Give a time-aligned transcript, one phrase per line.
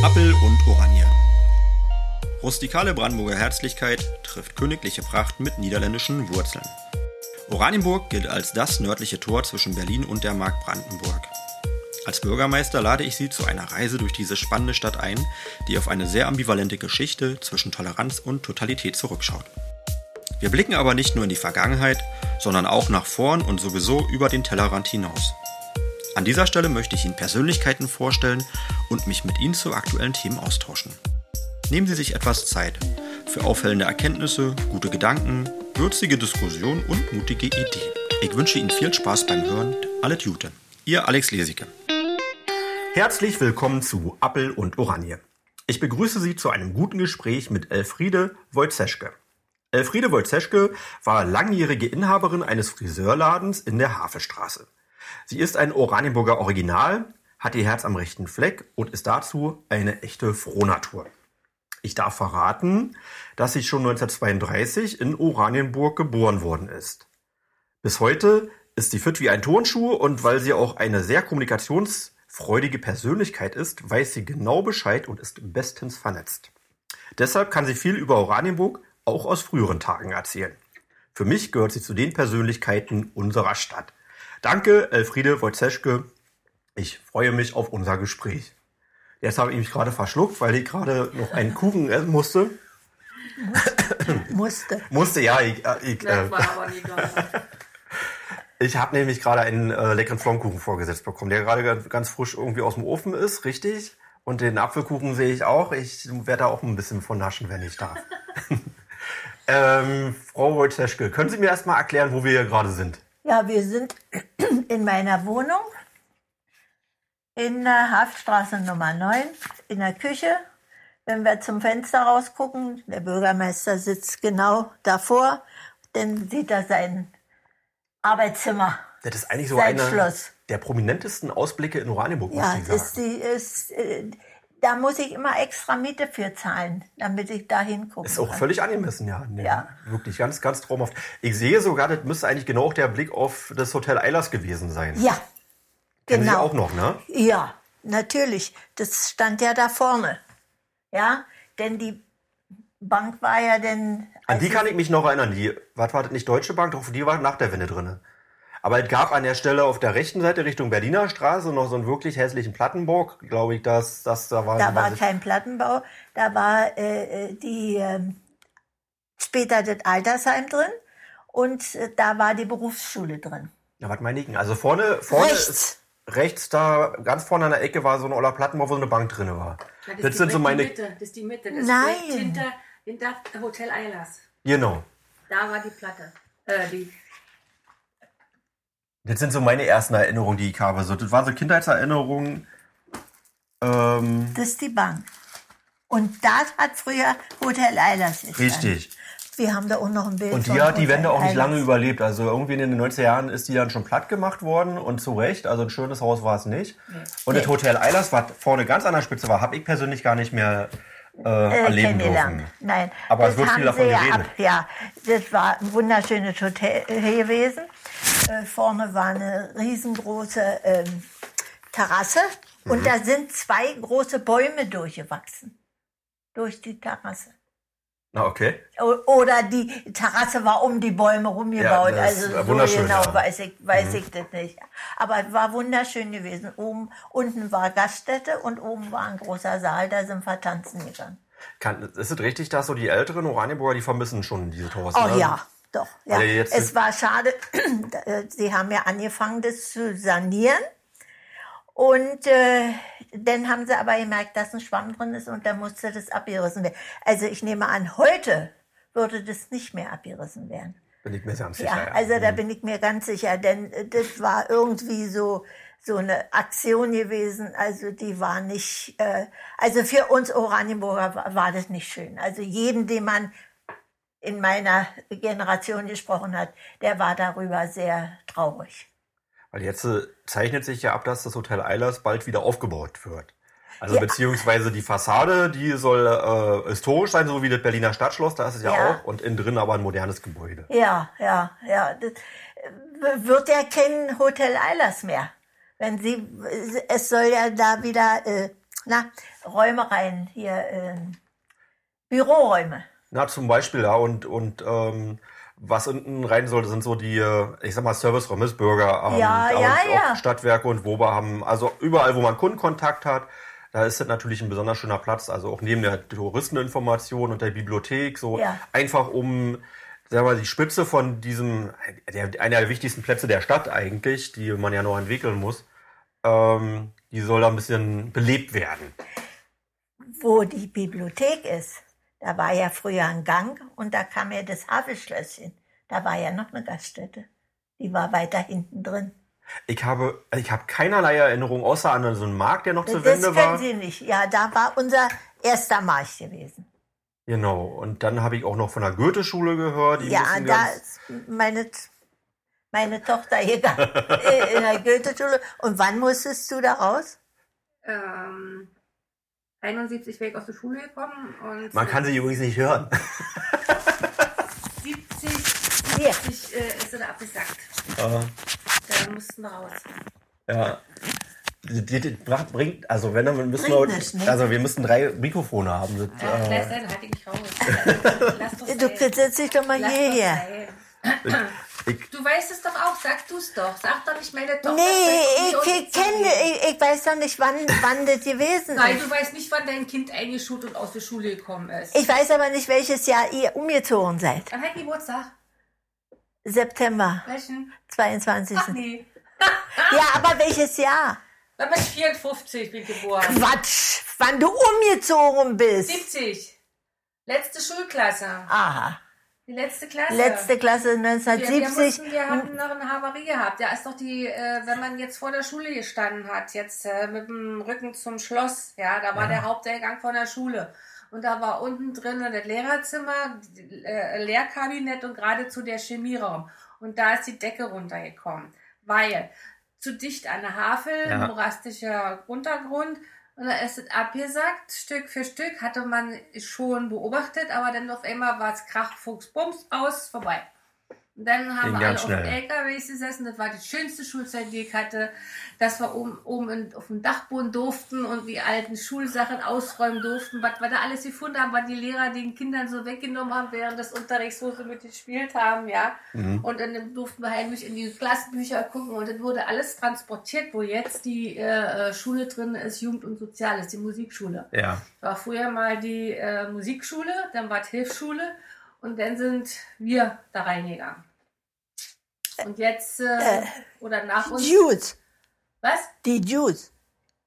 [0.00, 1.04] Appel und Oranje.
[2.40, 6.64] Rustikale Brandenburger Herzlichkeit trifft königliche Pracht mit niederländischen Wurzeln.
[7.50, 11.20] Oranienburg gilt als das nördliche Tor zwischen Berlin und der Mark Brandenburg.
[12.06, 15.18] Als Bürgermeister lade ich Sie zu einer Reise durch diese spannende Stadt ein,
[15.66, 19.46] die auf eine sehr ambivalente Geschichte zwischen Toleranz und Totalität zurückschaut.
[20.38, 21.98] Wir blicken aber nicht nur in die Vergangenheit,
[22.38, 25.34] sondern auch nach vorn und sowieso über den Tellerrand hinaus.
[26.18, 28.42] An dieser Stelle möchte ich Ihnen Persönlichkeiten vorstellen
[28.90, 30.92] und mich mit Ihnen zu aktuellen Themen austauschen.
[31.70, 32.76] Nehmen Sie sich etwas Zeit
[33.26, 37.92] für auffällende Erkenntnisse, gute Gedanken, würzige Diskussionen und mutige Ideen.
[38.20, 39.76] Ich wünsche Ihnen viel Spaß beim Hören.
[40.02, 40.50] Alles Gute.
[40.84, 41.68] Ihr Alex Lesicke.
[42.94, 45.20] Herzlich willkommen zu Appel und Oranje.
[45.68, 49.12] Ich begrüße Sie zu einem guten Gespräch mit Elfriede Wojzeschke.
[49.70, 50.72] Elfriede Wojzeschke
[51.04, 54.66] war langjährige Inhaberin eines Friseurladens in der Hafestraße.
[55.26, 60.02] Sie ist ein Oranienburger Original, hat ihr Herz am rechten Fleck und ist dazu eine
[60.02, 61.06] echte Frohnatur.
[61.82, 62.96] Ich darf verraten,
[63.36, 67.06] dass sie schon 1932 in Oranienburg geboren worden ist.
[67.82, 72.78] Bis heute ist sie fit wie ein Turnschuh und weil sie auch eine sehr kommunikationsfreudige
[72.78, 76.50] Persönlichkeit ist, weiß sie genau Bescheid und ist bestens vernetzt.
[77.18, 80.54] Deshalb kann sie viel über Oranienburg auch aus früheren Tagen erzählen.
[81.14, 83.92] Für mich gehört sie zu den Persönlichkeiten unserer Stadt.
[84.42, 86.04] Danke, Elfriede Wojzeschke.
[86.74, 88.52] Ich freue mich auf unser Gespräch.
[89.20, 92.50] Jetzt habe ich mich gerade verschluckt, weil ich gerade noch einen Kuchen essen musste.
[94.30, 94.80] Musste.
[94.90, 95.40] Musste, ja.
[95.40, 96.28] Ich, äh, ich, äh,
[98.60, 102.62] ich habe nämlich gerade einen äh, leckeren Flammkuchen vorgesetzt bekommen, der gerade ganz, frisch irgendwie
[102.62, 103.96] aus dem Ofen ist, richtig?
[104.22, 105.72] Und den Apfelkuchen sehe ich auch.
[105.72, 107.98] Ich werde da auch ein bisschen von naschen, wenn ich darf.
[109.48, 113.00] ähm, Frau Wojteschke, können Sie mir erst mal erklären, wo wir hier gerade sind?
[113.28, 113.94] Ja, wir sind
[114.68, 115.60] in meiner Wohnung
[117.34, 119.22] in der Haftstraße Nummer 9
[119.68, 120.34] in der Küche.
[121.04, 125.42] Wenn wir zum Fenster rausgucken, der Bürgermeister sitzt genau davor,
[125.92, 127.12] dann sieht er sein
[128.02, 128.78] Arbeitszimmer.
[129.02, 130.32] Das ist eigentlich so einer Schloss.
[130.48, 132.76] der prominentesten Ausblicke in Oranienburg, muss Ja, ich sagen.
[132.80, 134.10] ist die, ist, äh,
[134.60, 138.38] da muss ich immer extra Miete für zahlen, damit ich da hingucken Ist auch kann.
[138.38, 139.24] völlig angemessen, ja.
[139.28, 139.68] Nee, Ja.
[139.86, 140.94] Wirklich ganz, ganz traumhaft.
[141.20, 144.70] Ich sehe sogar, das müsste eigentlich genau auch der Blick auf das Hotel Eilers gewesen
[144.70, 145.00] sein.
[145.00, 145.18] Ja,
[146.06, 146.40] Kennen Sie genau.
[146.42, 146.96] auch noch, ne?
[147.08, 148.54] Ja, natürlich.
[148.76, 150.18] Das stand ja da vorne.
[150.90, 151.24] Ja,
[151.58, 152.02] denn die
[152.80, 154.06] Bank war ja dann.
[154.26, 155.32] An die kann ich mich noch erinnern.
[155.32, 156.72] Die, was war das nicht Deutsche Bank?
[156.72, 158.00] Doch, die war nach der Wende drinne.
[158.68, 161.76] Aber es gab an der Stelle auf der rechten Seite Richtung Berliner Straße noch so
[161.76, 164.58] einen wirklich hässlichen Plattenburg, glaube ich, dass das da war.
[164.58, 165.80] Da war kein Plattenbau,
[166.12, 168.16] da war äh, äh, die ähm,
[169.16, 170.68] später das Altersheim drin
[171.28, 173.48] und äh, da war die Berufsschule drin.
[173.78, 174.36] Ja, was meine ich denn?
[174.36, 175.48] Also vorne, vorne Rechts.
[175.48, 178.76] ist rechts da, ganz vorne an der Ecke war so ein Oller Plattenbau, wo so
[178.82, 179.56] eine Bank drinne war.
[179.86, 181.50] Ja, Das sind so meine, Die Mitte, das ist die Mitte.
[181.54, 181.94] Das Nein.
[182.06, 182.52] hinter,
[182.84, 184.20] hinter Hotel Eilers.
[184.44, 184.82] genau.
[185.30, 186.12] Da war die Platte.
[186.44, 186.92] Äh, die,
[189.08, 190.84] Das sind so meine ersten Erinnerungen, die ich habe.
[190.84, 192.46] So, das waren so Kindheitserinnerungen.
[193.62, 195.04] Ähm, Das ist die Bank.
[195.88, 198.44] Und da hat früher Hotel Eilers gestanden.
[198.44, 198.90] richtig.
[199.36, 201.20] Wir haben da auch noch ein Bild Und von die hat die Hotel Wende auch
[201.20, 201.36] nicht Eilers.
[201.48, 202.02] lange überlebt.
[202.02, 205.14] Also irgendwie in den 90er Jahren ist die dann schon platt gemacht worden und zu
[205.14, 205.46] Recht.
[205.46, 206.76] Also ein schönes Haus war es nicht.
[207.24, 207.46] Und das.
[207.46, 210.68] Hotel Eilers, was vorne ganz an der Spitze war, habe ich persönlich gar nicht mehr
[211.24, 212.40] äh, äh, erleben kennengelernt.
[212.40, 212.52] dürfen.
[212.60, 214.20] Nein, Aber es das wird viel haben davon sie ja geredet.
[214.20, 214.68] ab- Ja,
[215.06, 217.62] das war ein wunderschönes Hotel gewesen.
[218.28, 221.02] Äh, vorne war eine riesengroße ähm,
[221.72, 222.20] Terrasse
[222.64, 222.72] Mhm.
[222.72, 225.58] und da sind zwei große Bäume durchgewachsen.
[226.34, 227.30] Durch die Terrasse.
[228.12, 228.60] Na, okay.
[228.80, 231.92] O- Oder die Terrasse war um die Bäume rumgebaut.
[231.94, 233.10] Ja, also so genau ja.
[233.10, 233.14] Mhm.
[233.14, 234.58] weiß, ich, weiß ich das nicht.
[234.96, 236.52] Aber es war wunderschön gewesen.
[236.56, 241.18] Oben, unten war Gaststätte und oben war ein großer Saal, da sind wir tanzen gegangen.
[241.60, 244.94] Kann, ist es richtig, dass so die älteren Oranienburger, die vermissen schon diese Haus?
[244.96, 245.18] Oh ne?
[245.18, 245.40] ja,
[245.72, 245.88] doch.
[246.04, 246.20] Ja.
[246.20, 247.34] Jetzt es war schade,
[248.06, 250.62] äh, sie haben ja angefangen, das zu sanieren.
[251.74, 252.72] Und äh,
[253.12, 256.64] dann haben sie aber gemerkt, dass ein Schwamm drin ist und dann musste das abgerissen
[256.64, 256.74] werden.
[257.04, 258.50] Also ich nehme an, heute
[258.94, 260.74] würde das nicht mehr abgerissen werden.
[261.04, 261.70] Bin ich mir ganz sicher.
[261.70, 261.92] Ja, ja.
[261.92, 265.44] also da bin ich mir ganz sicher, denn äh, das war irgendwie so
[265.80, 267.52] so eine Aktion gewesen.
[267.56, 269.26] Also die war nicht, äh,
[269.56, 272.18] also für uns Oranienburger war, war das nicht schön.
[272.18, 273.32] Also jeden, den man
[274.20, 278.88] in meiner Generation gesprochen hat, der war darüber sehr traurig.
[279.50, 283.34] Weil jetzt äh, zeichnet sich ja ab, dass das Hotel Eilers bald wieder aufgebaut wird.
[283.80, 284.00] Also Ja.
[284.00, 288.56] beziehungsweise die Fassade, die soll äh, historisch sein, so wie das Berliner Stadtschloss, da ist
[288.56, 288.90] es ja, Ja.
[288.90, 289.04] auch.
[289.04, 290.66] Und innen drin aber ein modernes Gebäude.
[290.68, 291.94] Ja, ja, ja.
[291.94, 295.30] Das äh, wird ja kein Hotel Eilers mehr.
[295.78, 296.28] Wenn sie,
[296.88, 298.50] es soll ja da wieder äh,
[298.84, 299.10] Na,
[299.44, 301.12] Räume rein, hier, ähm,
[302.08, 302.84] Büroräume.
[303.10, 305.18] Na, zum Beispiel, ja, und, und ähm,
[305.56, 309.50] was unten rein sollte, sind so die, äh, ich sag mal, Serviceräume, das Bürgeramt, Ja,
[309.50, 310.16] ja, ja.
[310.16, 313.26] Stadtwerke und Woba haben, also überall, wo man Kundenkontakt hat,
[313.72, 317.50] da ist das natürlich ein besonders schöner Platz, also auch neben der Touristeninformation und der
[317.50, 318.58] Bibliothek, so Ja.
[318.72, 319.54] einfach um,
[320.10, 321.70] sagen wir mal, die Spitze von diesem,
[322.12, 325.64] der, einer der wichtigsten Plätze der Stadt eigentlich, die man ja noch entwickeln muss,
[326.24, 328.92] ähm, die soll da ein bisschen belebt werden.
[330.20, 331.82] Wo die Bibliothek ist,
[332.20, 335.56] da war ja früher ein Gang und da kam ja das Havelschlösschen.
[335.88, 337.24] Da war ja noch eine Gaststätte.
[337.78, 339.12] Die war weiter hinten drin.
[339.66, 343.04] Ich habe, ich habe keinerlei Erinnerung, außer an so einen Markt, der noch zur das
[343.04, 343.58] Wende können war.
[343.58, 344.02] Sie nicht.
[344.02, 345.08] Ja, da war unser
[345.42, 346.66] erster Markt gewesen.
[347.26, 347.64] Genau.
[347.66, 350.02] Und dann habe ich auch noch von der Goethe-Schule gehört.
[350.02, 351.70] Die ja, da ist meine,
[352.72, 355.40] meine Tochter gegangen äh, in der Goethe-Schule.
[355.58, 357.18] Und wann musstest du da raus?
[357.84, 358.68] Ähm,
[359.60, 362.88] 71 wäre ich aus der Schule gekommen und Man kann sie übrigens nicht hören.
[364.82, 365.30] 70,
[365.96, 366.12] Hier.
[366.12, 367.56] 70 äh, ist sie da abgesackt.
[367.96, 368.20] Ja.
[369.04, 369.72] Da mussten wir raus.
[370.48, 370.78] ja.
[371.64, 372.10] Die, die, die
[372.52, 374.30] bringt, also wenn dann müssen Bringt wir, nicht, ne?
[374.30, 375.98] also wir müssen drei Mikrofone haben.
[375.98, 377.38] Das, Ja, äh, lass sein, halt dich raus.
[378.38, 379.12] Lass Du sein.
[379.12, 380.34] setz dich doch mal hierher.
[380.36, 380.68] sein.
[381.86, 383.74] Ich, Du weißt es doch auch, sag du es doch.
[383.80, 384.74] Sag doch nicht meine Tochter.
[384.74, 389.06] Nee, ich, ich kenne, ich, ich weiß doch nicht, wann, wann das gewesen Nein, ist.
[389.06, 391.96] du weißt nicht, wann dein Kind eingeschult und aus der Schule gekommen ist.
[391.96, 394.50] Ich weiß aber nicht, welches Jahr ihr umgezogen seid.
[394.52, 395.32] Wann hat Geburtstag?
[396.44, 397.72] September Welchen?
[397.88, 398.56] 22.
[398.58, 399.06] Ach nee.
[399.92, 401.18] Ja, aber welches Jahr?
[401.56, 403.22] Dann bin ich 54 bin geboren.
[403.36, 405.88] Quatsch, wann du umgezogen bist.
[405.90, 406.58] 70.
[407.26, 408.26] Letzte Schulklasse.
[408.26, 409.00] Aha,
[409.48, 410.14] Die letzte Klasse.
[410.14, 411.84] letzte Klasse Wir, wir, 1970.
[411.86, 413.60] mussten, wir hatten noch eine Havarie gehabt.
[413.60, 417.06] Ja, ist doch die, äh, wenn man jetzt vor der Schule gestanden hat, jetzt äh,
[417.06, 420.74] mit dem Rücken zum Schloss, ja, da war der Haupteingang von der Schule.
[421.10, 423.40] Und da war unten drin das Lehrerzimmer,
[423.84, 426.50] äh, Lehrkabinett und geradezu der Chemieraum.
[426.80, 428.52] Und da ist die Decke runtergekommen.
[428.84, 429.30] Weil
[429.78, 431.26] zu dicht an der Havel, Ja.
[431.26, 432.98] morastischer Untergrund.
[433.38, 438.02] Und da ist es abgesackt, Stück für Stück, hatte man schon beobachtet, aber dann auf
[438.02, 440.42] einmal war es Krach, Fuchs, Bums, aus, vorbei.
[441.18, 442.42] Und dann haben Ging wir alle ganz auf den schnell.
[442.44, 445.10] LKWs gesessen, das war die schönste Schulzeit, die ich hatte,
[445.58, 450.40] dass wir oben, oben in, auf dem Dachboden durften und die alten Schulsachen ausräumen durften,
[450.42, 453.76] was wir da alles gefunden haben, was die Lehrer den Kindern so weggenommen haben während
[453.80, 455.96] des Unterrichts, wo sie mit gespielt haben, ja.
[456.12, 456.38] Mhm.
[456.44, 460.62] Und dann durften wir heimlich in die Klassenbücher gucken und dann wurde alles transportiert, wo
[460.62, 464.46] jetzt die äh, äh, Schule drin ist, Jugend und Soziales, die Musikschule.
[464.52, 464.80] ja.
[465.00, 468.22] War früher mal die äh, Musikschule, dann war die Hilfsschule
[468.80, 471.07] und dann sind wir da reingegangen.
[472.44, 473.42] Und jetzt, äh,
[473.80, 474.96] oder nach uns, Jews,
[475.60, 475.80] was?
[476.04, 476.72] die Jews.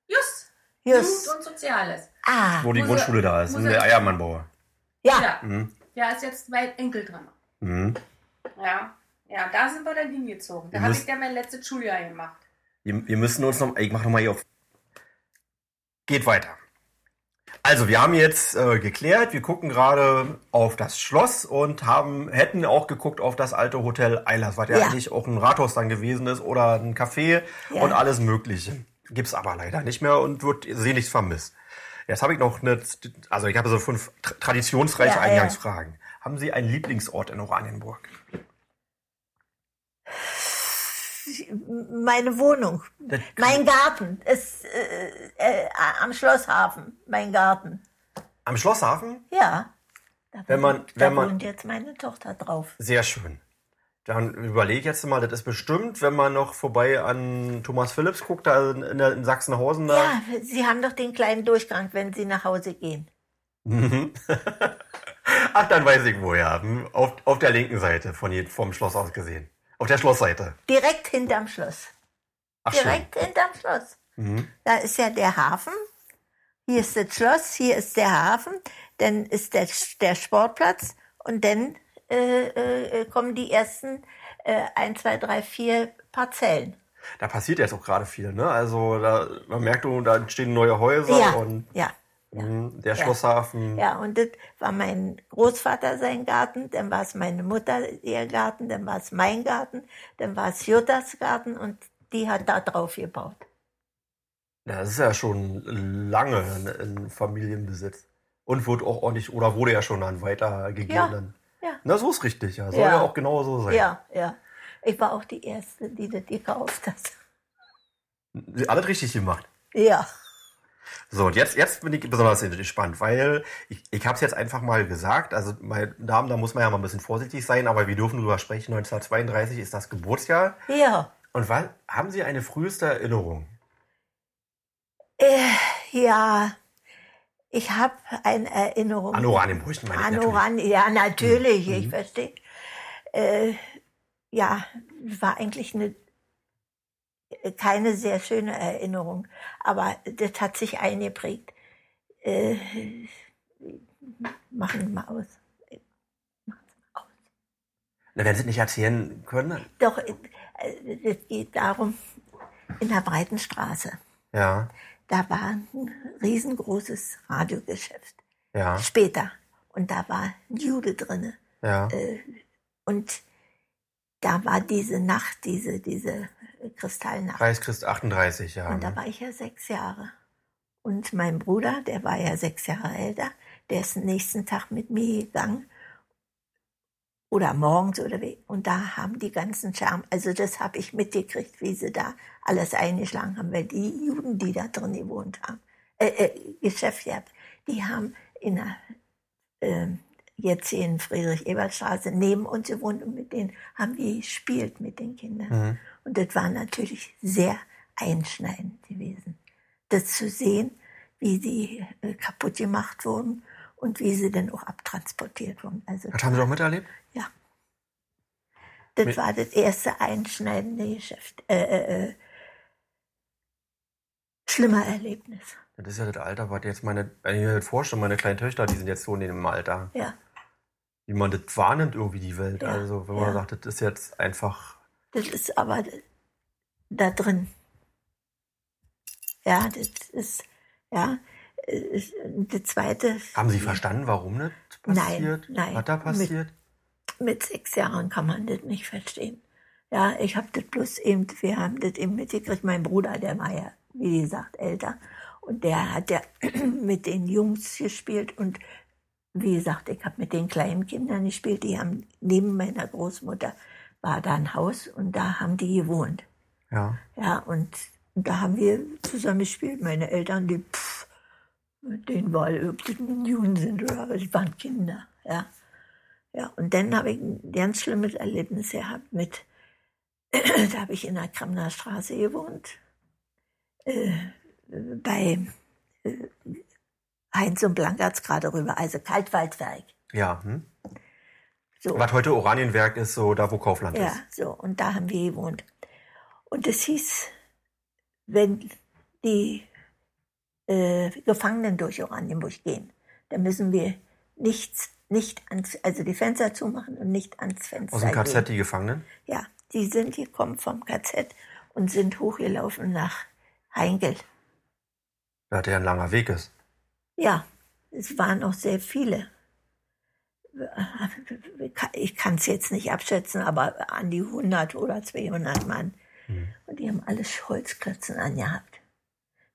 [0.07, 0.51] Just,
[0.83, 1.25] Just.
[1.25, 2.09] Jugend und Soziales.
[2.23, 4.45] Ah, Wo die Grundschule da ist, in er- der Eiermannbauer.
[5.03, 5.21] ja.
[5.21, 5.75] Ja, Mhm.
[5.95, 7.27] ja, ist jetzt mein Enkel dran.
[7.59, 7.95] Mhm.
[8.57, 8.95] Ja,
[9.27, 10.71] ja, da sind wir dann hingezogen.
[10.71, 12.37] Da habe ich dann mein letztes Schuljahr gemacht.
[12.83, 14.43] Wir, wir müssen uns noch, ich mach noch mal hier auf.
[16.05, 16.57] Geht weiter.
[17.63, 22.65] Also, wir haben jetzt äh, geklärt, wir gucken gerade auf das Schloss und haben, hätten
[22.65, 24.85] auch geguckt auf das alte Hotel Eilers, was ja, Ja.
[24.87, 27.43] eigentlich auch ein Rathaus dann gewesen ist oder ein Café
[27.73, 27.81] Ja.
[27.81, 28.83] und alles Mögliche.
[29.09, 31.53] Gibt's aber leider nicht mehr und wird sehnlichst vermisst.
[32.07, 32.81] Jetzt habe ich noch eine,
[33.29, 35.21] also ich habe so fünf tra traditionsreiche ja.
[35.21, 35.97] Eingangsfragen.
[36.21, 38.09] Haben Sie einen Lieblingsort in Oranienburg?
[41.51, 42.83] Meine Wohnung.
[43.37, 45.69] Mein Garten ist äh, äh,
[46.01, 46.97] am Schlosshafen.
[47.07, 47.81] Mein Garten.
[48.45, 49.25] Am Schlosshafen?
[49.31, 49.73] Ja.
[50.31, 52.75] Da, Wenn man- wohnt- da wenn man- wohnt jetzt meine Tochter drauf.
[52.77, 53.39] Sehr schön.
[54.05, 58.23] Dann überlege ich jetzt mal, das ist bestimmt, wenn man noch vorbei an Thomas Phillips
[58.25, 59.97] guckt, da in, der- in Sachsenhausen da.
[59.97, 63.11] Ja, Sie haben doch den kleinen Durchgang, wenn Sie nach Hause gehen.
[63.63, 64.11] Mhm.
[65.53, 66.63] Ach, dann weiß ich woher.
[66.93, 69.50] Auf, auf der linken Seite von, vom Schloss aus gesehen.
[69.81, 70.53] Auf der Schlossseite.
[70.69, 71.87] Direkt hinterm Schloss.
[72.63, 72.83] Ach schön.
[72.83, 73.97] Direkt hinterm Schloss.
[74.15, 74.47] Mhm.
[74.63, 75.73] Da ist ja der Hafen.
[76.67, 78.53] Hier ist das Schloss, hier ist der Hafen,
[78.99, 79.67] dann ist der,
[79.99, 81.75] der Sportplatz und dann
[82.11, 84.03] äh, äh, kommen die ersten
[84.43, 86.77] äh, 1, 2, 3, 4 Parzellen.
[87.17, 88.47] Da passiert jetzt auch gerade viel, ne?
[88.47, 91.89] Also da, man merkt, oh, da entstehen neue Häuser Ja, und ja,
[92.31, 93.03] mh, der Ja.
[93.03, 93.77] Schlosshafen.
[93.77, 93.97] ja.
[93.99, 98.85] Und das war mein Großvater sein Garten, dann war es meine Mutter ihr Garten, dann
[98.85, 99.83] war es mein Garten,
[100.17, 101.77] dann war es Juttas Garten und
[102.13, 103.35] die hat da drauf gebaut.
[104.65, 105.61] Das ist ja schon
[106.09, 106.39] lange
[106.79, 108.07] in, Familienbesitz.
[108.43, 110.95] Und wird auch ordentlich, oder wurde ja schon dann weitergegeben.
[110.95, 111.33] Ja, dann.
[111.61, 111.69] ja.
[111.83, 112.71] Na, so ist richtig, ja.
[112.71, 112.87] Soll Ja.
[112.87, 113.75] ja, auch genau so sein.
[113.75, 114.35] Ja, ja.
[114.83, 118.67] Ich war auch die Erste, die das gekauft hat.
[118.67, 119.47] Alles richtig gemacht.
[119.73, 120.07] Ja.
[121.09, 124.61] So, und jetzt, jetzt bin ich besonders gespannt, weil ich, ich habe es jetzt einfach
[124.61, 125.33] mal gesagt.
[125.33, 128.19] Also, meine Damen, da muss man ja mal ein bisschen vorsichtig sein, aber wir dürfen
[128.19, 128.73] drüber sprechen.
[128.73, 130.57] 1932 ist das Geburtsjahr.
[130.67, 131.11] Ja.
[131.33, 133.47] Und wann haben Sie eine früheste Erinnerung?
[135.17, 135.37] Äh,
[135.91, 136.51] ja,
[137.49, 139.13] ich habe eine Erinnerung.
[139.13, 140.33] An Oranienburg, meine ich An natürlich.
[140.33, 141.73] Oran, ja, natürlich, Mhm.
[141.73, 142.33] ich verstehe.
[143.13, 143.53] Äh,
[144.31, 144.65] ja,
[145.19, 145.93] war eigentlich eine,
[147.57, 149.27] keine sehr schöne Erinnerung,
[149.59, 151.53] aber das hat sich eingeprägt.
[152.21, 152.55] Äh,
[154.51, 155.25] machen Sie mal aus.
[158.13, 160.13] Na, wenn Sie nicht erzählen können, Doch, äh,
[161.03, 161.97] es geht darum,
[162.79, 163.91] in der Breiten Straße,
[164.33, 164.69] ja,
[165.07, 165.67] da war ein
[166.21, 168.15] riesengroßes Radiogeschäft.
[168.53, 169.31] ja, Später.
[169.69, 171.33] Und da war ein Jude drinne.
[171.61, 171.87] ja.
[172.85, 173.21] Und
[174.21, 176.29] da war diese Nacht, diese, diese
[176.75, 177.41] Kristallnacht.
[177.41, 178.69] Reichschrist 38, ja.
[178.73, 178.95] Und da ne?
[178.95, 180.11] war ich ja sechs Jahre.
[180.83, 183.31] Und mein Bruder, der war ja sechs Jahre älter,
[183.69, 185.69] der ist den nächsten Tag mit mir gegangen.
[187.29, 188.43] Oder morgens oder wie.
[188.47, 192.73] Und da haben die ganzen Charme, also das habe ich mitgekriegt, wie sie da alles
[192.73, 195.61] eingeschlagen haben, weil die Juden, die da drin gewohnt haben,
[195.97, 197.31] äh, äh, Geschäft gehabt,
[197.67, 198.75] die haben in der,
[199.61, 199.99] ähm,
[200.35, 205.47] jetzt in Friedrich-Ebert-Straße neben uns gewohnt und mit denen haben wir gespielt mit den Kindern.
[205.49, 205.77] Mhm.
[206.03, 207.57] Und das war natürlich sehr
[207.95, 209.37] einschneidend gewesen.
[209.89, 210.71] Das zu sehen,
[211.19, 213.43] wie sie äh, kaputt gemacht wurden
[213.75, 215.83] und wie sie dann auch abtransportiert wurden.
[215.85, 216.87] Also Das haben Sie auch miterlebt?
[217.13, 217.29] ja.
[218.95, 221.43] Das Mit- war das erste einschneidende Geschäft.
[221.47, 222.15] Äh, äh, äh,
[224.49, 225.55] schlimmer Erlebnis.
[225.77, 228.37] Das ist ja das Alter, was jetzt meine, wenn ich mir das vorstelle, meine kleinen
[228.37, 230.13] Töchter, die sind jetzt so in dem Alter, Ja.
[231.05, 232.61] wie man das wahrnimmt, irgendwie die Welt.
[232.61, 233.33] Ja, Also, wenn man ja.
[233.33, 234.77] sagt, das ist jetzt einfach,
[235.11, 235.83] Das ist aber
[236.89, 237.47] da drin.
[239.43, 240.43] Ja, das ist,
[240.91, 241.17] ja.
[241.67, 243.17] Das zweite.
[243.35, 244.51] haben Sie verstanden, warum das
[244.85, 245.49] Nein, passiert?
[245.49, 245.75] nein.
[245.75, 246.47] Was da passiert?
[247.21, 249.41] mit sechs Jahren kann man das nicht verstehen.
[249.91, 252.63] Ja, ich habe das bloß eben, wir haben das eben mitgekriegt.
[252.63, 254.97] Mein Bruder, der war ja, wie gesagt, älter.
[255.41, 256.21] Und der hat ja
[256.65, 258.37] mit den Jungs gespielt.
[258.37, 258.59] Und
[259.33, 261.63] wie gesagt, ich habe mit den kleinen Kindern gespielt.
[261.63, 263.53] Die haben neben meiner Großmutter
[264.01, 266.23] war da ein Haus und da haben die gewohnt.
[266.71, 266.97] Ja.
[267.15, 267.69] Ja, und
[268.15, 269.81] da haben wir zusammen gespielt.
[269.81, 271.07] Meine Eltern, die, pff,
[271.81, 275.45] denen war, ob das nun Juden sind oder, aber die waren Kinder, ja.
[276.33, 279.43] Ja, und dann habe ich ein ganz schlimmes Erlebnis gehabt mit,
[280.31, 282.69] da habe ich in der Kramner Straße gewohnt,
[283.83, 284.13] äh,
[284.67, 285.45] bei
[286.03, 286.17] äh,
[287.35, 289.83] Heinz und Blankertz gerade rüber, also Kaltwaldwerk.
[290.13, 290.41] Ja.
[290.43, 290.65] Hm?
[291.83, 291.97] So.
[291.97, 294.35] Was heute Oranienwerk ist, so da, wo Kaufland Ja, ist.
[294.35, 294.51] so.
[294.51, 295.63] Und da haben wir gewohnt.
[296.45, 297.27] Und es hieß,
[298.27, 298.69] wenn
[299.25, 299.63] die
[300.67, 302.93] äh, Gefangenen durch Oranienburg gehen,
[303.29, 303.95] dann müssen wir
[304.35, 308.23] nichts, nicht ans, also die Fenster zumachen und nicht ans Fenster Aus dem gehen.
[308.23, 309.03] KZ, die Gefangenen?
[309.25, 311.33] Ja, die sind gekommen vom KZ
[311.73, 313.25] und sind hochgelaufen nach
[313.75, 314.15] Heingel.
[315.51, 316.51] Ja, der ein langer Weg ist.
[317.15, 317.43] Ja,
[317.89, 319.27] es waren auch sehr viele.
[321.93, 325.93] Ich kann es jetzt nicht abschätzen, aber an die 100 oder 200 Mann.
[326.65, 328.81] Und die haben alle Holzklötzen angehabt.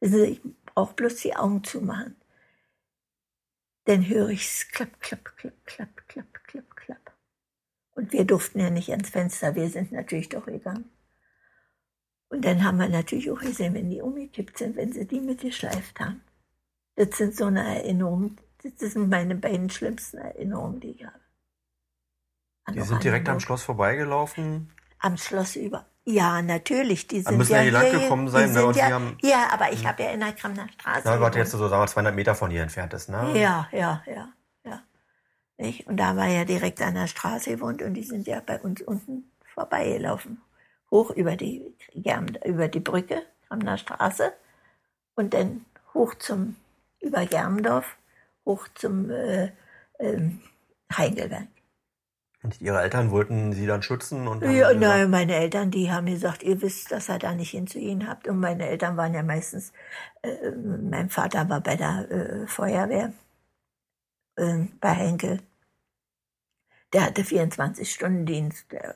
[0.01, 2.17] Wissen Sie, ich brauche bloß die Augen zumachen.
[3.85, 7.13] Dann höre ich es klapp, klapp, klapp, klapp, klapp, klapp, klapp.
[7.95, 10.91] Und wir durften ja nicht ans Fenster, wir sind natürlich doch gegangen.
[12.29, 15.99] Und dann haben wir natürlich auch gesehen, wenn die umgekippt sind, wenn sie die mitgeschleift
[16.01, 16.21] haben.
[16.97, 18.37] Das sind so eine Erinnerung,
[18.81, 21.21] das sind meine beiden schlimmsten Erinnerungen, die ich habe.
[22.65, 23.41] An Die sind direkt am.
[23.41, 24.73] Schloss vorbeigelaufen.
[24.99, 25.87] Am Schloss über.
[26.05, 27.07] Ja, natürlich.
[27.09, 29.49] Die Dann sind müssen ja ja hier lang gekommen sein, ne, und ja, haben- ja,
[29.53, 31.03] aber ich habe ja in der Kramner Straße.
[31.05, 31.35] Na, gewohnt.
[31.35, 33.33] jetzt so, sagen wir, 200 Meter von hier entfernt ist, ne?
[33.39, 34.33] Ja, ja, ja,
[34.65, 34.83] ja.
[35.59, 35.87] Nicht?
[35.87, 38.83] Und da war ja direkt an der Straße gewohnt und die sind ja bei uns
[38.83, 40.41] unten vorbeigelaufen.
[40.91, 41.65] Hoch über die,
[42.45, 43.23] über die Brücke
[43.65, 44.33] der Straße
[45.17, 46.57] und dann hoch zum,
[47.01, 47.97] über Germdorf,
[48.47, 49.53] hoch zum äh,
[49.99, 50.41] ähm,
[50.97, 51.49] Heidelberg.
[52.43, 56.45] Und ihre Eltern wollten sie dann schützen und Ja, nein, meine Eltern, die haben gesagt,
[56.45, 58.29] ihr wisst, dass ihr da nicht hinzugehen habt.
[58.29, 59.73] Und meine Eltern waren ja meistens,
[60.23, 63.13] äh, mein Vater war bei der äh, Feuerwehr,
[64.37, 65.41] äh, bei Henkel.
[66.93, 68.71] Der hatte 24-Stunden-Dienst.
[68.71, 68.95] der-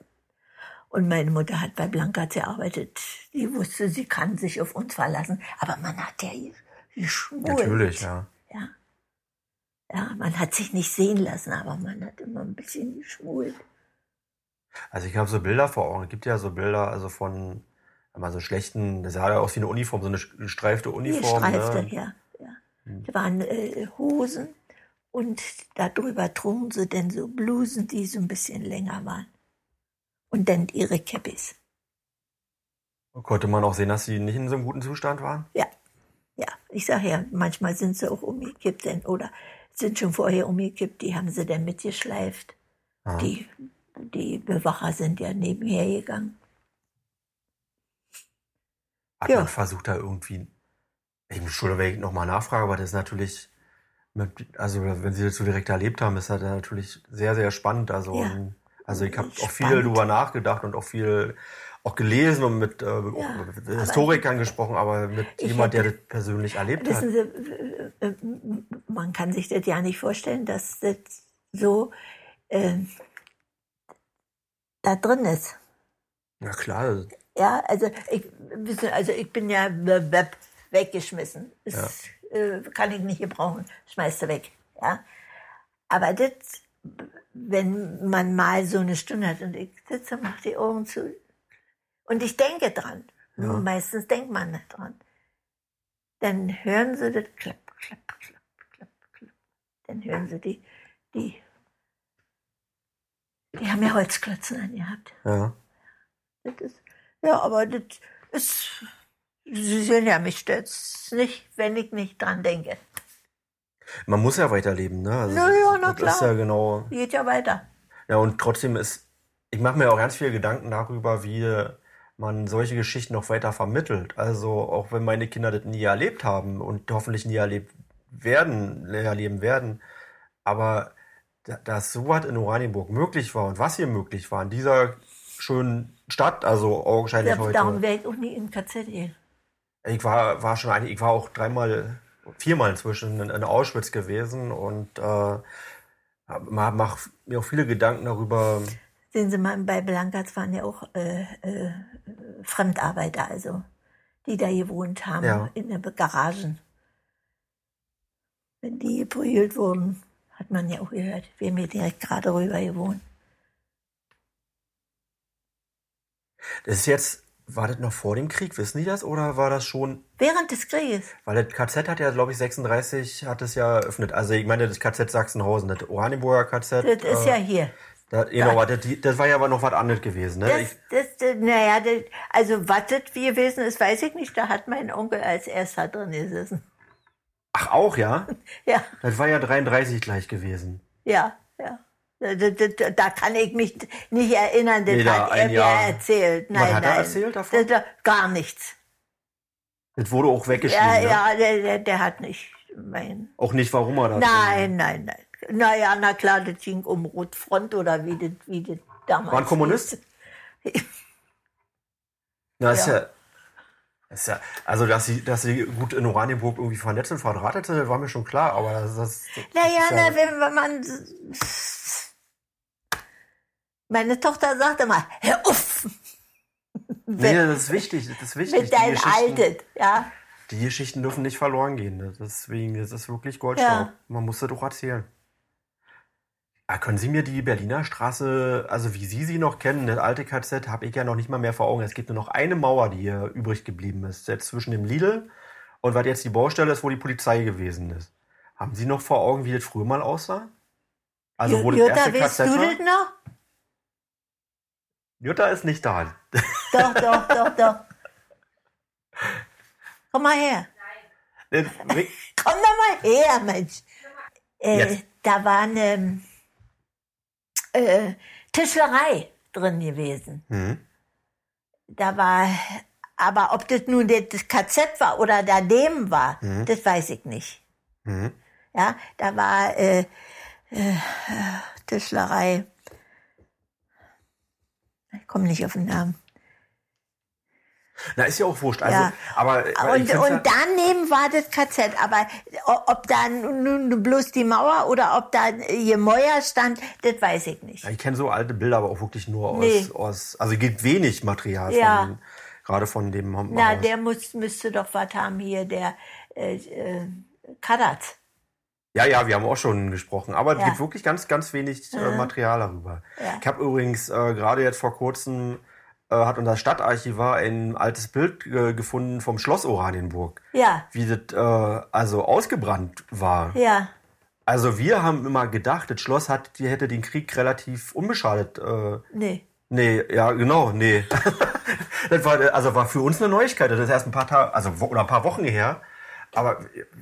[0.91, 3.01] Und meine Mutter hat bei Blankertz gearbeitet.
[3.33, 5.43] Die wusste, sie kann sich auf uns verlassen.
[5.59, 6.31] Aber man hat ja
[6.95, 7.49] geschmult.
[7.49, 8.27] Natürlich, ja.
[8.53, 8.69] Ja.
[9.93, 13.55] Ja, man hat sich nicht sehen lassen, aber man hat immer ein bisschen geschmult.
[14.91, 16.05] Also ich habe so Bilder vor Augen.
[16.05, 17.65] Es gibt ja so Bilder, also von
[18.17, 21.43] mal so schlechten, das sah ja aus wie eine Uniform, so eine gestreifte Uniform.
[21.43, 21.89] Gestreifte, ne?
[21.95, 22.15] ja.
[22.39, 22.57] ja.
[22.85, 24.49] Das waren äh, Hosen
[25.11, 25.43] und
[25.75, 29.27] darüber trugen sie dann so Blusen, die so ein bisschen länger waren.
[30.29, 31.57] Und dann ihre Käppis.
[33.13, 35.47] Konnte man auch sehen, dass sie nicht in so einem guten Zustand waren?
[35.55, 35.67] Ja,
[36.37, 36.47] ja.
[36.69, 39.33] Ich sage ja, manchmal sind sie auch umgekippt denn, oder
[39.75, 42.55] sind schon vorher umgekippt, die haben sie dann mitgeschleift.
[43.05, 43.17] Ah.
[43.19, 43.47] Die,
[44.15, 46.39] die Bewacher sind ja nebenher gegangen.
[49.21, 49.37] Hat Ja.
[49.39, 50.47] man versucht, da irgendwie.
[51.29, 53.49] Ich muss schon wenn ich nochmal nachfrage, aber das ist natürlich.
[54.59, 57.93] Also, wenn Sie das so direkt erlebt haben, ist das natürlich sehr, sehr spannend.
[57.93, 58.53] Also, Ja.
[58.85, 61.37] also ich habe auch viel drüber nachgedacht und auch viel
[61.83, 63.03] auch gelesen und mit, äh, auch
[63.57, 67.03] mit Historikern gesprochen, aber mit jemand, der hätte- das persönlich erlebt hat.
[67.03, 67.13] Wissen
[68.01, 70.97] Sie, man kann sich das ja nicht vorstellen, dass das
[71.53, 71.91] so
[72.49, 72.79] äh,
[74.83, 75.57] da drin ist.
[76.43, 77.07] Ja klar,
[77.37, 80.31] Ja, also ich, wissen also ich bin ja we- we-
[80.71, 81.53] weggeschmissen.
[81.65, 83.65] Das äh, kann ich nicht gebrauchen.
[83.87, 84.53] Schmeißt du weg.
[84.81, 85.05] Ja.
[85.89, 86.31] Aber das,
[87.35, 91.15] wenn man mal so eine Stunde hat und ich sitze, mache die Augen zu
[92.11, 93.05] und ich denke dran.
[93.37, 93.53] Ja.
[93.61, 94.99] Meistens denkt man nicht dran.
[96.19, 99.33] Dann hören sie das klapp, klapp, klapp, klapp, klapp.
[99.87, 100.65] Dann hören sie die,
[101.15, 101.41] die,
[103.59, 105.13] die haben ja Holzklötzen angehabt.
[105.25, 105.55] ja.
[106.43, 106.83] Das ist,
[107.23, 107.83] ja, aber das
[108.33, 108.85] ist,
[109.45, 112.77] Sie sehen ja, mich stört's nicht, wenn ich nicht dran denke.
[114.07, 115.13] Man muss ja weiterleben, ne?
[115.13, 116.31] Also, Na ja, na das ist klar.
[116.31, 116.87] ja genau.
[116.89, 117.69] Geht ja weiter.
[118.09, 119.09] Ja, und trotzdem ist,
[119.51, 121.45] ich mache mir auch ganz viele Gedanken darüber, wie
[122.21, 124.17] man solche Geschichten noch weiter vermittelt.
[124.19, 127.73] Also auch wenn meine Kinder das nie erlebt haben und hoffentlich nie erlebt
[128.11, 129.81] werden, erleben werden.
[130.45, 130.93] Aber
[131.45, 134.97] da- dass sowas in Oranienburg möglich war und was hier möglich war in dieser
[135.39, 137.83] schönen Stadt, also augenscheinlich Ja, darum heute.
[137.83, 139.17] wäre ich auch nie in KZ gehen.
[139.87, 141.99] Ich war, war schon eigentlich, ich war auch dreimal,
[142.37, 145.39] viermal inzwischen in, in Auschwitz gewesen und äh,
[146.51, 148.61] mache mir auch viele Gedanken darüber,
[149.13, 151.73] Sehen Sie mal, bei Blankatz waren ja auch äh, äh,
[152.45, 153.63] Fremdarbeiter, also
[154.27, 155.51] die da gewohnt haben, Ja.
[155.55, 156.59] in den Garagen.
[158.61, 161.25] Wenn die geprügelt wurden, hat man ja auch gehört.
[161.39, 163.01] Wir haben hier direkt gerade rüber gewohnt.
[166.65, 169.05] Das ist jetzt, war das noch vor dem Krieg, wissen die das?
[169.05, 171.05] Oder war das schon, Während des Krieges.
[171.25, 174.13] weil das KZ hat ja, glaube ich, 36 hat es ja eröffnet.
[174.13, 176.85] Also ich meine, das KZ Sachsenhausen, das Oranienburger KZ.
[176.85, 177.71] Das ist ja hier.
[178.11, 180.41] Da, genau, das, das war ja aber noch was anderes gewesen.
[180.41, 180.67] Ne?
[180.91, 184.37] Das, das, naja, das, also was das gewesen ist, weiß ich nicht.
[184.37, 186.63] Da hat mein Onkel als erster drin gesessen.
[187.53, 188.27] ach, auch, ja?
[188.67, 190.81] Ja, Das war ja 33 gleich gewesen.
[191.05, 191.79] ja, ja.
[192.23, 193.79] Da, da, da, da kann ich mich
[194.11, 195.83] nicht erinnern, das Nee, hat er mir Jahr.
[195.89, 196.51] erzählt.
[196.51, 196.99] Nein, hat er nein.
[196.99, 197.67] erzählt davon?
[198.03, 198.75] Gar nichts.
[199.97, 200.85] Das wurde auch weggeschrieben.
[200.87, 201.07] Ja, ne?
[201.07, 203.31] ja, der, der, der hat nicht mein.
[203.39, 204.19] Auch nicht, warum er das.
[204.21, 205.25] Nein, nein, nein.
[205.49, 209.33] Naja, na klar, das ging um Rotfront oder wie das, wie das damals.
[209.33, 209.99] War ein Kommunist?
[212.59, 212.99] Na, ist Ja.
[212.99, 213.07] ja.
[214.13, 217.79] Ist ja, also, dass sie, dass sie gut in Oranienburg irgendwie vernetzt und verdrahtet sind,
[217.79, 220.55] das war mir schon klar, aber das, das, das Naja, ist ja, na, wenn, wenn
[220.55, 220.85] man.
[223.89, 225.87] Meine Tochter sagte mal, hör auf
[227.07, 228.63] Nee, das ist wichtig, das ist wichtig.
[228.63, 229.57] mit deinem Alten.
[229.77, 230.11] Ja,
[230.51, 232.17] die Geschichten dürfen nicht verloren gehen.
[232.19, 233.69] Deswegen, das ist wirklich Goldstaub.
[233.69, 233.93] Ja.
[234.09, 235.05] Man muss das doch erzählen.
[236.73, 240.25] Ah, können Sie mir die Berliner Straße, also wie Sie sie noch kennen, das alte
[240.25, 241.83] KZ, habe ich ja noch nicht mal mehr vor Augen.
[241.83, 244.29] Es gibt nur noch eine Mauer, die hier übrig geblieben ist.
[244.29, 245.29] Jetzt zwischen dem Lidl
[245.81, 248.15] und was jetzt die Baustelle ist, wo die Polizei gewesen ist.
[248.55, 250.49] Haben Sie noch vor Augen, wie das früher mal aussah?
[251.37, 252.67] Also wo das Jutta, erste weißt KZ du war?
[252.67, 253.13] das noch?
[255.19, 256.15] Jutta ist nicht da.
[256.71, 257.77] Doch, doch, doch, doch.
[260.13, 260.69] Komm mal her.
[261.51, 261.65] Äh,
[262.45, 263.83] Komm doch mal her, Mensch.
[264.61, 266.21] Äh, da war eine
[267.73, 268.15] äh,
[268.53, 270.45] Tischlerei drin gewesen.
[270.49, 270.79] hm.
[271.93, 272.49] Da war,
[273.17, 276.65] aber ob das nun das KZ war oder daneben war, Mhm.
[276.67, 277.63] das weiß ich nicht.
[278.05, 278.33] Hm.
[278.73, 280.05] Ja, da war äh,
[280.71, 280.95] äh,
[281.87, 282.65] Tischlerei.
[285.13, 286.15] Ich komme nicht auf den Namen.
[288.17, 288.83] Na, ist ja auch wurscht.
[288.83, 289.13] Also, Ja.
[289.37, 291.93] aber äh, ich Und, ja- und daneben war das KZ.
[292.03, 292.27] Aber
[292.87, 297.85] ob da nun bloß die Mauer oder ob da Gemäuer stand, das weiß ich nicht.
[297.85, 299.89] Ja, ich kenne so alte Bilder, aber auch wirklich nur aus, Nee.
[299.95, 301.99] aus also es gibt wenig Material Ja.
[302.07, 302.19] von,
[302.65, 303.47] gerade von dem Haus.
[303.51, 305.95] Na, der muss, müsste doch was haben hier, der
[306.35, 307.07] äh, äh,
[307.61, 308.17] Kadat.
[308.93, 312.17] Ja, ja, wir haben auch schon gesprochen, aber es gibt wirklich ganz, ganz wenig äh,
[312.17, 313.03] Material darüber.
[313.41, 315.61] Ich habe übrigens äh, gerade jetzt vor kurzem
[316.17, 320.41] hat unser Stadtarchivar ein altes Bild äh, gefunden vom Schloss Oranienburg.
[320.53, 323.57] Ja, Wie das äh, also ausgebrannt war.
[323.57, 323.89] ja,
[324.45, 328.59] Also wir haben immer gedacht, das Schloss hat, die hätte den Krieg relativ unbeschadet.
[328.59, 329.47] Äh, nee.
[329.69, 331.05] nee, ja, genau, nee.
[332.11, 333.71] das war, also war für uns eine Neuigkeit.
[333.71, 335.81] Das ist erst ein paar Tage, also oder ein paar Wochen her.
[336.35, 336.59] Aber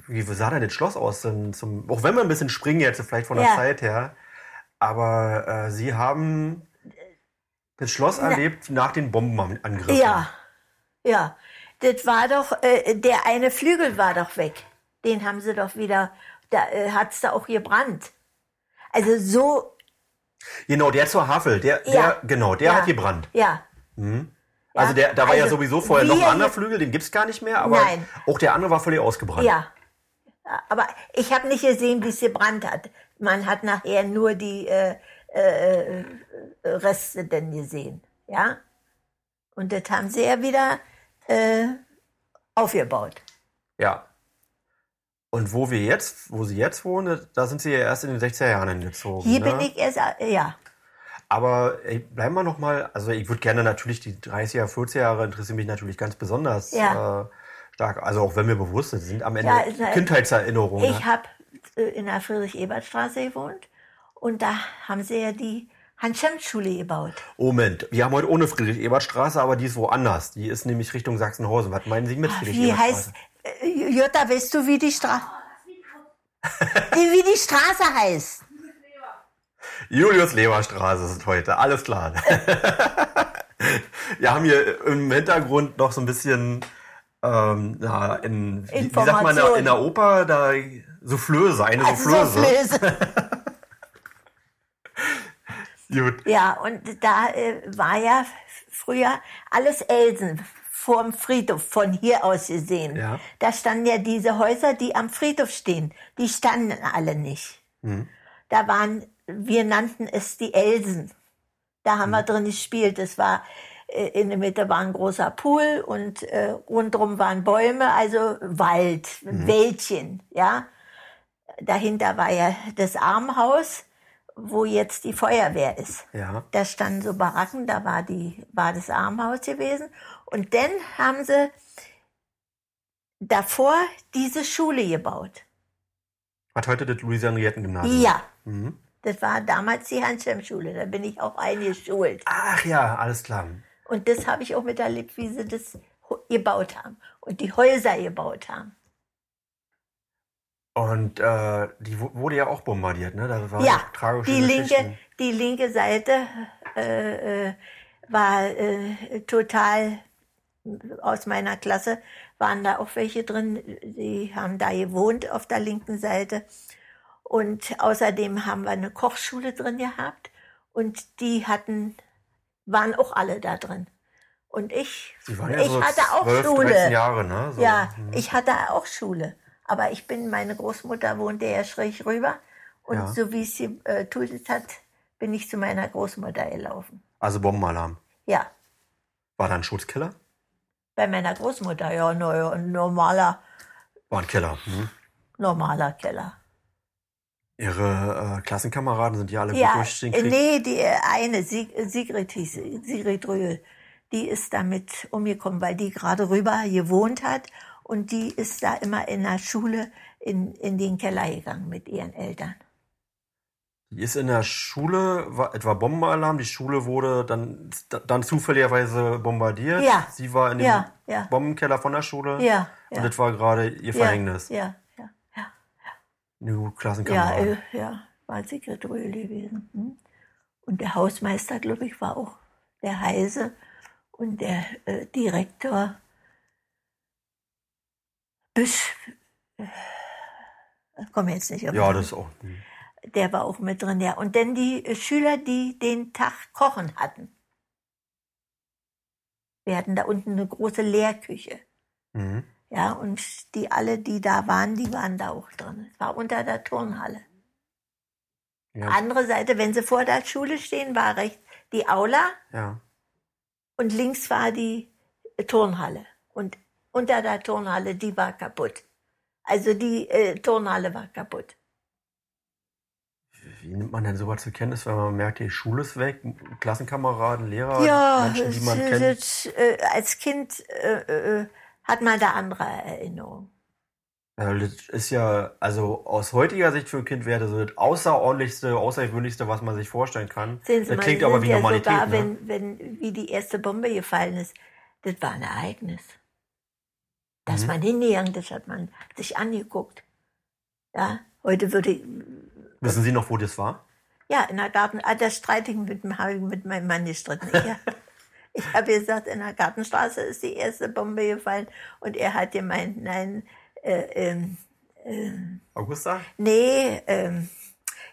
[0.07, 1.23] wie sah denn das Schloss aus?
[1.23, 3.57] Denn zum, auch wenn wir ein bisschen springen jetzt, vielleicht von der Ja.
[3.57, 4.15] Zeit her.
[4.79, 6.63] Aber äh, Sie haben
[7.79, 9.97] das Schloss erlebt nach den Bombenangriffen.
[9.97, 10.29] Ja,
[11.05, 11.37] ja.
[11.81, 14.65] Das war doch, äh, der eine Flügel war doch weg.
[15.05, 16.13] Den haben sie doch wieder,
[16.51, 18.11] da äh, hat's da auch gebrannt.
[18.93, 19.75] Also so,
[20.67, 21.93] Genau, der zur Havel, der, Ja.
[21.93, 22.75] der genau, der Ja.
[22.79, 23.29] hat gebrannt.
[23.33, 23.63] ja.
[24.75, 27.27] Also der, da war ja also sowieso vorher noch ein anderer Flügel, den gibt's gar
[27.27, 28.09] nicht mehr, aber Nein.
[28.27, 29.45] auch der andere war völlig ausgebrannt.
[29.45, 29.67] Ja.
[30.69, 32.89] Aber ich habe nicht gesehen, wie es gebrannt hat.
[33.19, 34.95] Man hat nachher nur die äh,
[35.41, 36.05] äh,
[36.65, 38.03] Reste denn gesehen.
[38.27, 38.59] Ja?
[39.55, 40.79] Und das haben sie ja wieder
[41.27, 41.67] äh,
[42.55, 43.23] aufgebaut.
[43.79, 44.05] Ja.
[45.31, 48.21] Und wo wir jetzt, wo sie jetzt wohnen, da sind sie ja erst in den
[48.21, 49.31] 60er Jahren hingezogen.
[49.31, 49.53] Hier ne?
[49.53, 50.57] bin ich erst, äh, ja.
[51.29, 55.25] Aber ey, bleiben wir noch mal, also ich würde gerne natürlich die 30er, 40er Jahre
[55.25, 57.23] interessieren mich natürlich ganz besonders Ja.
[57.23, 57.25] äh,
[57.75, 58.03] stark.
[58.03, 60.91] Also auch wenn wir bewusst sind, sind am Ende Ja, halt- Kindheitserinnerungen.
[60.91, 61.25] Ich habe
[61.77, 63.69] äh, in der Friedrich-Ebert-Straße gewohnt
[64.21, 64.55] und da
[64.87, 67.15] haben sie ja die Hans-Schemm-Schule gebaut.
[67.39, 70.31] Moment, wir haben heute ohne Friedrich-Ebert-Straße, aber die ist woanders.
[70.31, 71.73] Die ist nämlich Richtung Sachsenhausen.
[71.73, 72.83] Was meinen Sie mit Wie Friedrich-Ebert-Straße?
[72.83, 73.13] heißt,
[73.63, 75.23] äh, Jutta, weißt du, wie die Straße,
[76.95, 78.45] wie die Straße heißt?
[79.91, 82.13] Julius-Leber-Straße ist heute, alles klar.
[84.19, 86.65] Wir haben hier im Hintergrund noch so ein bisschen,
[87.23, 90.53] ähm, na, in, wie, wie sagt man in der Oper, da
[91.03, 92.79] Soufflöse, eine Also Soufflöse.
[92.79, 92.97] Soufflöse.
[95.91, 96.27] Gut.
[96.27, 98.27] Ja, und da äh, war ja
[98.71, 99.21] früher
[99.51, 102.97] alles Elsen vorm Friedhof, von hier aus gesehen.
[102.97, 103.19] Ja.
[103.39, 107.61] Da standen ja diese Häuser, die am Friedhof stehen, die standen alle nicht.
[108.49, 111.11] Da waren, wir nannten es die Elsen.
[111.83, 112.99] Da haben wir drin gespielt.
[112.99, 113.43] Es war
[113.89, 119.09] äh, in der Mitte war ein großer Pool und äh, rundherum waren Bäume, also Wald,
[119.23, 120.67] Wäldchen, ja.
[121.61, 123.85] Dahinter war ja das Armenhaus,
[124.41, 126.07] wo jetzt die Feuerwehr ist.
[126.13, 126.45] Ja.
[126.53, 129.89] Da standen so Baracken, da war, die, war das Armenhaus gewesen.
[130.27, 131.51] Und dann haben sie
[133.21, 133.75] davor
[134.15, 135.43] diese Schule gebaut.
[136.55, 138.01] Hat heute das Louisiana-Gymnasium.
[138.01, 138.79] Ja, Mhm.
[139.03, 140.73] das war damals die Hans-Schemm-Schule.
[140.75, 142.23] Da bin ich auch eingeschult.
[142.25, 143.47] Ach ja, alles klar.
[143.89, 145.79] Und das habe ich auch miterlebt, wie sie das
[146.29, 146.97] gebaut haben.
[147.21, 148.75] Und die Häuser gebaut haben.
[150.75, 153.27] Und äh, die wu- wurde ja auch bombardiert, ne?
[153.27, 156.13] Da war Ja, tragische die linke, die linke Seite
[156.77, 157.55] äh, äh,
[158.09, 159.99] war äh, total
[161.03, 161.99] aus meiner Klasse
[162.39, 166.45] waren da auch welche drin, die haben da gewohnt auf der linken Seite.
[167.25, 170.31] Und außerdem haben wir eine Kochschule drin gehabt
[170.73, 171.97] und die hatten,
[172.67, 173.87] waren auch alle da drin.
[174.49, 176.65] Und ich, waren ja ich so hatte auch 12, Schule.
[176.69, 177.53] 13 Jahre, ne?
[177.55, 177.63] So.
[177.63, 179.37] Ja, ich hatte auch Schule.
[179.69, 182.35] Aber ich bin, meine Großmutter wohnte ja schräg rüber.
[182.83, 183.07] Und Ja.
[183.07, 184.65] so wie es sie äh, tutet hat,
[185.19, 187.03] bin ich zu meiner Großmutter gelaufen.
[187.21, 187.99] Also Bombenalarm.
[188.27, 188.47] Ja,
[189.37, 190.11] War da ein Schutzkiller?
[190.97, 193.41] bei meiner Großmutter, ja, ja, ein normaler,
[194.09, 194.59] War ein Killer.
[194.67, 194.89] Mhm.
[195.39, 196.33] normaler Keller.
[197.57, 200.31] Ihre äh, Klassenkameraden sind ja alle gut Ja, durch den äh, Krieg.
[200.33, 202.53] nee, die äh, eine, Sig Sigrid hieß,
[202.85, 203.63] Sigrid Röhl,
[204.13, 207.49] die ist damit umgekommen, weil die gerade rüber gewohnt hat
[207.89, 212.13] und die ist da immer in der Schule in, in den Keller gegangen mit ihren
[212.13, 212.55] Eltern.
[213.91, 217.71] Die ist in der Schule, war etwa Bombenalarm, die Schule wurde dann,
[218.07, 219.83] dann zufälligerweise bombardiert.
[219.83, 220.07] Ja.
[220.11, 221.23] Sie war in dem Ja, ja.
[221.31, 222.45] Bombenkeller von der Schule.
[222.45, 223.03] Ja, Und ja.
[223.05, 224.51] das war gerade ihr Verhängnis.
[224.51, 225.47] Ja, ja, ja.
[226.43, 227.59] Eine gute Ja, Klassenkameradin.
[227.73, 229.71] äh, ja, war Sekretär gewesen.
[229.73, 229.97] Hm?
[230.67, 232.37] Und der Hausmeister, glaube ich, war auch
[232.83, 233.53] der Heise.
[234.11, 235.95] Und der äh, Direktor
[238.59, 238.97] Büsch,
[239.59, 239.67] äh,
[241.13, 242.29] komme jetzt nicht auf ja, das ist auch.
[243.05, 244.15] der war auch mit drin, ja.
[244.15, 247.33] Und dann die äh, Schüler, die den Tag kochen hatten.
[249.65, 251.61] Wir hatten da unten eine große Lehrküche.
[252.15, 252.43] Mhm.
[252.71, 255.89] Ja, und die alle, die da waren, die waren da auch drin.
[255.93, 257.21] Es war unter der Turnhalle.
[258.75, 258.89] Ja.
[258.89, 261.39] Andere Seite, wenn sie vor der Schule stehen, war rechts
[261.73, 262.81] die Aula ja.
[263.77, 264.93] und links war die
[265.47, 266.05] Turnhalle.
[266.29, 266.59] Und
[266.93, 268.85] unter der Turnhalle, die war kaputt.
[269.45, 271.57] Also die äh, Turnhalle war kaputt.
[273.63, 276.23] Wie nimmt man denn sowas zur Kenntnis, wenn man merkt, die Schule ist weg,
[276.61, 279.05] Klassenkameraden, Lehrer, Ja, Menschen, die man kennt?
[279.13, 281.49] es- äh, als Kind äh, äh,
[281.85, 283.51] hat man da andere Erinnerungen.
[284.37, 287.77] Also das ist ja, also aus heutiger Sicht für ein Kind wäre das so das
[287.77, 290.61] außerordentlichste, außergewöhnlichste, was man sich vorstellen kann.
[290.63, 291.67] Sehen Sie das mal, klingt aber wie ja Normalität.
[291.67, 292.13] sogar, ne?
[292.13, 294.55] wenn, wenn, wie die erste Bombe gefallen ist,
[295.03, 296.03] das war ein Ereignis.
[297.49, 297.67] Dass Mhm.
[297.67, 300.05] man hingegangen ist, hat man sich angeguckt.
[300.95, 302.05] Ja, heute würde ich,
[302.81, 303.85] Wissen Sie noch, wo das war?
[304.31, 307.49] ja, in der Garten, ah, das streite ich mit, habe ich mit meinem Mann gestritten.
[307.51, 307.63] Ich,
[308.53, 311.67] ich habe gesagt, in der Gartenstraße ist die erste Bombe gefallen
[312.01, 313.43] und er hat gemeint, nein,
[313.83, 314.59] äh, ähm,
[315.73, 316.21] Augusta?
[316.37, 317.49] Nee, ähm,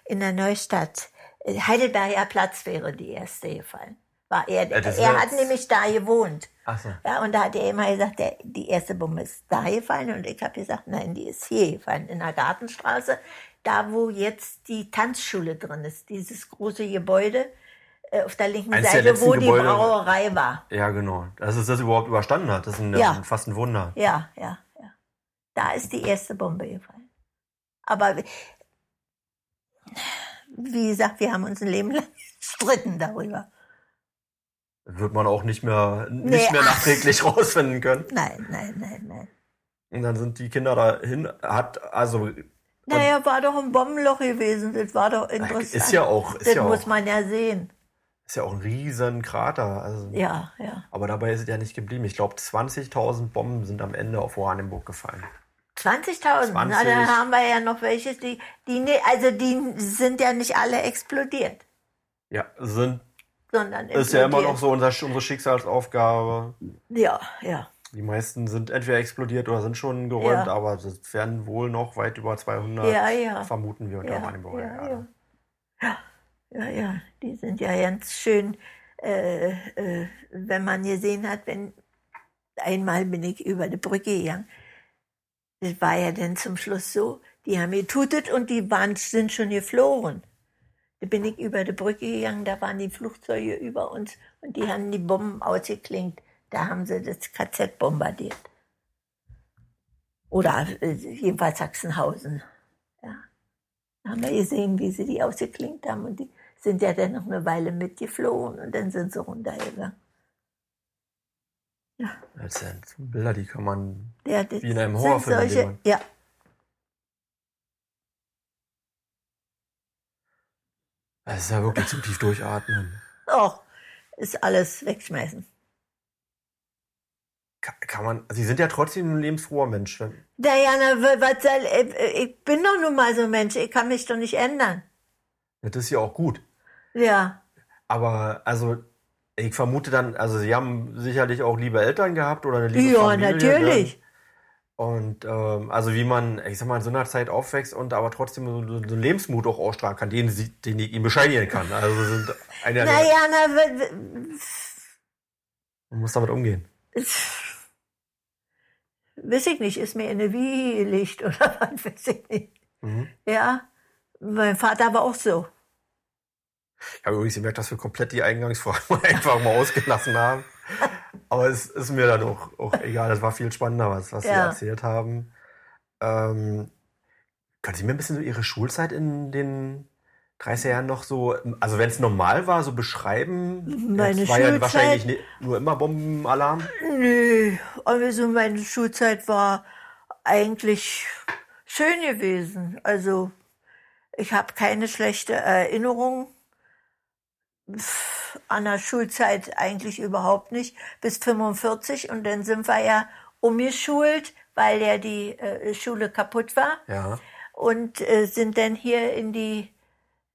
[0.06, 1.10] in der Neustadt.
[1.40, 3.98] Äh, Heidelberger Platz wäre die erste gefallen.
[4.30, 4.78] War er, Ja,
[5.12, 6.50] er hat nämlich da gewohnt.
[6.66, 6.90] Ach so.
[7.06, 10.12] Ja, und da hat er immer gesagt, der, die erste Bombe ist da gefallen.
[10.14, 13.20] Und ich habe gesagt, nein, die ist hier gefallen, in der Gartenstraße.
[13.62, 16.10] Da, wo jetzt die Tanzschule drin ist.
[16.10, 17.52] Dieses große Gebäude
[18.12, 20.66] äh, auf der linken Eines der Seite, letzten wo die Gebäude- Brauerei war.
[20.72, 21.28] Ja, genau.
[21.38, 23.22] Dass es das überhaupt überstanden hat, das ist ein, Ja.
[23.24, 23.92] fast ein Wunder.
[23.96, 24.92] Ja, ja, ja.
[25.54, 27.10] Da ist die erste Bombe gefallen.
[27.84, 28.24] Aber wie-
[30.58, 32.08] wie gesagt, wir haben uns ein Leben lang
[32.40, 33.52] gestritten darüber.
[34.86, 36.76] Wird man auch nicht mehr, nicht Nee, mehr ach.
[36.76, 38.06] nachträglich rausfinden können.
[38.12, 39.28] Nein, nein, nein, nein.
[39.90, 42.30] Und dann sind die Kinder dahin, hat, also,
[42.86, 44.74] Naja, war doch ein Bombenloch gewesen.
[44.74, 45.74] Das war doch interessant.
[45.74, 47.72] ist ja auch, ist das ja muss auch, man ja sehen.
[48.28, 49.82] ist ja auch ein riesen Krater.
[49.84, 50.84] Also, Ja, ja.
[50.92, 52.04] Aber dabei ist es ja nicht geblieben.
[52.06, 55.24] Ich glaube, 20.000 Bomben sind am Ende auf Oranienburg gefallen.
[55.78, 56.52] 20.000.
[56.54, 56.86] Na, 20.
[56.88, 61.66] dann haben wir ja noch welche, die, die, also die sind ja nicht alle explodiert,
[62.30, 63.02] Ja, sind,
[63.60, 66.54] sondern ist ja immer noch so unser, unsere Schicksalsaufgabe.
[66.90, 67.70] Ja, ja.
[67.94, 70.54] Die meisten sind entweder explodiert oder sind schon geräumt, Ja.
[70.54, 73.44] aber es werden wohl noch weit über 200, Ja, ja.
[73.46, 75.98] vermuten wir, unter Ja, Oranienburger ja, ja.
[76.52, 78.58] Ja, ja, die sind ja ganz schön,
[79.02, 81.74] äh, äh, wenn man gesehen hat, wenn
[82.58, 84.48] einmal bin ich über die Brücke gegangen.
[85.62, 89.50] Das war ja dann zum Schluss so, die haben getutet und die waren, sind schon
[89.50, 90.24] geflogen.
[91.06, 94.68] Da bin ich über die Brücke gegangen, da waren die Flugzeuge über uns und die
[94.68, 96.20] haben die Bomben ausgeklingt.
[96.50, 98.36] Da haben sie das KZ bombardiert.
[100.32, 102.42] Oder äh, jedenfalls Sachsenhausen.
[103.04, 103.18] Ja.
[104.04, 107.28] Da haben wir gesehen, wie sie die ausgeklinkt haben und die sind ja dann noch
[107.28, 109.96] eine Weile mitgeflogen und dann sind sie runtergegangen.
[112.36, 116.02] Das sind so Bilder, die kann man Ja, das Wie in einem Horrorfilm, Solche, ja,
[121.26, 123.02] Das ist ja wirklich zum tief durchatmen.
[123.28, 123.52] oh,
[124.18, 125.46] ist alles wegschmeißen.
[127.62, 129.98] Kann, kann man, Sie sind ja trotzdem ein lebensfroher Mensch.
[130.38, 134.06] Diana, was soll, äh, ich bin doch nun mal so ein Mensch, ich kann mich
[134.06, 134.84] doch nicht ändern.
[135.62, 136.42] Das ist ja auch gut.
[136.94, 137.42] Ja,
[137.88, 138.84] Aber, also,
[139.36, 143.02] ich vermute dann, also Sie haben sicherlich auch liebe Eltern gehabt oder eine liebe ja,
[143.10, 143.32] Familie.
[143.32, 144.02] natürlich.
[144.78, 148.12] Und, ähm, also wie man, ich sag mal, in so einer Zeit aufwächst und aber
[148.12, 151.72] trotzdem so, so einen Lebensmut auch ausstrahlen kann, den, sie, den ich ihm bescheinigen kann.
[151.72, 153.48] Also sind einer, Naja, na,
[155.90, 156.68] man muss damit umgehen.
[159.16, 162.54] weiß ich nicht, ist mir in eine Wiege gelegt oder was, weiß ich nicht.
[162.82, 163.08] Mhm.
[163.26, 163.62] Ja,
[164.20, 165.48] mein Vater war auch so.
[167.00, 170.44] Ich habe übrigens gemerkt, dass wir komplett die Eingangsfrage einfach mal ausgelassen haben.
[171.30, 173.10] Aber es ist mir dann auch, auch egal.
[173.10, 174.46] Das war viel spannender, was, was Sie Ja.
[174.48, 175.32] erzählt haben.
[176.02, 176.72] Ähm,
[177.62, 179.88] können Sie mir ein bisschen so Ihre Schulzeit in den
[180.40, 183.96] 30er Jahren noch so, also wenn es normal war, so beschreiben?
[183.96, 184.62] Meine Es war ja Schulzeit?
[184.62, 186.62] wahrscheinlich ni- nur immer Bombenalarm.
[186.82, 189.66] Nö, also meine Schulzeit war
[190.24, 191.08] eigentlich
[191.66, 192.80] schön gewesen.
[192.84, 193.32] Also
[194.18, 196.35] ich habe keine schlechte Erinnerung
[198.48, 200.76] an der Schulzeit eigentlich überhaupt nicht.
[201.02, 203.08] Bis 45 und dann sind wir ja
[203.40, 207.20] umgeschult, weil ja die äh, Schule kaputt war Ja.
[207.54, 209.72] und äh, sind dann hier in die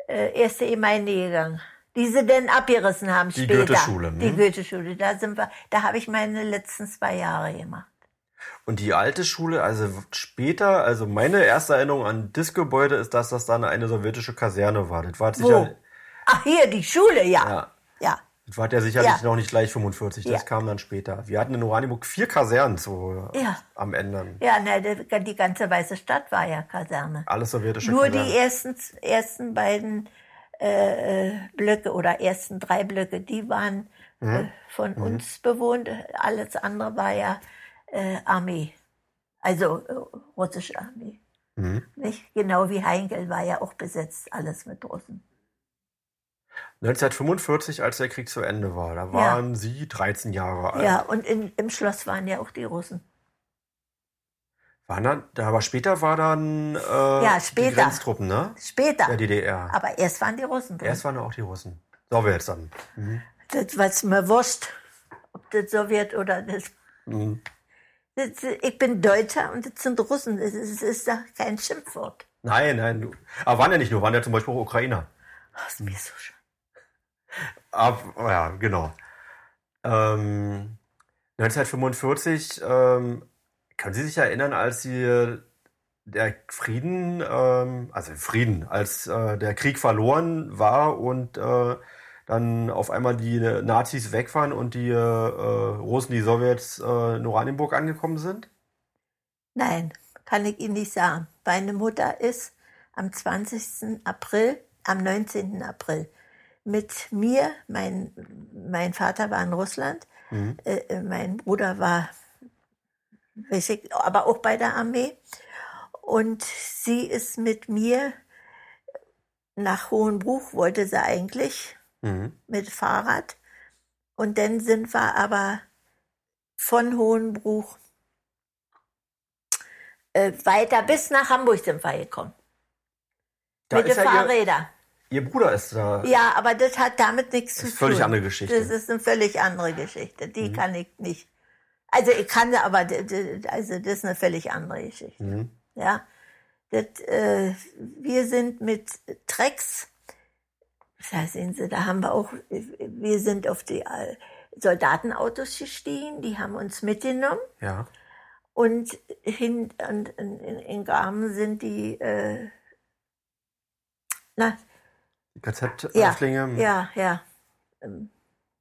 [0.08, 1.60] äh, erste Gemeinde gegangen.
[1.96, 3.66] Die sie dann abgerissen haben Die später.
[3.66, 4.36] Goetheschule, Die hm?
[4.36, 4.96] Goetheschule.
[4.96, 7.86] Da sind wir, da habe ich meine letzten zwei Jahre gemacht.
[8.64, 13.30] Und die alte Schule, also später, also meine erste Erinnerung an das Gebäude ist, dass
[13.30, 15.02] das dann eine sowjetische Kaserne war.
[15.02, 15.46] Das war Wo?
[15.46, 15.74] sicher,
[16.32, 17.70] Ach, hier, die Schule, ja.
[18.00, 18.18] ja.
[18.46, 19.22] Das war ja sicherlich Ja.
[19.22, 20.38] noch nicht gleich 45, das Ja.
[20.40, 21.26] kam dann später.
[21.28, 23.58] Wir hatten in Oranienburg vier Kasernen so Ja.
[23.76, 24.34] am Ende.
[24.40, 27.22] Ja, na, die, die ganze Weiße Stadt war ja Kaserne.
[27.26, 28.26] Alles sowjetische Nur Kasernen.
[28.28, 30.08] die ersten, ersten beiden
[30.60, 33.88] äh, äh, Blöcke oder ersten drei Blöcke, die waren
[34.20, 34.34] Mhm.
[34.36, 35.88] äh, von uns bewohnt.
[36.14, 37.40] Alles andere war ja
[37.86, 38.74] äh, Armee.
[39.40, 39.94] Also äh,
[40.36, 41.18] russische Armee.
[41.56, 41.82] Mhm.
[41.96, 42.24] Nicht?
[42.34, 45.22] Genau wie Heinkel war ja auch besetzt, alles mit Russen.
[46.82, 50.82] 1945, als der Krieg zu Ende war, da waren Sie 13 Jahre alt.
[50.84, 53.04] Ja, und in, im Schloss waren ja auch die Russen.
[54.86, 57.82] Waren dann, da, aber später war dann äh, Ja, die später.
[57.82, 58.54] Grenztruppen, ne?
[58.58, 59.06] Später.
[59.06, 59.68] Der DDR.
[59.72, 60.88] Aber erst waren die Russen drin.
[60.88, 61.80] Erst waren auch die Russen.
[62.10, 62.70] Sowjets dann.
[62.96, 63.22] Mhm.
[63.52, 64.68] Das was mir wurscht,
[65.32, 66.64] ob das Sowjet oder das,
[67.04, 67.42] Mhm.
[68.14, 68.30] das.
[68.62, 70.38] Ich bin Deutscher und das sind Russen.
[70.38, 72.26] Das ist, das ist doch kein Schimpfwort.
[72.42, 73.16] Nein, nein.
[73.44, 75.06] Aber waren ja nicht nur, waren ja zum Beispiel auch Ukrainer.
[75.52, 76.34] Das ist mir so schön.
[77.72, 78.92] Ab, ja, genau.
[79.84, 80.78] Ähm,
[81.38, 83.28] 1945, ähm,
[83.76, 85.40] können Sie sich erinnern, als Sie
[86.04, 91.76] der Frieden, ähm, also Frieden, als äh, der Krieg verloren war und äh,
[92.26, 97.26] dann auf einmal die Nazis weg waren und die äh, Russen, die Sowjets äh, in
[97.26, 98.48] Oranienburg angekommen sind?
[99.54, 99.92] Nein,
[100.24, 101.26] kann ich Ihnen nicht sagen.
[101.44, 102.54] Meine Mutter ist
[102.92, 104.00] am 20.
[104.04, 105.62] April, am 19.
[105.62, 106.08] April
[106.64, 108.14] mit mir, mein,
[108.52, 110.06] mein Vater war in Russland,
[110.64, 112.10] äh, äh, mein Bruder war,
[113.50, 115.16] ich, aber auch bei der Armee.
[116.02, 118.12] Und sie ist mit mir
[119.56, 122.32] nach Hohenbruch, wollte sie eigentlich, Mhm.
[122.46, 123.36] mit Fahrrad.
[124.16, 125.60] Und dann sind wir aber
[126.56, 127.78] von Hohenbruch
[130.12, 132.32] äh, weiter bis nach Hamburg sind wir gekommen.
[133.68, 134.04] Da mit den ist ja
[135.10, 136.02] ihr, Bruder ist da.
[136.04, 137.88] Ja, aber das hat damit nichts zu ist tun.
[137.88, 138.54] völlig andere Geschichte.
[138.54, 138.68] Mhm.
[138.68, 140.28] Das ist eine völlig andere Geschichte.
[140.28, 141.28] Die kann ich nicht.
[141.88, 142.86] Also ich kann aber
[143.48, 145.22] also das ist eine völlig andere Geschichte.
[145.22, 145.50] Mhm.
[145.74, 146.06] Ja,
[146.70, 147.54] das, äh,
[148.00, 148.90] wir sind mit
[149.26, 149.88] Trecks.
[151.10, 152.32] Da sehen Sie, da haben wir auch.
[152.48, 154.16] Wir sind auf die äh,
[154.56, 156.22] Soldatenautos gestiegen.
[156.22, 157.40] Die haben uns mitgenommen.
[157.60, 157.88] Ja.
[158.52, 162.50] Und hin und in, in, Gramen sind die, äh,
[164.36, 164.69] na, Die
[165.42, 166.60] KZ-Häftlinge.
[166.60, 167.22] ja, ja,
[167.82, 168.10] ähm,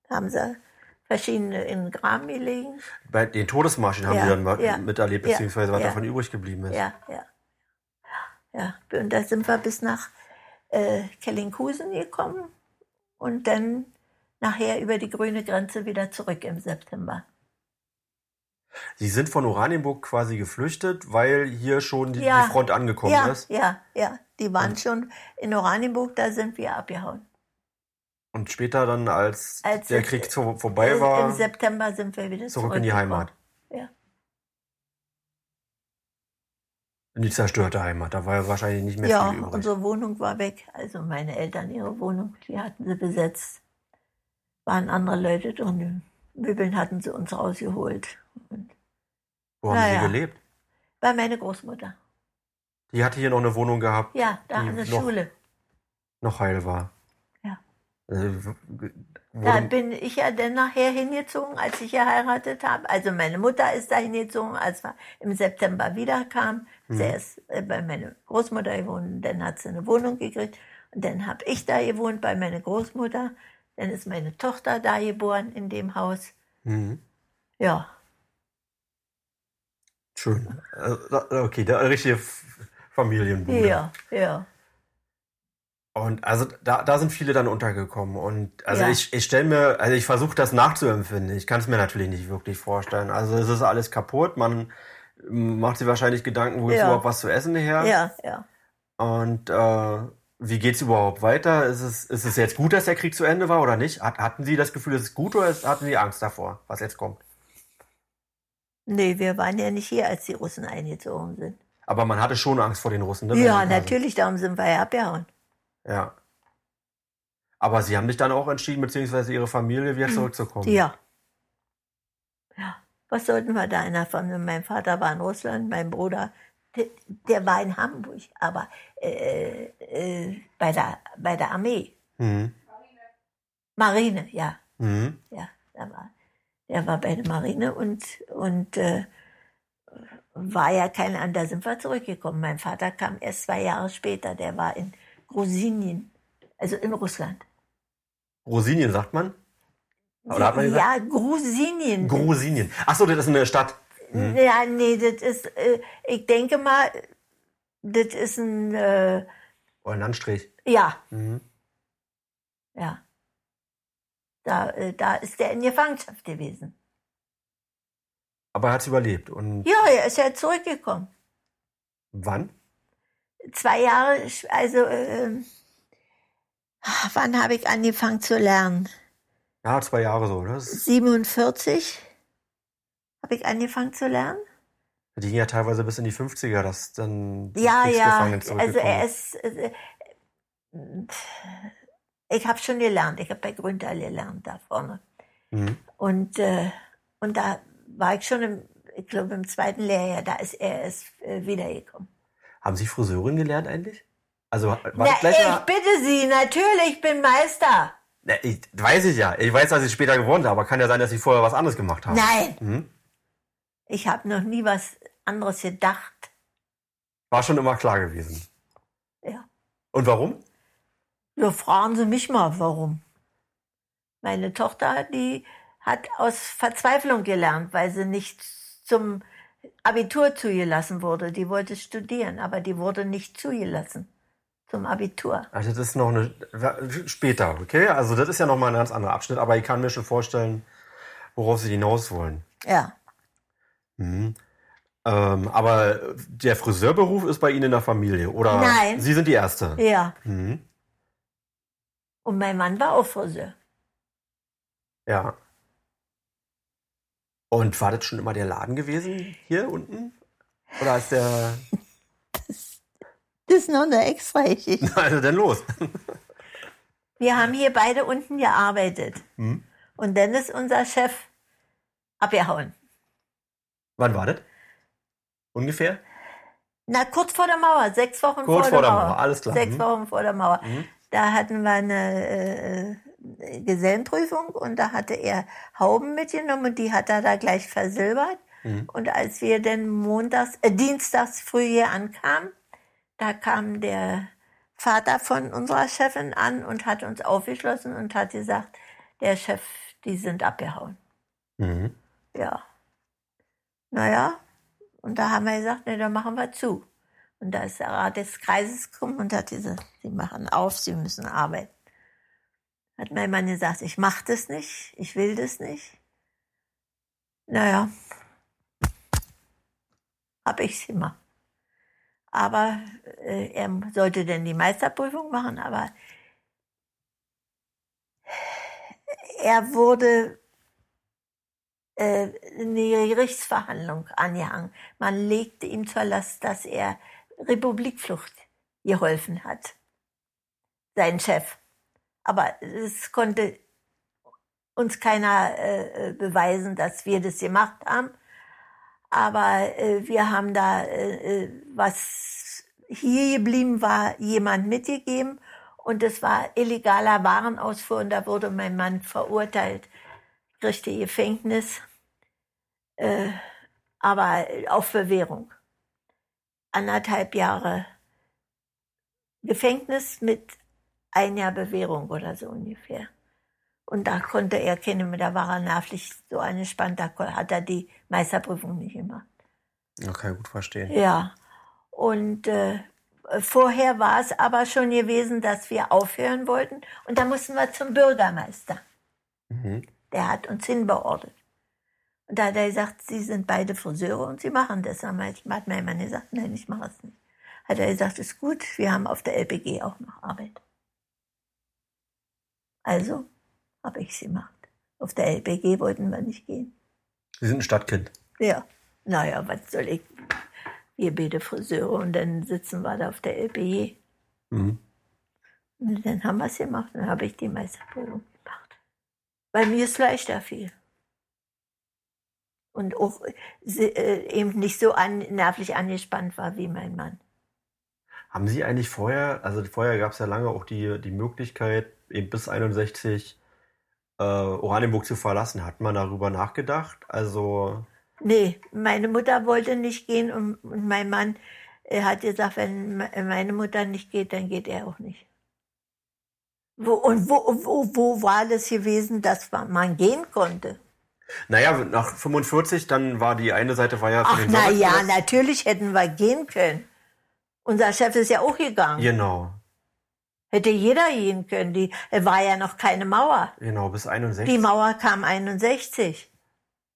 [0.09, 0.55] haben sie
[1.03, 2.79] verschiedene in Gramen gelegen.
[3.11, 5.87] Bei den Todesmarschen haben Ja, Sie dann ja, miterlebt, ja, beziehungsweise was ja.
[5.87, 6.75] davon übrig geblieben ist.
[6.75, 7.25] Ja, ja.
[8.53, 10.09] Ja, und da sind wir bis nach
[10.69, 12.49] äh, Kellinghusen gekommen
[13.17, 13.85] und dann
[14.39, 17.25] nachher über die grüne Grenze wieder zurück im September.
[18.95, 22.45] Sie sind von Oranienburg quasi geflüchtet, weil hier schon die, Ja.
[22.45, 23.49] die Front angekommen ja, ist.
[23.49, 24.17] ja, ja.
[24.39, 27.25] Die waren schon in Oranienburg, da sind wir abgehauen.
[28.31, 32.29] Und später dann, als, Als der es- Krieg zu, vorbei Im war, September sind wir
[32.29, 32.93] wieder zurück in die.
[32.93, 33.33] Heimat.
[33.71, 33.89] Ja.
[37.15, 38.13] In die zerstörte Heimat.
[38.13, 39.53] Da war ja wahrscheinlich nicht mehr Ja, viel übrig.
[39.53, 40.67] unsere Wohnung war weg.
[40.73, 43.61] Also meine Eltern ihre Wohnung, die hatten sie besetzt.
[44.65, 46.03] Waren andere Leute drin.
[46.41, 48.17] Möbeln hatten sie uns rausgeholt.
[48.49, 48.71] Und
[49.61, 50.01] Wo haben naja.
[50.01, 50.37] Sie gelebt?
[50.99, 51.93] bei meiner Großmutter.
[52.91, 55.31] Die hatte hier noch eine Wohnung gehabt, Ja, da an der noch- Schule.
[56.21, 56.91] noch heil war.
[57.43, 57.57] Ja.
[58.07, 58.89] W-
[59.31, 62.89] Da bin ich ja dann nachher hingezogen, als ich geheiratet habe.
[62.89, 66.67] Also meine Mutter ist da hingezogen, als wir im September wiederkamen.
[66.87, 66.97] Mhm.
[66.97, 70.57] Zuerst äh, bei meiner Großmutter gewohnt, dann hat sie eine Wohnung gekriegt.
[70.91, 73.31] Und dann habe ich da gewohnt bei meiner Großmutter.
[73.79, 76.33] Dann ist meine Tochter da geboren in dem Haus.
[76.65, 76.99] mhm.
[77.59, 77.87] Ja,
[80.17, 80.61] Schön.
[80.75, 82.19] Äh, Okay, der richtige
[82.91, 83.57] Familienbude.
[83.67, 84.45] ja, ja.
[85.93, 88.17] Und also da, da sind viele dann untergekommen.
[88.17, 88.89] Und also Ja.
[88.91, 91.35] ich, ich stelle mir, also ich versuche das nachzuempfinden.
[91.37, 93.11] Ich kann es mir natürlich nicht wirklich vorstellen.
[93.11, 94.35] Also es ist alles kaputt.
[94.35, 94.71] Man
[95.29, 96.85] macht sich wahrscheinlich Gedanken, wo ist Ja.
[96.85, 97.85] überhaupt was zu essen her?
[97.85, 98.45] Ja, ja.
[98.97, 99.99] Und äh,
[100.39, 101.65] wie geht's überhaupt weiter?
[101.65, 104.01] Ist es, ist es jetzt gut, dass der Krieg zu Ende war oder nicht?
[104.01, 106.97] Hat, hatten Sie das Gefühl, es ist gut oder hatten Sie Angst davor, was jetzt
[106.97, 107.19] kommt?
[108.85, 111.59] Nee, wir waren ja nicht hier, als die Russen eingezogen sind.
[111.85, 113.35] Aber man hatte schon Angst vor den Russen, ne?
[113.35, 115.25] Ja, natürlich, darum sind wir ja abgehauen.
[115.85, 116.15] Ja.
[117.59, 120.65] Aber Sie haben sich dann auch entschieden, beziehungsweise Ihre Familie wieder zurückzukommen.
[120.65, 120.73] Hm.
[120.73, 120.95] Ja.
[122.57, 122.77] Ja.
[123.09, 124.39] Was sollten wir da in der Familie?
[124.39, 126.31] Mein Vater war in Russland, mein Bruder,
[126.75, 126.85] der,
[127.27, 128.67] der war in Hamburg, aber
[129.01, 131.93] äh, äh, bei, der, bei der Armee.
[132.17, 132.53] Mhm.
[133.75, 134.57] Marine, ja.
[134.77, 135.17] Mhm.
[135.31, 136.09] Ja, da war,
[136.67, 139.05] der war bei der Marine und, und äh,
[140.33, 141.47] war ja kein anderer.
[141.47, 142.39] Sind wir zurückgekommen.
[142.39, 144.35] Mein Vater kam erst zwei Jahre später.
[144.35, 144.93] Der war in
[145.27, 146.11] Grusinien,
[146.57, 147.43] also in Russland.
[148.45, 149.33] Rosinien sagt man?
[150.23, 150.83] Oder hat man gesagt?
[150.83, 152.07] ja, Grusinien.
[152.07, 152.71] Grusinien.
[152.85, 153.75] Achso, das ist eine Stadt.
[154.11, 154.35] Mhm.
[154.37, 156.91] Ja, nee, das ist, äh, ich denke mal,
[157.81, 159.25] das ist ein, äh,
[159.83, 160.49] Oder ein Landstrich.
[160.65, 161.41] ja, Mhm.
[162.75, 163.03] ja.
[164.43, 166.75] Da, äh, da ist der in Gefangenschaft gewesen.
[168.53, 169.29] Aber er hat es überlebt.
[169.29, 171.07] Und Ja, er ist ja zurückgekommen.
[172.11, 172.49] wann?
[173.53, 175.41] zwei Jahre, also äh,
[177.13, 178.89] wann habe ich angefangen zu lernen?
[179.63, 180.43] Ja, zwei Jahre so?
[180.45, 181.99] Das 47
[183.23, 184.39] habe ich angefangen zu lernen.
[185.17, 188.19] die ging ja teilweise bis in die 50er, dass dann die Ja, ja.
[188.57, 189.35] Also er ist.
[189.43, 189.71] Äh,
[192.31, 193.19] ich habe schon gelernt.
[193.19, 194.99] Ich habe bei Grüntal gelernt da vorne.
[195.51, 195.77] Mhm.
[195.97, 196.69] Und, äh,
[197.19, 197.59] und da
[197.97, 198.61] war ich schon im,
[198.95, 202.07] ich glaube, im zweiten Lehrjahr, da ist er erst äh, wiedergekommen.
[202.61, 204.05] Haben Sie Friseurin gelernt eigentlich?
[204.51, 207.93] Also war Na, das gleich ich bitte Sie, natürlich, ich bin Meister.
[208.23, 209.35] Na, ich, weiß ich ja.
[209.39, 211.53] Ich weiß, dass Sie später geworden sind, aber kann ja sein, dass Sie vorher was
[211.53, 212.15] anderes gemacht haben.
[212.15, 212.89] Nein, Mhm.
[213.89, 216.31] Ich habe noch nie was anderes gedacht.
[217.29, 218.41] War schon immer klar gewesen.
[219.21, 219.43] Ja.
[219.91, 220.41] Und warum?
[221.35, 223.01] Ja, fragen Sie mich mal, warum.
[224.21, 225.45] Meine Tochter, die
[225.79, 228.43] hat aus Verzweiflung gelernt, weil sie nicht
[228.85, 229.21] zum
[229.83, 231.31] Abitur zugelassen wurde.
[231.31, 234.07] Die wollte studieren, aber die wurde nicht zugelassen
[234.69, 235.47] zum Abitur.
[235.51, 236.33] Also das ist noch eine
[237.07, 237.87] später, okay?
[237.87, 240.03] Also das ist ja noch mal ein ganz anderer Abschnitt, aber ich kann mir schon
[240.03, 240.63] vorstellen,
[241.35, 242.43] worauf Sie hinaus wollen.
[242.65, 242.93] Ja,
[243.99, 244.33] Mhm.
[245.05, 248.59] Ähm, aber der Friseurberuf ist bei Ihnen in der Familie, oder?
[248.59, 248.99] Nein.
[248.99, 249.75] Sie sind die Erste.
[249.79, 250.13] ja.
[250.23, 250.61] Mhm.
[252.23, 253.55] Und mein Mann war auch Friseur.
[255.07, 255.33] Ja.
[257.49, 260.13] Und war das schon immer der Laden gewesen hier unten?
[260.81, 261.57] Oder ist der.
[263.47, 264.91] Das ist noch eine extra Geschichte.
[264.95, 265.63] Also denn los?
[267.17, 269.15] Wir haben hier beide unten gearbeitet.
[269.37, 269.63] Mhm.
[269.95, 271.11] Und dann ist unser Chef
[272.19, 272.75] abgehauen.
[273.99, 274.41] Wann war das?
[275.53, 275.99] Ungefähr?
[276.87, 279.17] Na, kurz vor der Mauer, sechs Wochen Kurz vor, der Mauer.
[279.19, 279.53] alles klar.
[279.53, 279.79] Sechs Mhm.
[279.79, 280.61] Wochen vor der Mauer.
[280.63, 280.85] Mhm.
[281.11, 282.97] Da hatten wir eine
[283.41, 285.45] äh, Gesellenprüfung und da hatte er
[285.77, 288.37] Hauben mitgenommen und die hat er da gleich versilbert.
[288.63, 288.87] Mhm.
[288.93, 292.51] Und als wir dann montags, äh, dienstags früh hier ankamen,
[293.17, 294.29] da kam der
[294.75, 298.77] Vater von unserer Chefin an und hat uns aufgeschlossen und hat gesagt,
[299.19, 299.61] der Chef,
[300.05, 300.97] die sind abgehauen.
[301.57, 301.93] Mhm.
[302.35, 302.63] Ja.
[303.91, 304.39] Naja,
[305.01, 306.85] und da haben wir gesagt, ne, dann machen wir zu.
[307.39, 310.93] Und da ist der Rat des Kreises gekommen und hat gesagt, Sie machen auf, Sie
[310.93, 311.73] müssen arbeiten.
[312.97, 315.97] Hat mein Mann gesagt, ich mache das nicht, ich will das nicht.
[317.47, 317.89] Naja,
[320.45, 321.17] habe ich's gemacht.
[322.31, 322.79] Aber
[323.23, 325.89] äh, er sollte denn die Meisterprüfung machen, aber
[329.43, 330.38] er wurde
[331.99, 334.73] äh, eine Gerichtsverhandlung angehangen.
[334.99, 336.97] Man legte ihm zur Last, dass er
[337.37, 338.33] Republikflucht
[338.85, 339.75] geholfen hat.
[340.95, 341.57] Sein Chef.
[342.23, 343.59] Aber es konnte
[344.75, 348.11] uns keiner äh, beweisen, dass wir das gemacht haben.
[349.09, 355.39] Aber äh, wir haben da, äh, äh, was hier geblieben war, jemand mitgegeben.
[355.77, 359.89] Und es war illegaler Warenausfuhr und da wurde mein Mann verurteilt,
[360.59, 361.81] kriegte Gefängnis,
[362.99, 363.29] äh,
[363.99, 365.51] aber auf Bewährung.
[366.71, 367.85] Anderthalb Jahre
[369.41, 370.51] Gefängnis mit
[371.11, 373.07] ein Jahr Bewährung oder so ungefähr.
[373.85, 377.89] Und da konnte er keine, da war er nervlich so angespannt, da hat er die
[378.09, 379.25] Meisterprüfung nicht gemacht.
[380.07, 380.91] Okay, gut verstehen.
[380.91, 381.33] Ja,
[381.89, 382.79] und äh,
[383.39, 386.81] vorher war es aber schon gewesen, dass wir aufhören wollten.
[387.05, 388.79] Und da mussten wir zum Bürgermeister.
[389.49, 389.87] Mhm.
[390.11, 391.33] Der hat uns hinbeordert.
[392.29, 394.99] Und da hat er gesagt, Sie sind beide Friseure und Sie machen das.
[394.99, 397.17] Dann hat mein Mann gesagt, nein, ich mache es nicht.
[397.65, 400.61] Hat er gesagt, ist gut, wir haben auf der LPG auch noch Arbeit.
[402.83, 403.25] Also
[403.83, 404.53] habe ich es gemacht.
[404.99, 406.79] Auf der LPG wollten wir nicht gehen.
[407.39, 408.11] Sie sind ein Stadtkind.
[408.39, 408.67] Ja,
[409.05, 410.01] naja, was soll ich?
[410.97, 413.97] Wir beide Friseure und dann sitzen wir da auf der LPG.
[414.51, 414.77] Mhm.
[415.79, 416.91] Und dann haben wir es gemacht.
[416.93, 418.77] Dann habe ich die Meisterprüfung gemacht.
[419.51, 420.71] Weil mir ist leichter viel.
[422.73, 423.21] Und auch
[423.65, 427.19] äh, eben nicht so an, nervlich angespannt war wie mein Mann.
[428.29, 432.29] Haben Sie eigentlich vorher, also vorher gab es ja lange auch die, die Möglichkeit, eben
[432.29, 433.39] bis 61
[434.19, 435.65] äh, Oranienburg zu verlassen.
[435.65, 436.99] Hat man darüber nachgedacht?
[437.09, 437.85] Also,
[438.21, 441.35] Nee, meine Mutter wollte nicht gehen und, und mein Mann
[441.83, 445.25] äh, hat gesagt, wenn me- meine Mutter nicht geht, dann geht er auch nicht.
[446.77, 450.79] Wo, und wo, wo, wo war das gewesen, dass man gehen konnte?
[451.47, 455.93] Naja, nach 45, dann war die eine Seite war ja Ach, na ja, natürlich hätten
[455.93, 456.87] wir gehen können.
[457.63, 459.01] Unser Chef ist ja auch gegangen.
[459.01, 459.53] Genau,
[460.51, 461.73] Hätte jeder gehen können.
[461.73, 463.53] Die äh, war ja noch keine Mauer.
[463.59, 464.51] genau, bis 61.
[464.51, 466.31] Die Mauer kam 61.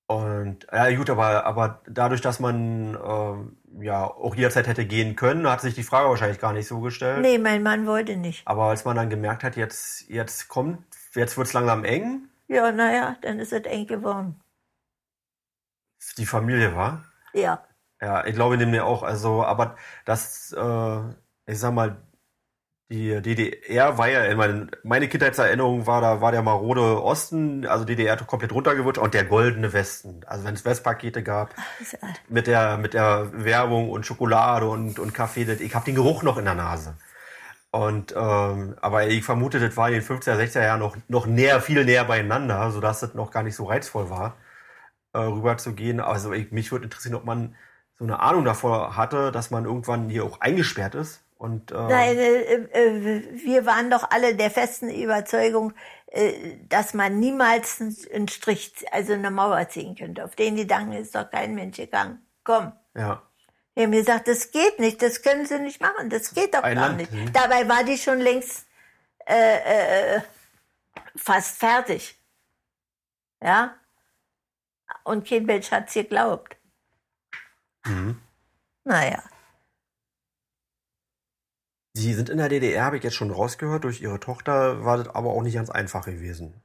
[0.07, 5.47] Und ja gut, aber, aber dadurch, dass man ähm, ja auch jederzeit hätte gehen können,
[5.47, 7.21] hat sich die Frage wahrscheinlich gar nicht so gestellt.
[7.21, 8.41] Nee, mein Mann wollte nicht.
[8.45, 10.79] Aber als man dann gemerkt hat, jetzt, jetzt kommt,
[11.13, 14.41] jetzt wird's langsam eng, Ja, naja, dann ist es eng geworden.
[16.17, 17.05] die Familie war.
[17.33, 17.63] Ja.
[18.01, 20.99] Ja, ich glaube nämlich auch, also, aber das, äh,
[21.45, 22.01] ich sag mal,
[22.89, 28.17] die DDR war ja, meine, meine Kindheitserinnerung war, da war der marode Osten, also DDR
[28.17, 30.21] komplett runtergewutscht und der goldene Westen.
[30.27, 31.55] Also wenn es Westpakete gab,
[32.29, 36.37] mit der, mit der Werbung und Schokolade und, und Kaffee, ich habe den Geruch noch
[36.37, 36.95] in der Nase.
[37.73, 41.59] Und, ähm, aber ich vermute, das war in den 50er, 60er Jahren noch, noch näher,
[41.59, 44.37] viel näher beieinander, sodass das noch gar nicht so reizvoll war,
[45.13, 45.99] äh, rüber zu gehen.
[45.99, 47.55] Also ich, mich würde interessieren, ob man
[47.97, 51.23] so eine Ahnung davor hatte, dass man irgendwann hier auch eingesperrt ist.
[51.35, 55.73] Und, äh, Nein, äh, äh, wir waren doch alle der festen Überzeugung,
[56.11, 60.23] äh, dass man niemals einen Strich, also eine Mauer ziehen könnte.
[60.23, 62.23] Auf den Gedanken ist doch kein Mensch gegangen.
[62.43, 62.71] Komm.
[62.95, 63.23] ja.
[63.75, 66.61] Er hat mir gesagt, das geht nicht, das können Sie nicht machen, das geht doch
[66.63, 67.11] Ein gar Land, nicht.
[67.11, 67.33] hm.
[67.33, 68.67] Dabei war die schon längst
[69.25, 70.21] äh, äh,
[71.15, 72.19] fast fertig.
[73.41, 73.75] Ja?
[75.03, 76.55] Und kein Mensch hat's geglaubt.
[77.85, 78.21] Mhm.
[78.83, 79.23] Naja.
[81.93, 85.09] Sie sind in der DDR, habe ich jetzt schon rausgehört, durch Ihre Tochter war das
[85.09, 86.61] aber auch nicht ganz einfach gewesen.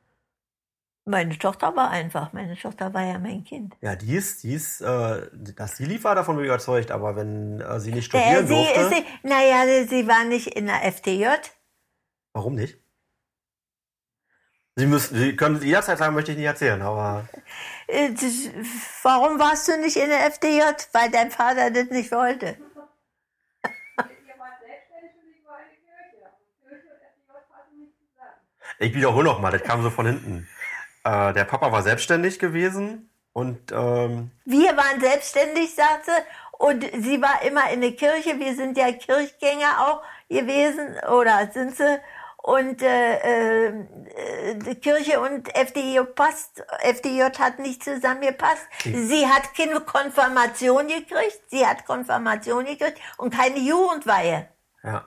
[1.08, 2.34] Meine Tochter war einfach.
[2.34, 3.74] Meine Tochter war ja mein Kind.
[3.80, 7.80] Ja, die ist, die ist, äh, dass sie lief, war davon überzeugt, aber wenn äh,
[7.80, 11.26] sie nicht Äh, studieren sie, durfte, sie, naja, sie war nicht in der FDJ.
[12.34, 12.78] warum nicht?
[14.76, 17.26] Sie müssen, Sie können jederzeit sagen, möchte ich nicht erzählen, aber
[17.88, 18.10] Äh,
[19.02, 20.60] Warum warst du nicht in der FDJ?
[20.92, 22.56] Weil dein Vater das nicht wollte.
[28.78, 30.46] ich wiederhole noch mal, das kam so von hinten.
[31.08, 36.12] Äh, der Papa war selbstständig gewesen und ähm, Wir waren selbstständig, sagt sie.
[36.58, 38.38] Und sie war immer in der Kirche.
[38.38, 40.96] Wir sind ja Kirchgänger auch gewesen.
[41.08, 41.98] Oder sind sie.
[42.38, 43.84] Und äh, äh,
[44.56, 46.64] die Kirche und FDJ passt.
[46.80, 48.66] FDJ hat nicht zusammengepasst.
[48.82, 51.40] Sie hat keine Konfirmation gekriegt.
[51.48, 54.48] Sie hat Konfirmation gekriegt und keine Jugendweihe.
[54.82, 55.06] ja.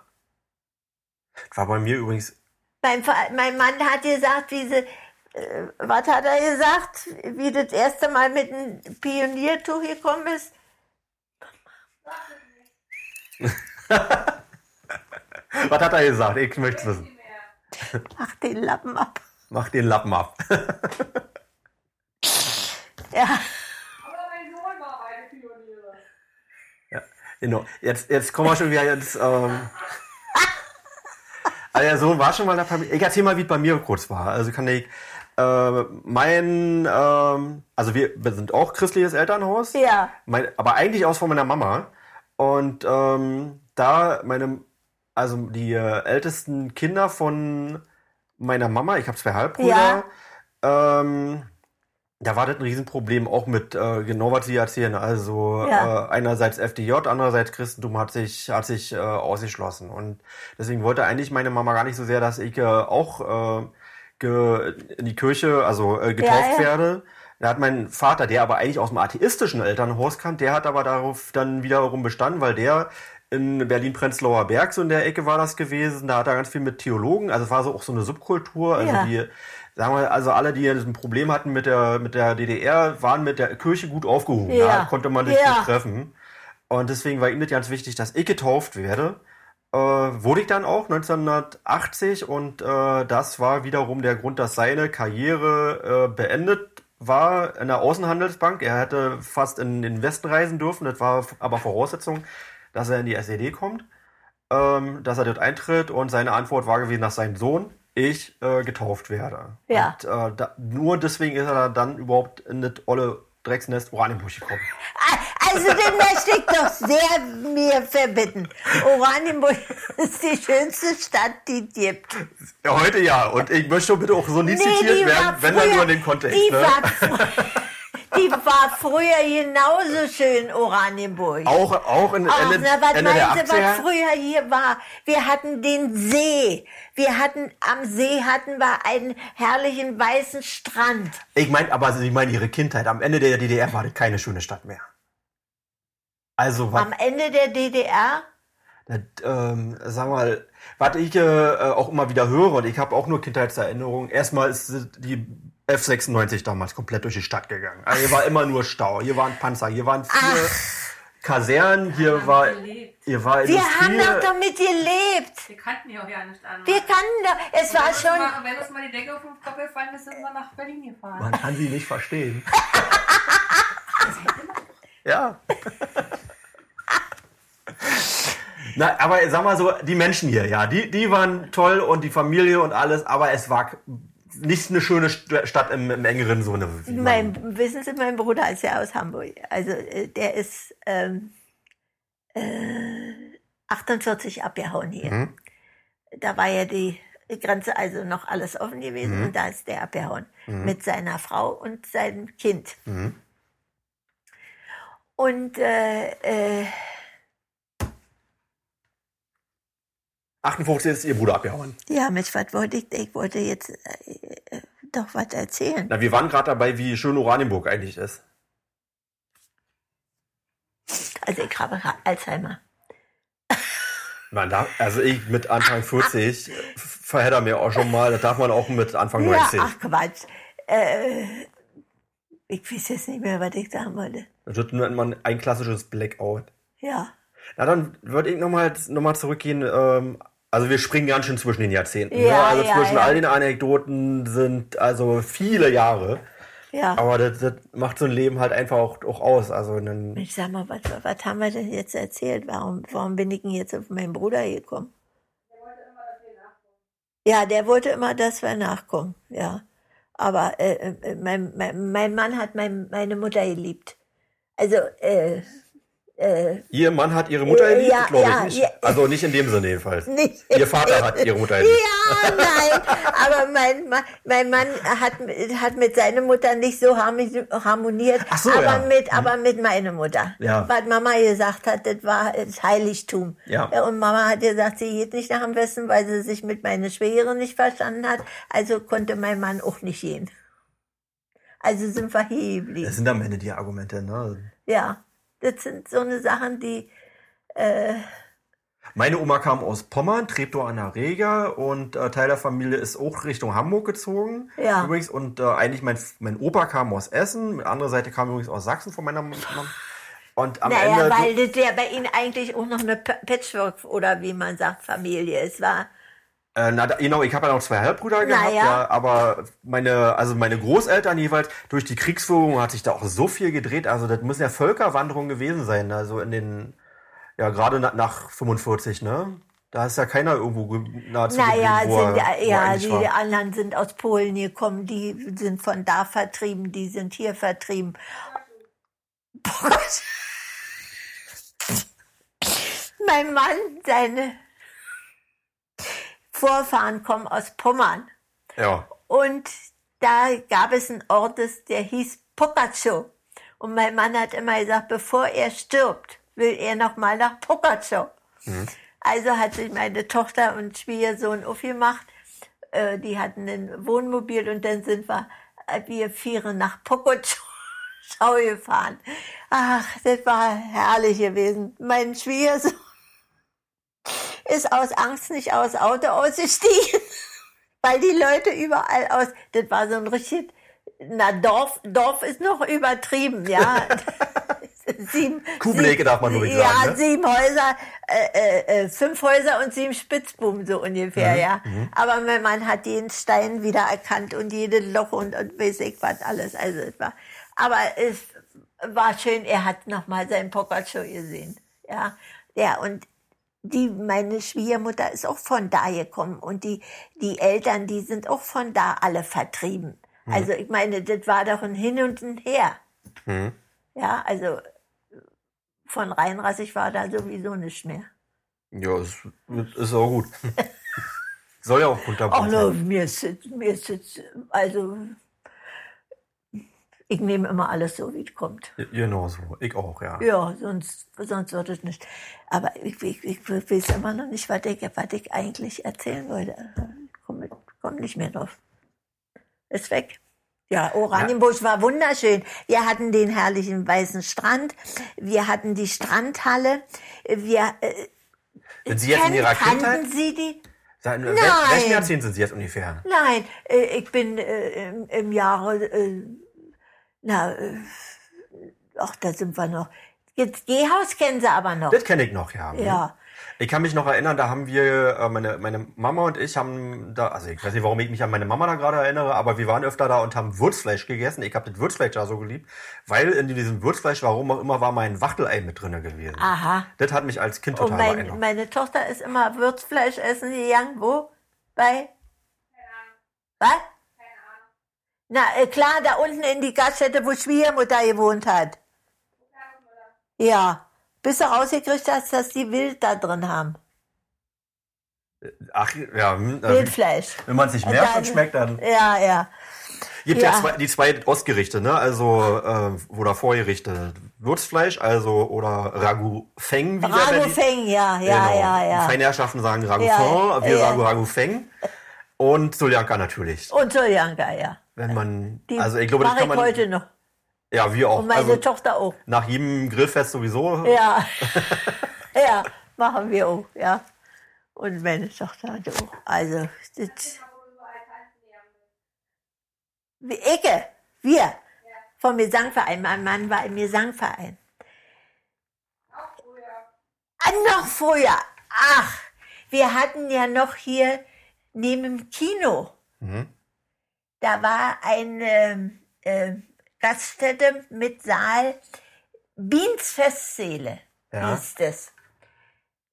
[1.56, 2.36] War bei mir übrigens,
[2.82, 3.04] Mein,
[3.36, 4.86] mein Mann hat gesagt, wie sie,
[5.34, 7.08] was hat er gesagt,
[7.38, 10.54] wie das erste Mal mit dem Pioniertuch gekommen ist?
[15.70, 16.38] was hat er gesagt?
[16.38, 17.18] Ich möchte es wissen.
[18.18, 19.22] Mach den Lappen ab.
[19.50, 20.38] Mach den Lappen ab.
[23.14, 25.98] Ja, Aber mein Sohn war bei den Pioniere.
[27.42, 27.66] Genau.
[27.82, 29.16] Jetzt, jetzt kommen wir schon wieder jetzt.
[29.16, 29.70] Ähm,
[31.74, 32.94] also der Sohn war schon mal in der Familie.
[32.94, 34.28] Ich erzähl mal, wie es bei mir kurz war.
[34.28, 34.88] Also kann ich.
[35.38, 39.74] Äh, mein, ähm, also wir, wir sind auch christliches Elternhaus.
[39.74, 41.88] ja, Mein, aber eigentlich aus von meiner Mama.
[42.36, 44.60] Und ähm, da meine,
[45.16, 47.82] also die äh, ältesten Kinder von
[48.38, 50.04] meiner Mama, ich habe zwei Halbbrüder,
[50.64, 51.44] ähm,
[52.20, 54.94] da war das ein Riesenproblem auch mit, äh, genau was Sie erzählen.
[54.96, 56.06] Also Ja.
[56.06, 59.90] äh, einerseits FDJ, andererseits Christentum hat sich, hat sich äh, ausgeschlossen.
[59.90, 60.22] Und
[60.60, 63.68] deswegen wollte eigentlich meine Mama gar nicht so sehr, dass ich äh, auch äh,
[64.24, 66.60] in die Kirche, also äh, getauft Ja, ja.
[66.60, 67.04] werde.
[67.40, 70.84] Da hat mein Vater, der aber eigentlich aus dem atheistischen Elternhaus kam, der hat aber
[70.84, 72.90] darauf dann wiederum bestanden, weil der
[73.32, 76.62] in Berlin-Prenzlauer Berg, so in der Ecke war das gewesen, da hat er ganz viel
[76.62, 79.06] mit Theologen, also es war so auch so eine Subkultur, also Ja.
[79.06, 79.24] die,
[79.76, 83.40] sagen wir, also alle, die ein Problem hatten mit der, mit der DDR, waren mit
[83.40, 84.68] der Kirche gut aufgehoben, Ja.
[84.80, 85.54] da konnte man sich Ja.
[85.56, 86.14] gut treffen.
[86.68, 89.20] Und deswegen war ihm das ganz wichtig, dass ich getauft werde.
[89.74, 94.90] Äh, wurde ich dann auch 1980 und äh, das war wiederum der Grund, dass seine
[94.90, 98.62] Karriere äh, beendet war in der Außenhandelsbank.
[98.64, 102.26] Er hätte fast in den Westen reisen dürfen, das war aber Voraussetzung,
[102.74, 103.86] dass er in die SED kommt,
[104.50, 108.64] ähm, dass er dort eintritt und seine Antwort war gewesen, dass sein Sohn, ich, äh,
[108.64, 109.58] getauft werde.
[109.70, 109.96] Ja.
[110.04, 114.62] Und äh, da, nur deswegen ist er dann überhaupt in das olle Drecksnest Oranienbusch gekommen.
[115.54, 117.20] Also den möchte ich doch sehr
[117.54, 118.48] mir verbitten.
[118.86, 119.58] Oranienburg
[119.98, 122.16] ist die schönste Stadt, die es gibt.
[122.68, 123.28] Heute ja.
[123.28, 126.38] Und ich möchte bitte auch so nie zitiert werden, wenn dann nur in dem Kontext.
[126.38, 126.62] Die, ne?
[126.62, 126.82] war,
[128.18, 131.46] die war früher genauso schön, Oranienburg.
[131.46, 133.64] Auch, auch in Ach, Ende, na, was Ende du, 80er.
[133.64, 134.78] was früher hier war?
[135.06, 136.66] Wir hatten den See.
[136.96, 141.12] Wir hatten, am See hatten wir einen herrlichen weißen Strand.
[141.36, 142.88] Ich meine, aber Sie meinen Ihre Kindheit.
[142.88, 144.80] Am Ende der DDR war das keine schöne Stadt mehr.
[146.42, 148.24] Also, was, Am Ende der DDR?
[148.88, 150.48] das, ähm, sag mal,
[150.80, 154.10] was ich äh, auch immer wieder höre, und ich habe auch nur Kindheitserinnerungen.
[154.10, 155.28] Erstmal ist die
[155.68, 157.84] F96 damals komplett durch die Stadt gegangen.
[157.86, 159.02] Also hier war immer nur Stau.
[159.02, 160.50] Hier waren Panzer, hier waren vier
[161.22, 162.48] Kasernen, hier war,
[163.06, 165.48] hier war Wir haben doch damit gelebt.
[165.48, 166.66] Wir kannten ja auch ja nicht anders.
[166.66, 167.36] Wir kannten doch.
[167.52, 168.18] Es war wenn, uns schon.
[168.18, 170.92] mal, wenn uns mal die Decke auf den Kopf gefallen ist, sind wir nach Berlin
[170.92, 171.20] gefahren.
[171.20, 172.44] Man kann sie nicht verstehen.
[175.06, 175.40] ja.
[178.76, 182.10] Na, aber sag mal so, die Menschen hier, ja, die, die waren toll und die
[182.10, 183.72] Familie und alles, aber es war
[184.40, 186.68] nicht eine schöne St- Stadt im, im engeren Sinne.
[186.88, 189.34] Mein, wissen Sie, mein Bruder ist ja aus Hamburg.
[189.50, 191.34] Also äh, der ist ähm,
[192.34, 192.42] äh,
[193.68, 195.12] 48 abgehauen hier.
[195.12, 195.34] Mhm.
[196.20, 197.00] Da war ja die
[197.42, 199.26] Grenze also noch alles offen gewesen Mhm.
[199.28, 202.76] und da ist der abgehauen mit seiner Frau und seinem Kind.
[202.86, 203.16] Mhm.
[205.16, 206.10] Und äh,
[206.62, 206.66] äh,
[210.44, 211.76] 58 ist ihr Bruder abgehauen.
[211.90, 212.92] ja, mit was wollte ich?
[212.92, 214.62] Ich wollte jetzt äh,
[214.92, 215.86] doch was erzählen.
[215.90, 218.24] Na, wir waren gerade dabei, wie schön Oranienburg eigentlich ist.
[221.22, 222.60] Also ich habe Alzheimer.
[224.32, 228.50] Man darf, also ich mit Anfang 40 verhedder mir auch schon mal, das darf man
[228.50, 229.60] auch mit Anfang Ja, 90.
[229.62, 230.24] ach Quatsch.
[230.68, 231.26] Äh,
[232.48, 234.26] ich weiß jetzt nicht mehr, was ich sagen wollte.
[234.46, 236.46] Das wird nur immer ein klassisches Blackout.
[236.80, 237.14] Ja.
[237.58, 239.62] Na, dann würde ich nochmal noch mal zurückgehen.
[239.64, 240.22] Ähm,
[240.52, 242.18] also wir springen ganz schön zwischen den Jahrzehnten.
[242.20, 242.44] Ja, ne?
[242.44, 243.02] Also ja, zwischen ja.
[243.02, 246.20] all den Anekdoten sind also viele Jahre.
[246.72, 246.98] Ja.
[246.98, 249.52] Aber das, das macht so ein Leben halt einfach auch, auch aus.
[249.52, 252.48] Also einen, Ich sag mal, was, was haben wir denn jetzt erzählt?
[252.48, 254.94] Warum, warum bin ich denn jetzt auf meinen Bruder gekommen?
[257.26, 259.16] Ja, der wollte immer, dass wir nachkommen.
[259.30, 259.64] Ja.
[260.14, 263.98] Aber äh, äh, mein, mein, mein Mann hat mein, meine Mutter geliebt.
[264.56, 265.42] Also, äh,
[266.22, 268.58] äh, ihr Mann hat ihre Mutter geliebt, ja, glaube ich ja, nicht.
[268.60, 268.70] ja.
[268.82, 270.08] Also nicht in dem Sinne jedenfalls.
[270.08, 270.46] nicht.
[270.56, 271.80] Ihr Vater hat ihre Mutter geliebt.
[272.24, 272.82] Ja, nein,
[273.26, 275.14] aber mein, mein Mann hat,
[275.62, 278.80] hat mit seiner Mutter nicht so harmoni- harmoniert, Ach so, aber, ja.
[278.88, 280.36] Mit, aber mit meiner Mutter.
[280.40, 280.68] Ja.
[280.70, 283.38] Was Mama gesagt hat, das war das Heiligtum.
[283.46, 283.66] Ja.
[283.88, 286.90] Und Mama hat gesagt, sie geht nicht nach dem Westen, weil sie sich mit meiner
[286.90, 288.20] Schwägerin nicht verstanden hat.
[288.50, 290.30] Also konnte mein Mann auch nicht gehen.
[291.60, 292.92] Also sind wir hier Das geblieben.
[292.92, 294.02] sind am Ende die Argumente.
[294.02, 294.52] Ne?
[294.66, 295.04] Ja,
[295.42, 296.90] das sind so eine Sachen, die...
[297.56, 297.96] Äh,
[298.96, 302.98] Meine Oma kam aus Pommern, Treptow an der Rega und äh, Teil der Familie ist
[302.98, 304.52] auch Richtung Hamburg gezogen.
[304.58, 304.84] Ja.
[304.86, 308.64] Übrigens, und äh, eigentlich mein, mein Opa kam aus Essen, andere Seite kam übrigens aus
[308.64, 309.36] Sachsen von meiner Mama.
[310.34, 311.16] Und am Naja, Ende.
[311.16, 315.40] weil das ja bei Ihnen eigentlich auch noch eine Patchwork oder wie man sagt, Familie.
[315.42, 315.88] Es war,
[316.54, 318.66] Äh, na, genau, ich habe ja noch zwei Halbbrüder gehabt, Naja.
[318.66, 323.30] ja, aber meine, also meine Großeltern jeweils, durch die Kriegsführung hat sich da auch so
[323.30, 323.88] viel gedreht.
[323.88, 326.74] Also das müssen ja Völkerwanderungen gewesen sein, also in den,
[327.38, 329.40] ja, gerade na, nach 45, ne?
[329.72, 333.14] Da ist ja keiner irgendwo ge- nahezu naja, geblieben, wo sind, er ja, die war.
[333.14, 337.94] anderen sind aus Polen gekommen, die sind von da vertrieben, die sind hier vertrieben.
[339.34, 340.02] Boah Gott.
[343.08, 344.34] Mein Mann, seine
[346.42, 348.10] Vorfahren kommen aus Pommern.
[348.58, 348.88] Ja.
[349.06, 349.48] Und
[350.00, 351.40] da gab es einen Ort,
[351.70, 353.06] der hieß Pokatschow.
[353.60, 358.08] Und mein Mann hat immer gesagt, bevor er stirbt, will er noch mal nach Pokatschow.
[359.00, 362.08] Also hat sich meine Tochter und Schwiegersohn aufgemacht.
[362.72, 365.30] Äh, die hatten ein Wohnmobil und dann sind wir,
[365.68, 367.38] äh, wir Viere nach Pokatschow
[368.44, 369.00] gefahren.
[369.52, 371.76] Ach, das war herrlich gewesen.
[371.78, 372.74] Mein Schwiegersohn
[374.52, 377.02] ist aus Angst nicht aus Auto ausgestiegen
[377.82, 380.54] weil die Leute überall aus, das war so ein richtig,
[381.00, 383.88] na Dorf, Dorf ist noch übertrieben, ja.
[385.12, 386.96] sieben, Kuhbleke darf man ruhig ja, sagen, ne?
[386.96, 387.78] sieben Häuser,
[388.08, 391.62] äh, äh, äh, fünf Häuser und sieben Spitzbuben so ungefähr, Mhm, ja.
[391.96, 396.02] Aber mein Mann hat jeden Stein wieder erkannt und jedes Loch und, und weiß ich
[396.02, 396.56] was alles.
[396.56, 397.14] Also es war,
[397.56, 398.18] aber es
[398.94, 402.18] war schön, er hat nochmal seinen Pokershow gesehen, ja.
[402.54, 403.08] Ja, und
[403.64, 406.82] die, meine Schwiegermutter ist auch von da gekommen und die,
[407.22, 409.98] die Eltern, die sind auch von da alle vertrieben.
[410.26, 412.76] Also ich meine, das war doch ein Hin und ein Her.
[413.26, 413.52] Mhm.
[413.96, 414.60] Ja, also
[415.86, 418.04] von Rheinrassig war da sowieso nicht mehr.
[418.72, 419.18] Ja, ist,
[419.76, 420.26] ist auch gut.
[421.62, 422.88] Soll ja auch Ach unterbrochen no, sein.
[422.88, 424.98] mir ist, es- mir ist, es- also
[427.12, 428.72] ich nehme immer alles so, wie es kommt.
[428.78, 429.42] Genau so.
[429.60, 430.18] Ich auch, ja.
[430.22, 432.08] Ja, sonst, sonst wird es nicht.
[432.48, 436.56] Aber ich, ich, ich weiß immer noch nicht, was ich, was ich eigentlich erzählen wollte.
[437.14, 437.50] Ich komme
[437.82, 438.58] komm nicht mehr drauf.
[439.68, 440.22] Ist weg.
[440.70, 442.44] Ja, Oranienburg war wunderschön.
[442.68, 444.74] Wir hatten den herrlichen weißen Strand.
[445.18, 446.82] Wir hatten die Strandhalle.
[447.28, 448.08] Wir, äh,
[448.86, 450.06] Sind Sie jetzt in Ihrer Kindheit?
[450.06, 450.64] Sie die?
[451.04, 451.36] Seit Nein.
[451.36, 453.04] welchem Jahrzehnt sind Sie jetzt ungefähr?
[453.04, 456.24] Nein, äh, ich bin äh, im, im Jahre, äh,
[457.22, 457.78] na, äh,
[458.98, 459.90] ach, da sind wir noch.
[460.36, 461.92] Jetzt Gehhaus kennen Sie aber noch.
[461.92, 462.74] Das kenne ich noch, ja.
[462.74, 463.16] Ja.
[463.60, 467.14] Ich kann mich noch erinnern, da haben wir, äh, meine, meine Mama und ich haben
[467.14, 469.58] da, also ich weiß nicht, warum ich mich an meine Mama da gerade erinnere, aber
[469.60, 471.44] wir waren öfter da und haben Würzfleisch gegessen.
[471.44, 472.68] Ich habe das Würzfleisch da so geliebt,
[473.06, 476.38] weil in diesem Würzfleisch, warum auch immer, war mein Wachtelei mit drinne gewesen.
[476.40, 476.88] Aha.
[476.98, 478.40] Das hat mich als Kind Und total mein, beeindruckt.
[478.40, 480.96] meine Tochter ist immer Würzfleisch essen gegangen.
[481.00, 481.30] Wo?
[481.76, 482.10] Bei?
[483.60, 483.78] Was?
[485.34, 488.78] Na, äh, klar, da unten in die Gaststätte, wo Schwiegermutter gewohnt hat.
[490.38, 490.86] Ja.
[491.24, 493.76] Bis du rausgekriegt hast, dass die Wild da drin haben.
[495.74, 497.38] Ach, ja, hm, Wildfleisch.
[497.46, 499.48] wenn man es nicht merkt und schmeckt, dann Ja, ja.
[500.26, 500.60] gibt ja, Ja.
[500.60, 501.94] zwei, die zwei Ostgerichte, ne?
[501.94, 504.14] Also, äh, oder Vorgerichte.
[504.38, 508.60] Würzfleisch, also, oder Ragout Feng, wie Ragu Feng, ja, ja, Genau.
[508.60, 509.02] ja, ja.
[509.08, 510.78] Feinherrschaften sagen Ragout Ja, Feng, wir ja.
[510.80, 511.70] sagen Ragout Feng.
[512.38, 513.72] Und Soljanka natürlich.
[513.72, 514.78] Und Soljanka, ja.
[514.96, 517.06] Wenn man, Die also ich glaube, das kann man, heute noch.
[517.72, 518.20] ja, wir auch.
[518.20, 519.14] Und meine Also, Tochter auch.
[519.26, 520.86] nach jedem Grillfest sowieso.
[520.86, 521.26] Ja.
[522.36, 522.64] ja,
[522.98, 524.04] machen wir auch, ja.
[524.74, 526.14] Und meine Tochter hat auch.
[526.26, 527.40] Also, das.
[530.20, 530.86] Wie Ecke,
[531.22, 531.54] wir.
[532.18, 533.02] Vom Gesangverein.
[533.02, 534.58] Mein Mann war im Gesangverein.
[537.40, 538.38] Ah, noch früher.
[538.70, 539.20] Ach,
[539.72, 541.26] wir hatten ja noch hier
[541.74, 542.92] neben dem Kino.
[544.42, 546.56] Da war eine äh,
[547.00, 548.76] Gaststätte mit Saal.
[549.56, 551.00] Biens Festsäle
[551.32, 551.52] Ja.
[551.56, 552.12] hieß es.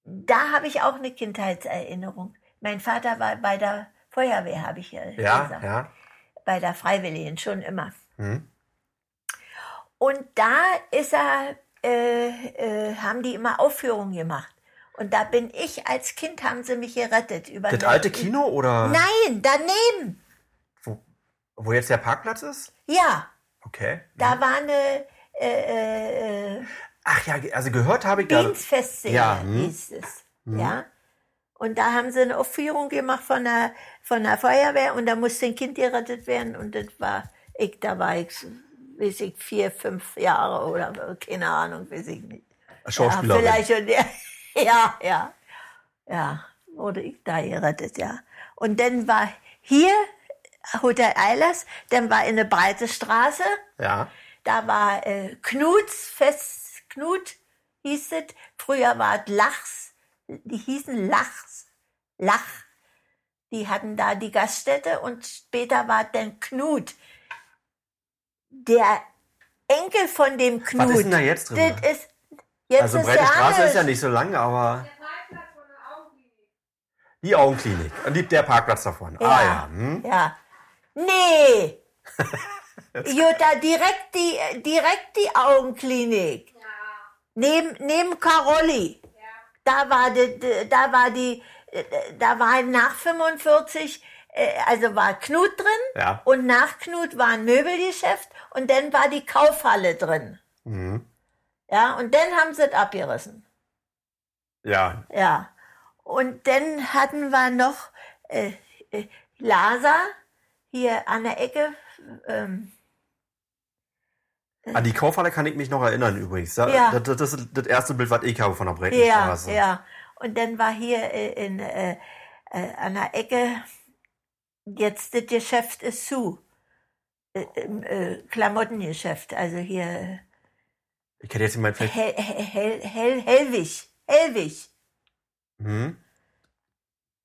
[0.05, 2.35] Da habe ich auch eine Kindheitserinnerung.
[2.61, 5.63] Mein Vater war bei der Feuerwehr, habe ich ja, Ja, gesagt.
[5.65, 5.93] ja.
[6.47, 7.93] Bei der Freiwilligen, schon immer.
[8.17, 8.51] Mhm.
[9.99, 10.57] Und da
[10.91, 14.55] ist er, äh, äh, haben die immer Aufführungen gemacht.
[14.95, 17.49] Und da bin ich als Kind, haben sie mich gerettet.
[17.49, 20.25] Über Das alte Kino oder Nein, daneben.
[21.59, 22.73] Wo, jetzt der Parkplatz ist?
[22.87, 23.29] Ja,
[23.67, 24.01] Okay.
[24.17, 25.05] da war eine
[25.41, 26.65] äh, äh,
[27.05, 28.43] Ach ja, also gehört habe ich da.
[28.43, 29.53] Dienstfestszene, Ja, hm.
[29.65, 30.25] hieß es.
[30.47, 30.85] Ja.
[31.55, 35.47] Und da haben sie eine Aufführung gemacht von der, von der Feuerwehr und da musste
[35.47, 38.31] ein Kind gerettet werden und das war ich, da war ich,
[38.99, 42.45] weiß ich, vier, fünf Jahre oder keine Ahnung, weiß ich nicht.
[42.87, 43.45] Schauspielerin.
[43.45, 43.89] Ja, vielleicht,
[44.57, 45.33] ja, ja, ja,
[46.09, 46.45] ja,
[46.75, 48.21] wurde ich da gerettet, ja.
[48.55, 49.29] Und dann war
[49.61, 49.93] hier
[50.83, 53.45] Hotel Eilers, dann war in eine breite Straße,
[53.79, 54.11] Ja.
[54.45, 57.37] da war äh, Knuts, Fest, Knut
[57.83, 58.35] hieß es.
[58.57, 59.95] Früher war es Lachs.
[60.27, 61.67] Die hießen Lachs.
[62.19, 62.65] Lach.
[63.51, 66.95] Die hatten da die Gaststätte und später war es dann Knut.
[68.51, 69.01] Der
[69.69, 70.89] Enkel von dem Knut.
[70.89, 71.77] Was ist denn da jetzt drin?
[71.81, 72.09] Das ist,
[72.69, 74.87] jetzt Also ist breite ja Straße ist ja nicht so lang, aber
[77.23, 77.93] die Augenklinik.
[78.07, 79.17] Und die, der Parkplatz davon.
[79.21, 79.69] Ah ja.
[79.71, 80.05] Hm.
[80.05, 80.37] Ja.
[81.07, 81.83] Nee.
[83.05, 86.55] Jutta, direkt die, direkt die Augenklinik.
[87.35, 89.01] Neben, neben Carolli.
[89.65, 91.43] Da war die, da war die,
[92.19, 95.67] da war nach 45, äh, also war Knut drin.
[95.95, 96.23] Ja.
[96.25, 100.39] Und nach Knut war ein Möbelgeschäft und dann war die Kaufhalle drin.
[100.65, 101.07] Mhm.
[101.71, 103.47] Ja, und dann haben sie es abgerissen.
[104.65, 105.05] Ja.
[105.11, 105.51] Ja.
[106.03, 107.91] Und dann hatten wir noch
[108.29, 108.53] äh,
[108.91, 109.07] äh,
[109.39, 109.97] Lasa
[110.71, 111.73] hier an der Ecke.
[112.27, 112.73] Ähm,
[114.75, 116.55] An die Kaufhalle kann ich mich noch erinnern übrigens.
[116.55, 116.99] Da, Ja.
[116.99, 119.53] das, das ist das erste Bild, was ich habe von der ja, Breitenstraße.
[119.53, 119.85] ja.
[120.17, 121.97] Und dann war hier äh, in, äh,
[122.51, 123.63] äh, an der Ecke,
[124.65, 126.39] jetzt das Geschäft ist zu.
[127.35, 130.19] Äh, äh, Klamottengeschäft, also hier
[131.21, 131.95] Ich hätte jetzt jemand vielleicht.
[131.95, 133.89] Hel, Hel, Hel, Hellwig.
[134.07, 134.69] Hellwig.
[135.61, 135.97] Hm?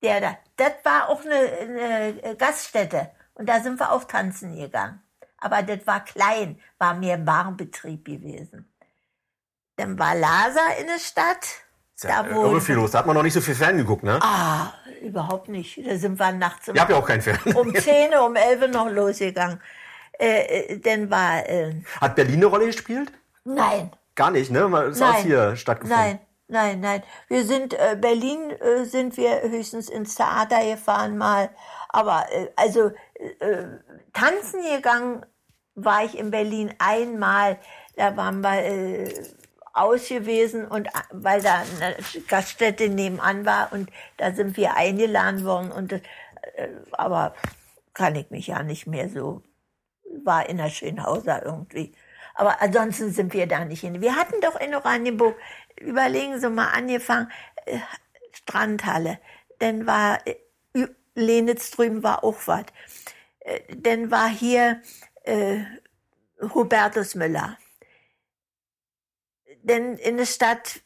[0.02, 0.38] Der da.
[0.56, 3.10] Das war auch eine, eine Gaststätte.
[3.34, 5.00] Und da sind wir auch tanzen gegangen.
[5.38, 8.72] Aber das war klein, war mehr Barbetrieb gewesen.
[9.76, 11.46] Dann war Lasa in der Stadt.
[12.02, 12.92] Ja Da wo- irre viel los.
[12.92, 14.18] Da hat man noch nicht so viel Fern geguckt, ne?
[14.22, 14.72] Ah,
[15.02, 15.78] überhaupt nicht.
[15.86, 17.38] Da sind wir nachts um, Ihr habt ja auch keinen Fern.
[17.54, 19.60] um 10, um 11 noch losgegangen.
[20.18, 23.12] Äh, äh, dann war, äh, Hat Berlin eine Rolle gespielt?
[23.44, 24.60] nein, Gar nicht, ne?
[24.90, 25.22] Ist Nein.
[25.24, 26.04] hier stattgefunden.
[26.04, 26.20] Nein,
[26.54, 27.02] nein, nein.
[27.28, 31.50] Wir sind, äh, Berlin äh, sind wir höchstens ins Theater gefahren mal.
[31.88, 32.92] Aber äh, also
[33.40, 33.64] äh,
[34.12, 35.26] tanzen gegangen
[35.74, 37.58] war ich in Berlin einmal.
[37.96, 39.24] Da waren wir äh,
[39.72, 41.96] aus und äh, weil da eine
[42.28, 46.00] Gaststätte nebenan war und da sind wir eingeladen worden und das,
[46.54, 47.34] äh, aber
[47.92, 49.42] kann ich mich ja nicht mehr so
[50.24, 51.92] war in der Schönhauser irgendwie.
[52.34, 54.00] Aber ansonsten sind wir da nicht hin.
[54.00, 55.36] Wir hatten doch in Oranienburg,
[55.80, 57.30] überlegen Sie mal, angefangen,
[57.66, 57.78] äh,
[58.32, 59.20] Strandhalle.
[59.60, 60.36] Dann war äh,
[61.14, 62.64] Lenitz drüben war auch was.
[63.40, 64.82] Äh, dann war hier
[65.22, 65.60] äh,
[66.40, 67.56] Hubertus Müller.
[69.62, 70.80] Denn in der Stadt,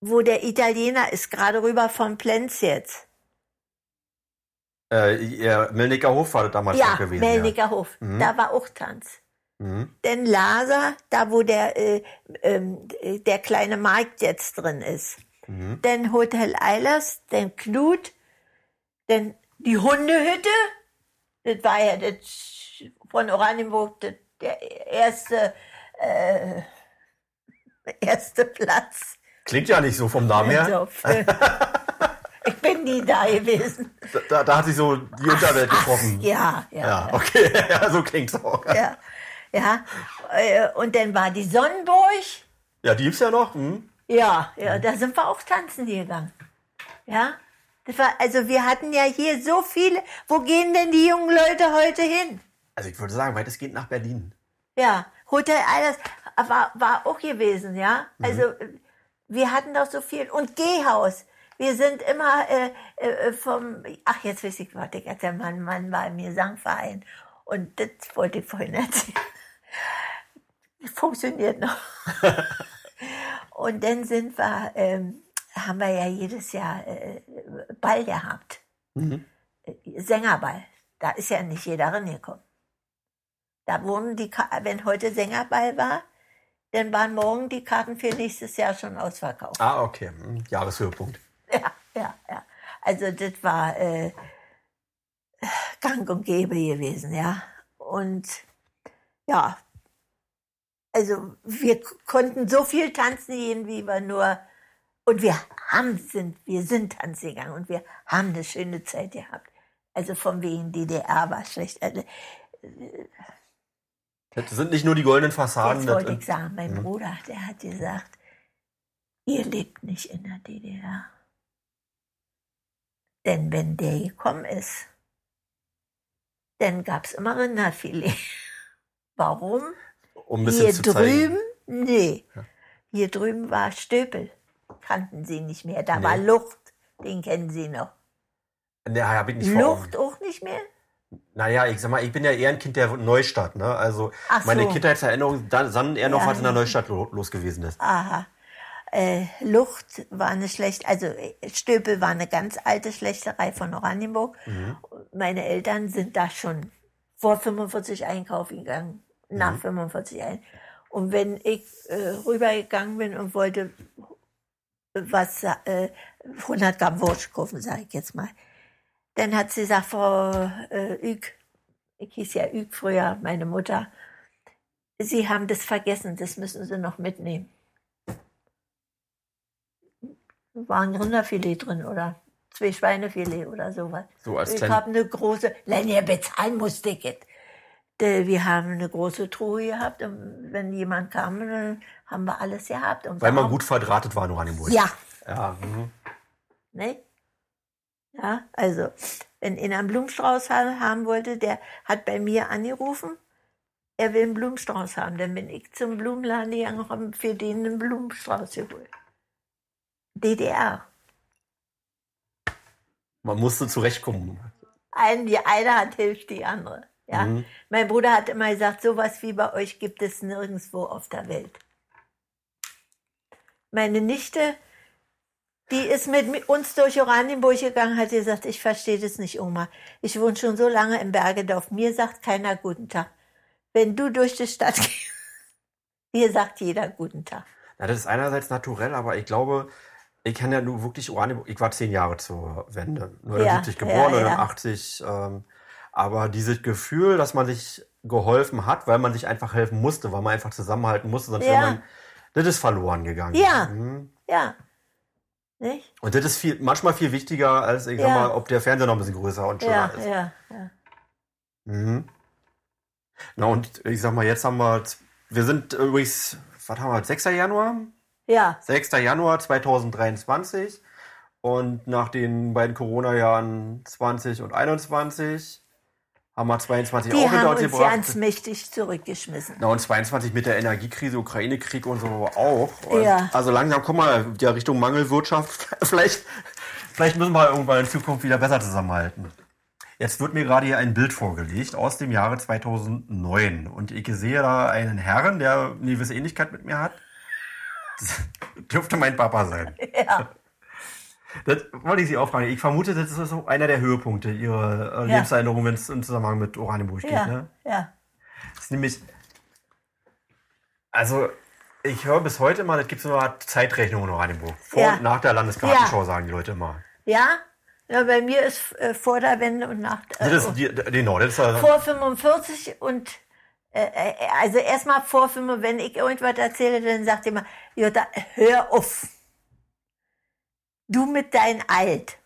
[0.00, 3.08] wo der Italiener ist, gerade rüber vom Plenz jetzt.
[4.92, 7.20] Äh, ja, Melnicker Hof war damals ja, gewesen.
[7.20, 7.96] Melnicker Hof.
[8.00, 8.18] Mhm.
[8.18, 9.21] Da war auch Tanz.
[9.62, 9.94] Mhm.
[10.04, 12.02] Denn Lasa, da wo der, äh,
[12.42, 15.18] ähm, der kleine Markt jetzt drin ist.
[15.46, 15.80] Mhm.
[15.82, 18.12] Denn Hotel Eilers, denn Knut,
[19.08, 20.48] denn die Hundehütte,
[21.44, 24.60] das war ja das von Oranienburg das, der
[24.90, 25.54] erste,
[26.00, 26.62] äh,
[28.00, 29.14] erste Platz.
[29.44, 30.88] Klingt ja nicht so vom Namen her.
[31.02, 31.24] Also
[32.46, 33.96] ich bin nie da gewesen.
[34.28, 36.20] Da, da hat sich so die Unterwelt getroffen.
[36.20, 36.80] Ja, ja.
[36.80, 38.64] Ja, okay, ja, so klingt's auch.
[38.66, 38.96] ja,
[39.52, 39.84] ja.
[40.30, 42.24] Äh, Und dann war die Sonnenburg.
[42.82, 43.54] Ja, die gibt's ja noch.
[43.54, 43.88] Hm?
[44.08, 46.32] Ja, ja, da sind wir auch tanzen gegangen.
[47.06, 47.34] Ja,
[47.84, 50.02] das war, also wir hatten ja hier so viele.
[50.28, 52.40] Wo gehen denn die jungen Leute heute hin?
[52.74, 54.34] Also ich würde sagen, weitestgehend nach Berlin.
[54.76, 55.96] Ja, Hotel Eilers
[56.48, 58.06] war, war auch gewesen, ja.
[58.22, 58.78] Also äh,
[59.28, 60.30] wir hatten doch so viel.
[60.30, 61.24] Und Gehhaus.
[61.58, 66.06] Wir sind immer äh, äh, vom, ach jetzt weiß ich, warte, der Mann, Mann war
[66.06, 67.04] im Gesangverein.
[67.44, 69.16] Und das wollte ich vorhin erzählen.
[70.94, 71.76] Funktioniert noch.
[73.50, 75.22] Und dann sind wir, ähm,
[75.54, 77.22] haben wir ja jedes Jahr äh,
[77.80, 78.60] Ball gehabt.
[78.94, 79.24] Mhm.
[79.64, 80.64] Äh, Sängerball.
[80.98, 82.42] Da ist ja nicht jeder reingekommen.
[83.64, 84.30] Da wurden die,
[84.62, 86.02] wenn heute Sängerball war,
[86.72, 89.60] dann waren morgen die Karten für nächstes Jahr schon ausverkauft.
[89.60, 90.08] Ah, okay.
[90.08, 91.20] Hm, Jahreshöhepunkt.
[91.52, 92.46] Ja, ja, ja.
[92.80, 94.12] Also das war äh,
[95.82, 97.42] gang und gäbe gewesen, ja.
[97.76, 98.26] Und
[99.26, 99.58] ja,
[100.92, 104.38] also wir konnten so viel tanzen gehen, wie wir nur
[105.04, 105.34] und wir
[105.68, 109.50] haben sind wir sind tanzen gegangen und wir haben eine schöne Zeit gehabt.
[109.94, 111.82] Also von wegen DDR war schlecht.
[111.82, 112.04] Also,
[114.30, 115.84] Das sind nicht nur die goldenen Fassaden.
[115.86, 118.18] Das- wollte ich sagen, mein Bruder, der hat gesagt,
[119.26, 121.10] ihr lebt nicht in der DDR.
[123.26, 124.88] Denn wenn der gekommen ist,
[126.58, 128.16] dann gab es immer Rinderfilet.
[129.16, 129.62] Warum?
[130.26, 131.36] Um ein bisschen Hier zu zeigen.
[131.36, 132.24] drüben, nee.
[132.90, 134.30] Hier drüben war Stöpel.
[134.80, 135.82] Kannten sie nicht mehr.
[135.82, 136.04] Da Nee.
[136.04, 136.58] war Lucht.
[137.04, 137.88] Den kennen sie noch.
[138.88, 139.52] Nee, hab ich nicht.
[139.54, 140.60] Lucht auch nicht mehr?
[141.34, 143.66] Naja, ich sag mal, ich bin ja eher ein Kind der Neustadt, ne?
[143.76, 144.68] Also Ach meine so.
[144.70, 146.58] Kindheitserinnerung dann, dann eher noch, Ja, was in der ja.
[146.58, 147.80] Neustadt lo- los gewesen ist.
[147.80, 148.26] Aha.
[148.90, 154.36] Äh, Lucht war eine schlechte, also äh, Stöpel war eine ganz alte Schlächterei von Oranienburg.
[154.46, 154.76] Mhm.
[155.14, 156.70] Meine Eltern sind da schon
[157.16, 159.02] vor 45 einkaufen gegangen,
[159.32, 160.42] nach 45 ein.
[160.88, 163.70] Und wenn ich äh, rübergegangen bin und wollte
[164.94, 165.88] was, äh,
[166.24, 168.28] 100 Gramm Wurst kaufen, sage ich jetzt mal,
[169.14, 170.30] dann hat sie gesagt, Frau
[170.70, 171.32] äh, Ück,
[171.98, 173.90] ich hieß ja Ück früher, meine Mutter,
[174.98, 177.50] Sie haben das vergessen, das müssen Sie noch mitnehmen.
[180.54, 182.20] War ein Rinderfilet drin oder
[182.50, 184.04] zwei Schweinefilet oder sowas.
[184.18, 187.16] So als ich habe eine große, nein, ja, bezahlen musste ich es.
[188.02, 193.06] Wir haben eine große Truhe gehabt und wenn jemand kam, dann haben wir alles gehabt.
[193.06, 194.70] Und Weil man gut verdrahtet war in Oranienburg.
[194.70, 194.90] Ja,
[195.26, 195.90] Ja, mhm.
[196.72, 196.96] ne?
[198.14, 198.88] Ja, also,
[199.40, 203.16] wenn einer einen Blumenstrauß ha- haben wollte, der hat bei mir angerufen,
[203.96, 205.16] er will einen Blumenstrauß haben.
[205.16, 208.90] Dann bin ich zum Blumenladen gegangen und habe für den einen Blumenstrauß geholt.
[210.14, 210.84] DDR.
[213.22, 214.38] Man musste zurechtkommen.
[214.90, 216.84] Ein, die eine hat hilft die andere.
[217.12, 217.24] Ja?
[217.26, 217.44] Mhm.
[217.68, 221.56] Mein Bruder hat immer gesagt, sowas wie bei euch gibt es nirgendwo auf der Welt.
[223.70, 224.54] Meine Nichte,
[225.70, 229.68] die ist mit mi- uns durch Oranienburg gegangen, hat gesagt, ich verstehe das nicht, Oma.
[230.00, 231.70] Ich wohne schon so lange im Bergedorf.
[231.70, 233.10] Mir sagt keiner guten Tag.
[233.72, 235.12] Wenn du durch die Stadt gehst,
[236.14, 237.44] dir sagt jeder guten Tag.
[237.78, 239.68] Ja, das ist einerseits naturell, aber ich glaube,
[240.24, 241.48] ich kann ja nur wirklich Oranienburg.
[241.48, 243.18] Ich war zehn Jahre zur Wende.
[243.22, 244.36] 79 Ja, geboren, ja, ja.
[244.36, 245.02] 89.
[245.06, 245.44] Ähm,
[245.92, 250.22] aber dieses Gefühl, dass man sich geholfen hat, weil man sich einfach helfen musste, weil
[250.22, 251.52] man einfach zusammenhalten musste, sonst Ja.
[251.52, 251.82] wäre man,
[252.32, 253.34] das ist verloren gegangen.
[253.34, 253.66] Ja.
[253.66, 254.12] Mhm.
[254.28, 254.54] Ja.
[255.58, 255.94] Nicht?
[256.00, 258.06] Und das ist viel, manchmal viel wichtiger, als ich Ja.
[258.06, 260.06] sag mal, ob der Fernseher noch ein bisschen größer und schöner Ja, ist.
[260.06, 260.70] ja, ja.
[261.64, 262.08] Mhm.
[263.36, 264.82] Na und ich sag mal, jetzt haben wir,
[265.28, 266.36] wir sind übrigens,
[266.66, 267.24] was haben wir, 6.
[267.26, 267.76] Januar?
[268.26, 268.90] Ja, 6.
[268.98, 270.82] Januar 2023
[271.40, 275.61] und nach den beiden Corona-Jahren 20 und 21
[276.36, 277.90] haben wir 22 die auch haben uns uns gebracht.
[277.90, 279.56] ganz mächtig zurückgeschmissen.
[279.58, 282.70] Na und 22 mit der Energiekrise, Ukraine-Krieg und so auch.
[282.86, 283.28] Und Ja.
[283.32, 285.68] Also langsam kommen wir ja Richtung Mangelwirtschaft.
[285.82, 286.24] Vielleicht
[286.92, 289.32] Vielleicht müssen wir irgendwann in Zukunft wieder besser zusammenhalten.
[289.98, 294.42] Jetzt wird mir gerade hier ein Bild vorgelegt aus dem Jahre 2009 und ich sehe
[294.42, 296.92] da einen Herrn, der eine gewisse Ähnlichkeit mit mir hat.
[297.98, 298.20] Das
[298.72, 299.74] dürfte mein Papa sein.
[299.94, 300.30] Ja.
[301.46, 302.46] Das wollte ich Sie auch fragen.
[302.48, 306.38] Ich vermute, das ist so einer der Höhepunkte Ihrer äh, Lebenserinnerung, wenn es im Zusammenhang
[306.38, 307.10] mit Oranienburg geht.
[307.12, 307.46] Ja, Ne?
[307.64, 307.92] ja.
[308.54, 309.00] Das ist nämlich,
[310.90, 311.28] also
[311.82, 314.54] ich höre bis heute mal, es gibt so eine Zeitrechnung in Oranienburg.
[314.60, 314.94] Vor Ja.
[314.94, 316.04] und nach der Landesgartenschau, Ja.
[316.04, 316.76] sagen die Leute immer.
[317.04, 317.38] Ja?
[317.88, 321.18] Ja, bei mir ist äh, vor der Wende und nach äh, Das ist die, genau,
[321.18, 323.10] das ist ja- vor 45 und
[323.72, 328.70] äh, äh, also erstmal vor 45, wenn ich irgendwas erzähle, dann sagt immer, Jutta, hör
[328.72, 329.06] auf
[330.92, 332.18] du mit dein Alt.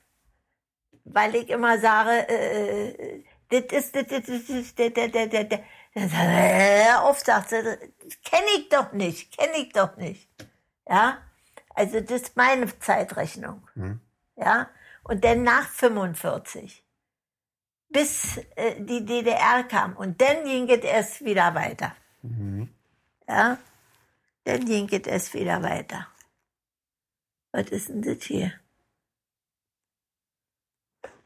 [1.05, 4.79] Weil ich immer sage, äh, äh, äh das ist, das ist, das ist, das ist,
[4.79, 5.53] das ist,
[5.95, 7.03] das ist.
[7.05, 7.63] oft sagt sie,
[8.25, 10.29] kenne ich doch nicht, kenne ich doch nicht.
[10.89, 11.19] Ja,
[11.75, 13.67] also das ist meine Zeitrechnung.
[13.75, 14.01] Mhm.
[14.37, 14.69] Ja,
[15.05, 16.85] und dann nach 45,
[17.89, 21.95] bis äh, die DDR kam und dann ging es erst wieder weiter.
[22.23, 22.69] Mhm.
[23.29, 23.59] Ja,
[24.45, 26.09] dann ging es erst wieder weiter.
[27.57, 28.53] Was ist denn das hier?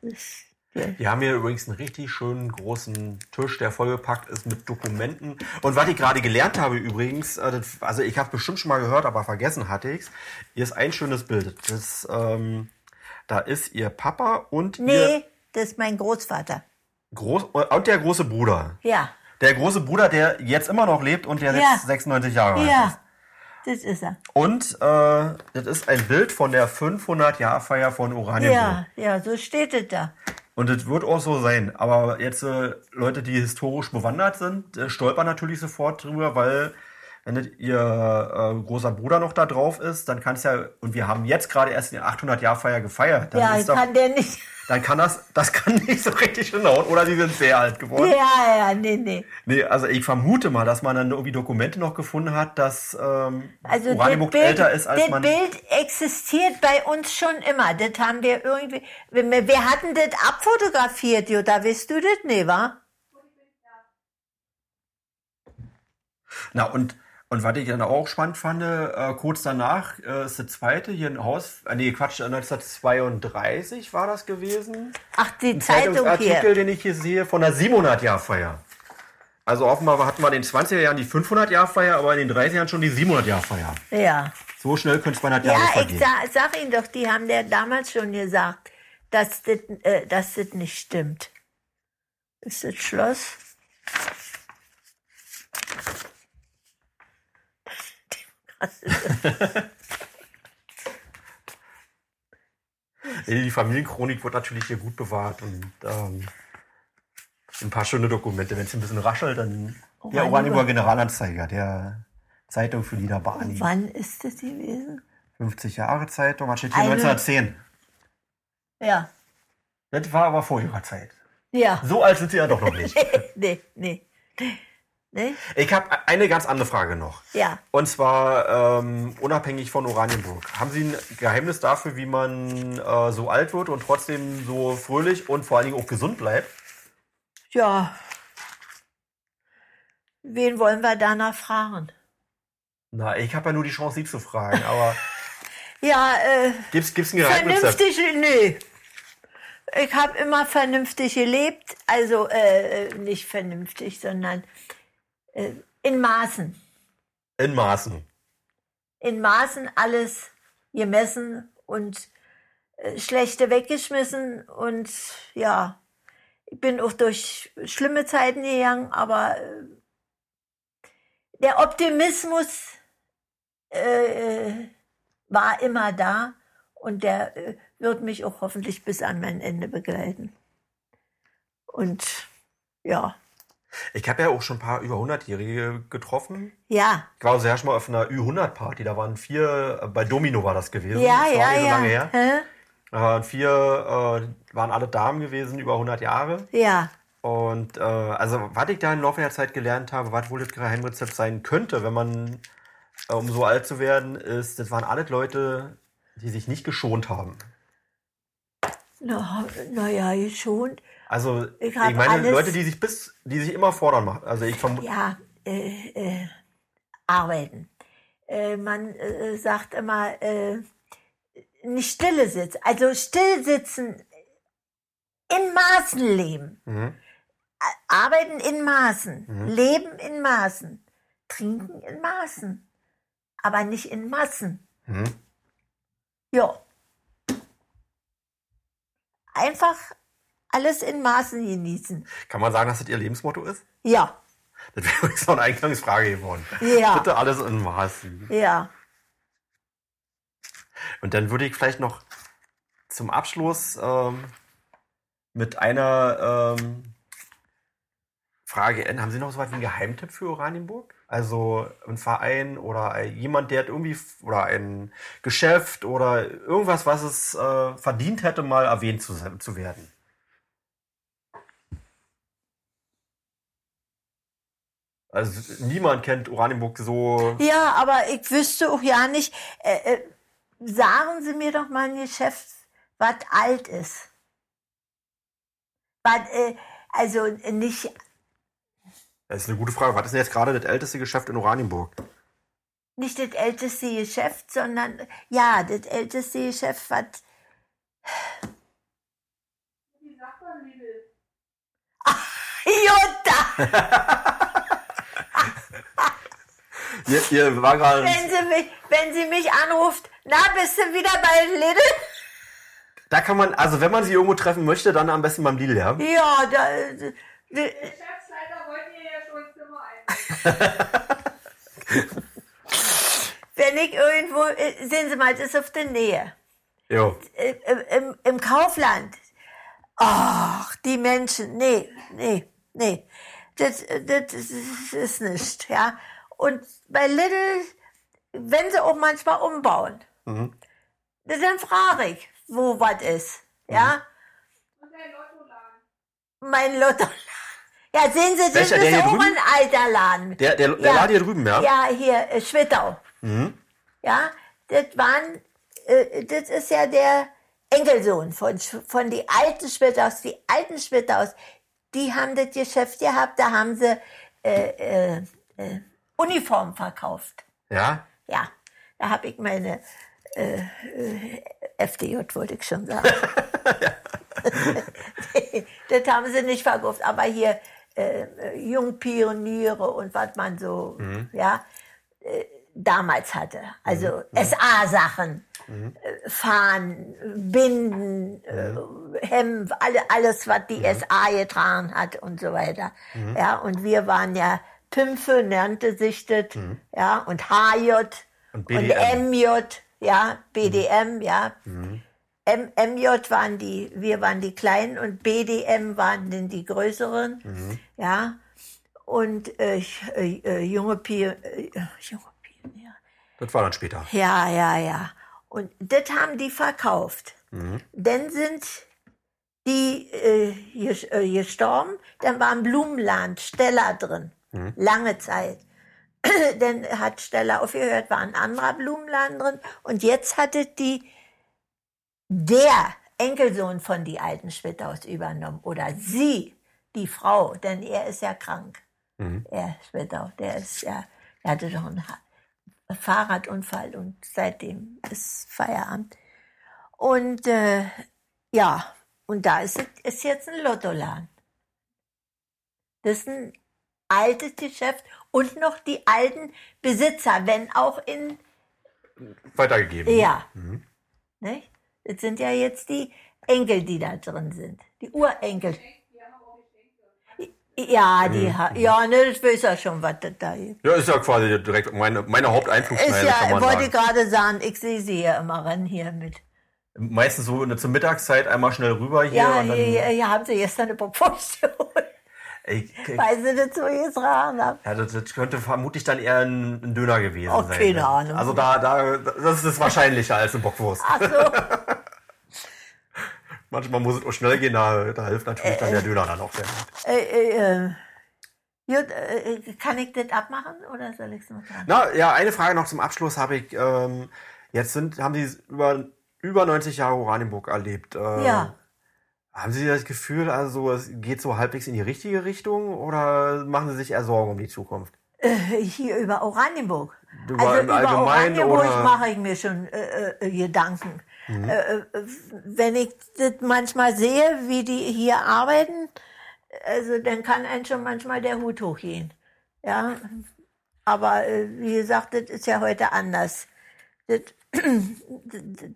[0.01, 0.45] Das.
[0.73, 5.37] Wir haben hier übrigens einen richtig schönen großen Tisch, der vollgepackt ist mit Dokumenten.
[5.63, 9.05] Und was ich gerade gelernt habe übrigens, äh, also ich habe bestimmt schon mal gehört,
[9.05, 10.13] aber vergessen hatte ich's.
[10.55, 11.57] Hier ist ein schönes Bild.
[11.69, 12.71] Das, ähm,
[13.27, 16.63] da ist ihr Papa und ihr Nee, das ist mein Großvater.
[17.17, 18.79] Groß und der große Bruder.
[18.83, 19.11] Ja,
[19.41, 21.73] Der große Bruder, der jetzt immer noch lebt und der Ja.
[21.73, 22.71] jetzt 96 Jahre alt ist.
[22.71, 23.01] ja,
[23.65, 24.17] das ist er.
[24.33, 28.61] Und äh, das ist ein Bild von der 500-Jahr-Feier von Oranienburg.
[28.61, 30.13] Ja, ja, so steht es da.
[30.55, 31.75] Und es wird auch so sein.
[31.77, 36.75] Aber jetzt äh, Leute, die historisch bewandert sind, äh, stolpern natürlich sofort drüber, weil
[37.25, 40.95] wenn das ihr äh, großer Bruder noch da drauf ist, dann kann es ja, und
[40.95, 44.41] wir haben jetzt gerade erst die 800-Jahr-Feier gefeiert, dann, Ja, ist doch, kann der nicht.
[44.69, 46.87] dann kann das, das kann nicht so richtig hinhauen.
[46.87, 48.11] Oder sie sind sehr alt geworden.
[48.11, 49.25] Ja, ja, nee, nee.
[49.45, 53.51] Nee, also ich vermute mal, dass man dann irgendwie Dokumente noch gefunden hat, dass ähm,
[53.63, 55.23] Also das Oranienburg Bild, älter ist, als das man...
[55.23, 57.75] Bild existiert bei uns schon immer.
[57.75, 58.83] Das haben wir irgendwie.
[59.11, 61.63] Wir, wir hatten das abfotografiert, Jutta.
[61.63, 62.19] Weißt du das?
[62.25, 62.79] Nee, wa?
[66.53, 66.97] Na, und,
[67.31, 71.07] und was ich dann auch spannend fand, äh, kurz danach äh, ist das zweite hier
[71.09, 74.93] ein Haus, äh, nee, Quatsch, 1932 war das gewesen.
[75.17, 76.55] Ach, die Ein Zeitung Zeitungsartikel, hier.
[76.55, 78.59] den ich hier sehe, von der 700-Jahr-Feier.
[79.45, 82.69] Also offenbar hatten wir in den 20er Jahren die 500-Jahr-Feier, aber in den 30er Jahren
[82.69, 83.75] schon die 700-Jahr-Feier.
[83.91, 84.33] Ja.
[84.59, 85.99] So schnell könnte es 200 Jahre Ja, ich vergehen.
[85.99, 88.71] sa sag Ihnen doch, die haben ja damals schon gesagt,
[89.11, 91.31] dass das, äh, dass das nicht stimmt.
[92.43, 93.37] Ist das Schloss?
[103.27, 106.27] Die Familienchronik wird natürlich hier gut bewahrt und ähm,
[107.63, 108.57] ein paar schöne Dokumente.
[108.57, 110.33] Wenn es ein bisschen raschelt, dann der Oranienburg.
[110.33, 112.05] Oranienburger Generalanzeiger, der
[112.49, 113.59] Zeitung für Niederbarni.
[113.61, 115.03] Wann ist das gewesen?
[115.39, 116.83] 50 Jahre Zeitung, was steht hier?
[116.83, 117.57] Eine- 1910.
[118.81, 119.09] Ja.
[119.91, 121.11] Das war aber vor ihrer Zeit.
[121.53, 121.81] Ja.
[121.85, 122.95] So alt sind sie ja doch noch nicht.
[123.35, 124.07] nee, nee.
[124.39, 124.59] Nee?
[125.57, 127.23] Ich habe eine ganz andere Frage noch.
[127.33, 127.59] Ja.
[127.73, 130.45] Und zwar ähm, unabhängig von Oranienburg.
[130.59, 135.29] Haben Sie ein Geheimnis dafür, wie man äh, so alt wird und trotzdem so fröhlich
[135.29, 136.49] und vor allen Dingen auch gesund bleibt?
[137.51, 137.99] Ja.
[140.23, 141.91] Wen wollen wir danach fragen?
[142.93, 144.63] Na, ich habe ja nur die Chance, Sie zu fragen.
[144.63, 144.95] Aber
[145.81, 147.79] Ja, äh, gibt's gibt's ein Geheimrezept?
[147.81, 149.83] vernünftig, nö.
[149.83, 154.47] Ich habe immer vernünftig gelebt, also äh, nicht vernünftig, sondern äh,
[155.83, 156.61] in Maßen.
[157.39, 158.05] In Maßen.
[159.01, 160.31] In Maßen alles
[160.73, 162.09] gemessen und
[162.77, 164.91] äh, schlechte weggeschmissen und
[165.35, 165.81] ja,
[166.47, 169.65] ich bin auch durch schlimme Zeiten gegangen, aber äh,
[171.39, 172.73] der Optimismus
[173.71, 174.69] äh,
[175.29, 176.35] war immer da
[176.75, 180.33] und der äh, wird mich auch hoffentlich bis an mein Ende begleiten.
[181.67, 182.29] Und
[182.83, 183.15] ja,
[183.95, 186.53] Ich habe ja auch schon ein paar über 100-Jährige getroffen.
[186.69, 188.85] ja, Ich war sehr schon mal auf einer Ü100-Party.
[188.85, 191.01] Da waren vier, äh, bei Domino war das gewesen.
[191.01, 191.71] ja, das ja, nicht so ja.
[191.73, 192.09] lange her.
[192.13, 192.41] Hä?
[192.93, 196.49] Äh, vier äh, waren alle Damen gewesen, über 100 Jahre.
[196.53, 196.91] Ja,
[197.23, 200.49] Und äh, also, was ich da im Laufe der Zeit gelernt habe, was wohl das
[200.49, 202.41] Geheimrezept sein könnte, wenn man,
[203.09, 205.77] äh, um so alt zu werden, ist, das waren alles Leute,
[206.17, 207.37] die sich nicht geschont haben.
[209.01, 210.83] na, na ja, geschont.
[211.11, 214.23] Also, Ich ich, meine, alles- Leute, die sich bis, die sich immer fordern machen.
[214.25, 216.29] Also, ich vermute, Ja, äh, äh,
[217.09, 217.69] arbeiten.
[218.29, 220.63] Äh, man äh, sagt immer, äh,
[221.65, 222.59] nicht stille sitzen.
[222.63, 224.01] Also still sitzen,
[225.29, 226.61] in Maßen leben.
[226.65, 226.95] Mhm.
[227.89, 230.81] Arbeiten in Maßen, leben in Maßen,
[231.27, 232.71] trinken in Maßen,
[233.43, 234.65] aber nicht in Massen.
[234.87, 235.13] Mhm.
[236.31, 236.55] Ja.
[239.35, 239.77] Einfach
[240.53, 242.07] alles in Maßen genießen.
[242.29, 243.65] Kann man sagen, dass das Ihr Lebensmotto ist?
[243.83, 244.21] Ja,
[244.75, 246.45] Das wäre übrigens noch eine Eingangsfrage geworden.
[246.61, 246.95] Ja.
[246.99, 248.27] Bitte alles in Maßen.
[248.31, 248.69] ja.
[251.03, 252.03] Und dann würde ich vielleicht noch
[252.89, 254.25] zum Abschluss ähm,
[255.35, 256.95] mit einer ähm,
[258.45, 259.01] Frage enden.
[259.03, 260.95] Haben Sie noch so was wie einen Geheimtipp für Oranienburg?
[261.07, 264.93] Also ein Verein oder jemand, der hat irgendwie oder ein
[265.23, 269.91] Geschäft oder irgendwas, was es äh, verdient hätte, mal erwähnt zu, zu werden.
[275.13, 277.37] Also niemand kennt Oranienburg so.
[277.41, 279.35] Ja, aber ich wüsste auch ja nicht.
[279.61, 280.01] Äh, äh,
[280.61, 282.47] sagen Sie mir doch mal ein Geschäft,
[282.99, 284.09] was alt ist.
[286.05, 286.57] Was, äh,
[286.91, 287.93] also nicht,
[289.29, 289.95] Das ist eine gute Frage.
[289.95, 291.95] Was ist denn jetzt gerade das älteste Geschäft in Oranienburg?
[293.01, 297.25] nicht das älteste Geschäft, sondern ja, das älteste Geschäft, was.
[302.67, 304.47] Jutta!
[307.09, 308.03] Ihr, ihr war gerade.
[308.05, 311.81] Wenn sie, mich, wenn sie mich anruft, na, bist du wieder bei Lidl?
[313.09, 315.77] Da kann man, also wenn man sie irgendwo treffen möchte, dann am besten beim Lidl,
[315.77, 315.97] ja?
[315.99, 316.69] Ja, da,
[316.99, 317.11] da,
[317.51, 320.05] Geschäftsleiter wollten ihr ja schon Zimmer ein.
[323.57, 326.33] wenn ich irgendwo, äh, sehen Sie mal, das ist auf der Nähe.
[326.89, 327.19] Jo.
[327.35, 329.17] Äh, äh, Im, Im Kaufland.
[329.97, 333.07] Ach, die Menschen, nee, nee, nee.
[333.57, 335.99] Das, das ist- ist nicht, ja.
[336.41, 337.61] Und bei Lidl,
[338.33, 344.01] wenn sie auch manchmal umbauen, dann frage ich, wo was ist, ja.
[344.79, 345.81] Und der Lottoladen.
[346.41, 347.07] Mein Lotto.
[347.95, 350.37] Ja, sehen Sie, das ist auch ein alter Laden.
[350.39, 350.95] Der, der, der Ja.
[350.95, 351.61] Laden hier drüben, ja?
[351.61, 352.97] Ja, hier, äh, Schwittau.
[354.03, 354.31] Ja,
[354.69, 355.43] das waren,
[355.85, 357.29] äh, das ist ja der
[357.69, 360.23] Enkelsohn von, von die alten Schwittaus.
[360.23, 361.35] Die alten Schwittaus,
[361.95, 364.01] die haben das Geschäft gehabt, da haben sie
[364.43, 365.23] äh, äh,
[365.59, 365.81] äh,
[366.21, 367.45] Uniform verkauft.
[367.71, 368.07] Ja?
[368.27, 368.49] Ja,
[368.99, 369.81] da habe ich meine
[370.35, 371.43] äh, äh,
[371.79, 373.09] FDJ, wollte ich schon sagen.
[375.89, 377.59] das haben sie nicht verkauft, aber hier
[377.97, 380.99] äh, äh, Jungpioniere und was man so,
[381.33, 381.65] ja,
[382.21, 382.45] äh,
[382.75, 383.61] damals hatte.
[383.83, 387.17] Also SA-Sachen, äh, Fahnen,
[387.51, 392.93] Binden, äh, Hemd, alle, alles, was die SA getragen hat und so weiter.
[393.37, 394.61] Ja, und wir waren ja
[394.91, 396.47] Pimpfe, nannte sich das,
[396.95, 397.93] ja, und HJ
[398.53, 399.31] Und und.
[399.31, 399.47] MJ,
[400.01, 401.53] ja, BDM, ja.
[402.45, 408.35] M, MJ waren die, wir waren die Kleinen und BDM waren dann die Größeren, ja.
[409.05, 409.83] Und äh,
[410.15, 411.71] äh, äh, junge Pionier, äh,
[412.01, 412.95] junge Pionier,
[413.39, 414.07] Das war dann später.
[414.13, 415.11] ja, ja, ja.
[415.49, 417.35] Und das haben die verkauft.
[417.93, 418.65] Dann sind
[419.67, 424.31] die äh, äh, gestorben, dann war ein Blumenland, Stella drin,
[424.77, 425.59] lange Zeit.
[426.59, 431.11] dann hat Stella aufgehört, war ein anderer Blumenladen drin und jetzt hatte die
[432.29, 436.55] der Enkelsohn von die alten Schwittaus übernommen oder sie,
[436.95, 438.83] die Frau, denn er ist ja krank.
[439.51, 441.05] Er Schwittau, der ist ja,
[441.43, 442.03] er hatte doch einen
[442.99, 446.17] Fahrradunfall und seitdem ist Feierabend.
[446.97, 447.85] Und äh,
[448.53, 448.95] ja,
[449.27, 451.29] und da ist, es- ist jetzt ein Lottoladen.
[453.03, 453.53] Das ist ein
[454.11, 458.39] altes Geschäft und noch die alten Besitzer, wenn auch in,
[459.55, 460.15] Weitergegeben.
[460.17, 460.45] ja,
[461.41, 461.71] nicht?
[462.05, 463.13] Das sind ja jetzt die
[463.47, 465.77] Enkel, die da drin sind, die Urenkel.
[467.79, 470.85] Ja, die, ha- ja, ne, das weiß ja schon, was das da ist.
[470.85, 474.07] Ja, ist ja quasi direkt meine, meine Ist Haupteinflussschneide, kann ja, man wollte ich sagen.
[474.07, 476.37] gerade sagen, ich sehe sie ja immer rennen hier mit.
[476.99, 479.79] Meistens so eine, zur Mittagszeit einmal schnell rüber hier Ja, und dann.
[479.79, 480.97] hier, hier haben sie gestern eine
[482.67, 484.79] Weil sie das so getragen haben.
[484.85, 487.79] ja, das, das könnte vermutlich dann eher ein, ein Döner gewesen Oh, sein.
[487.79, 488.07] keine ne?
[488.07, 488.37] Ahnung.
[488.37, 491.03] Also da, da, das ist wahrscheinlicher als eine Bockwurst.
[491.07, 491.27] Ach so,
[493.71, 496.53] Manchmal muss es auch schnell gehen, da, da hilft natürlich dann der Döner dann auch
[496.53, 497.07] sehr gut.
[497.07, 497.91] äh, äh, äh,
[498.87, 501.85] gut, äh, kann ich das abmachen oder soll ich es noch dran?
[501.87, 503.73] Na, ja, eine Frage noch zum Abschluss habe ich.
[503.73, 504.29] Ähm,
[504.73, 506.05] jetzt sind, haben Sie über,
[506.43, 508.17] über 90 Jahre Oranienburg erlebt.
[508.17, 508.75] Äh, Ja.
[509.61, 513.91] Haben Sie das Gefühl, also es geht so halbwegs in die richtige Richtung oder machen
[513.91, 515.13] Sie sich eher Sorgen um die Zukunft?
[515.39, 517.15] Äh, hier über Oranienburg.
[517.47, 521.21] Über- also über Allgemeinen Oranienburg oder- mache ich mir schon äh, äh, Gedanken.
[521.49, 521.69] Mhm.
[521.69, 522.05] Äh, äh,
[522.65, 526.09] wenn ich das manchmal sehe, wie die hier arbeiten,
[526.87, 529.35] also dann kann einem schon manchmal der Hut hochgehen.
[529.83, 530.17] Ja,
[531.05, 533.67] aber äh, wie gesagt, das ist ja heute anders.
[534.27, 534.41] Das,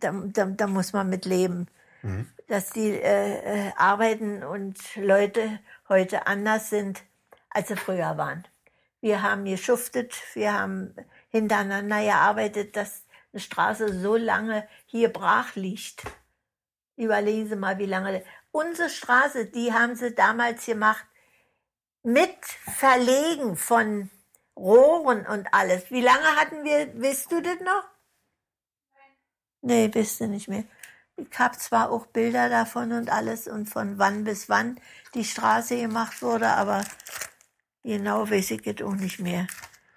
[0.00, 1.66] da, da, da, muss man mit leben.
[2.04, 2.28] Mhm.
[2.48, 5.58] Dass die äh, äh, arbeiten und Leute
[5.88, 7.02] heute anders sind,
[7.48, 8.46] als sie früher waren.
[9.00, 10.94] Wir haben geschuftet, wir haben
[11.30, 16.04] hintereinander gearbeitet, dass eine Straße so lange hier brach liegt.
[16.96, 18.22] Überlegen Sie mal, wie lange.
[18.52, 21.04] Unsere Straße, die haben sie damals gemacht
[22.02, 24.10] mit Verlegen von
[24.56, 25.90] Rohren und alles.
[25.90, 27.84] Wie lange hatten wir, wisst du das noch?
[29.62, 30.64] Nee, wisst du nicht mehr.
[31.16, 34.80] Ich habe zwar auch Bilder davon und alles und von wann bis wann
[35.14, 36.84] die Straße gemacht wurde, aber
[37.84, 39.46] genau weiß ich es auch nicht mehr.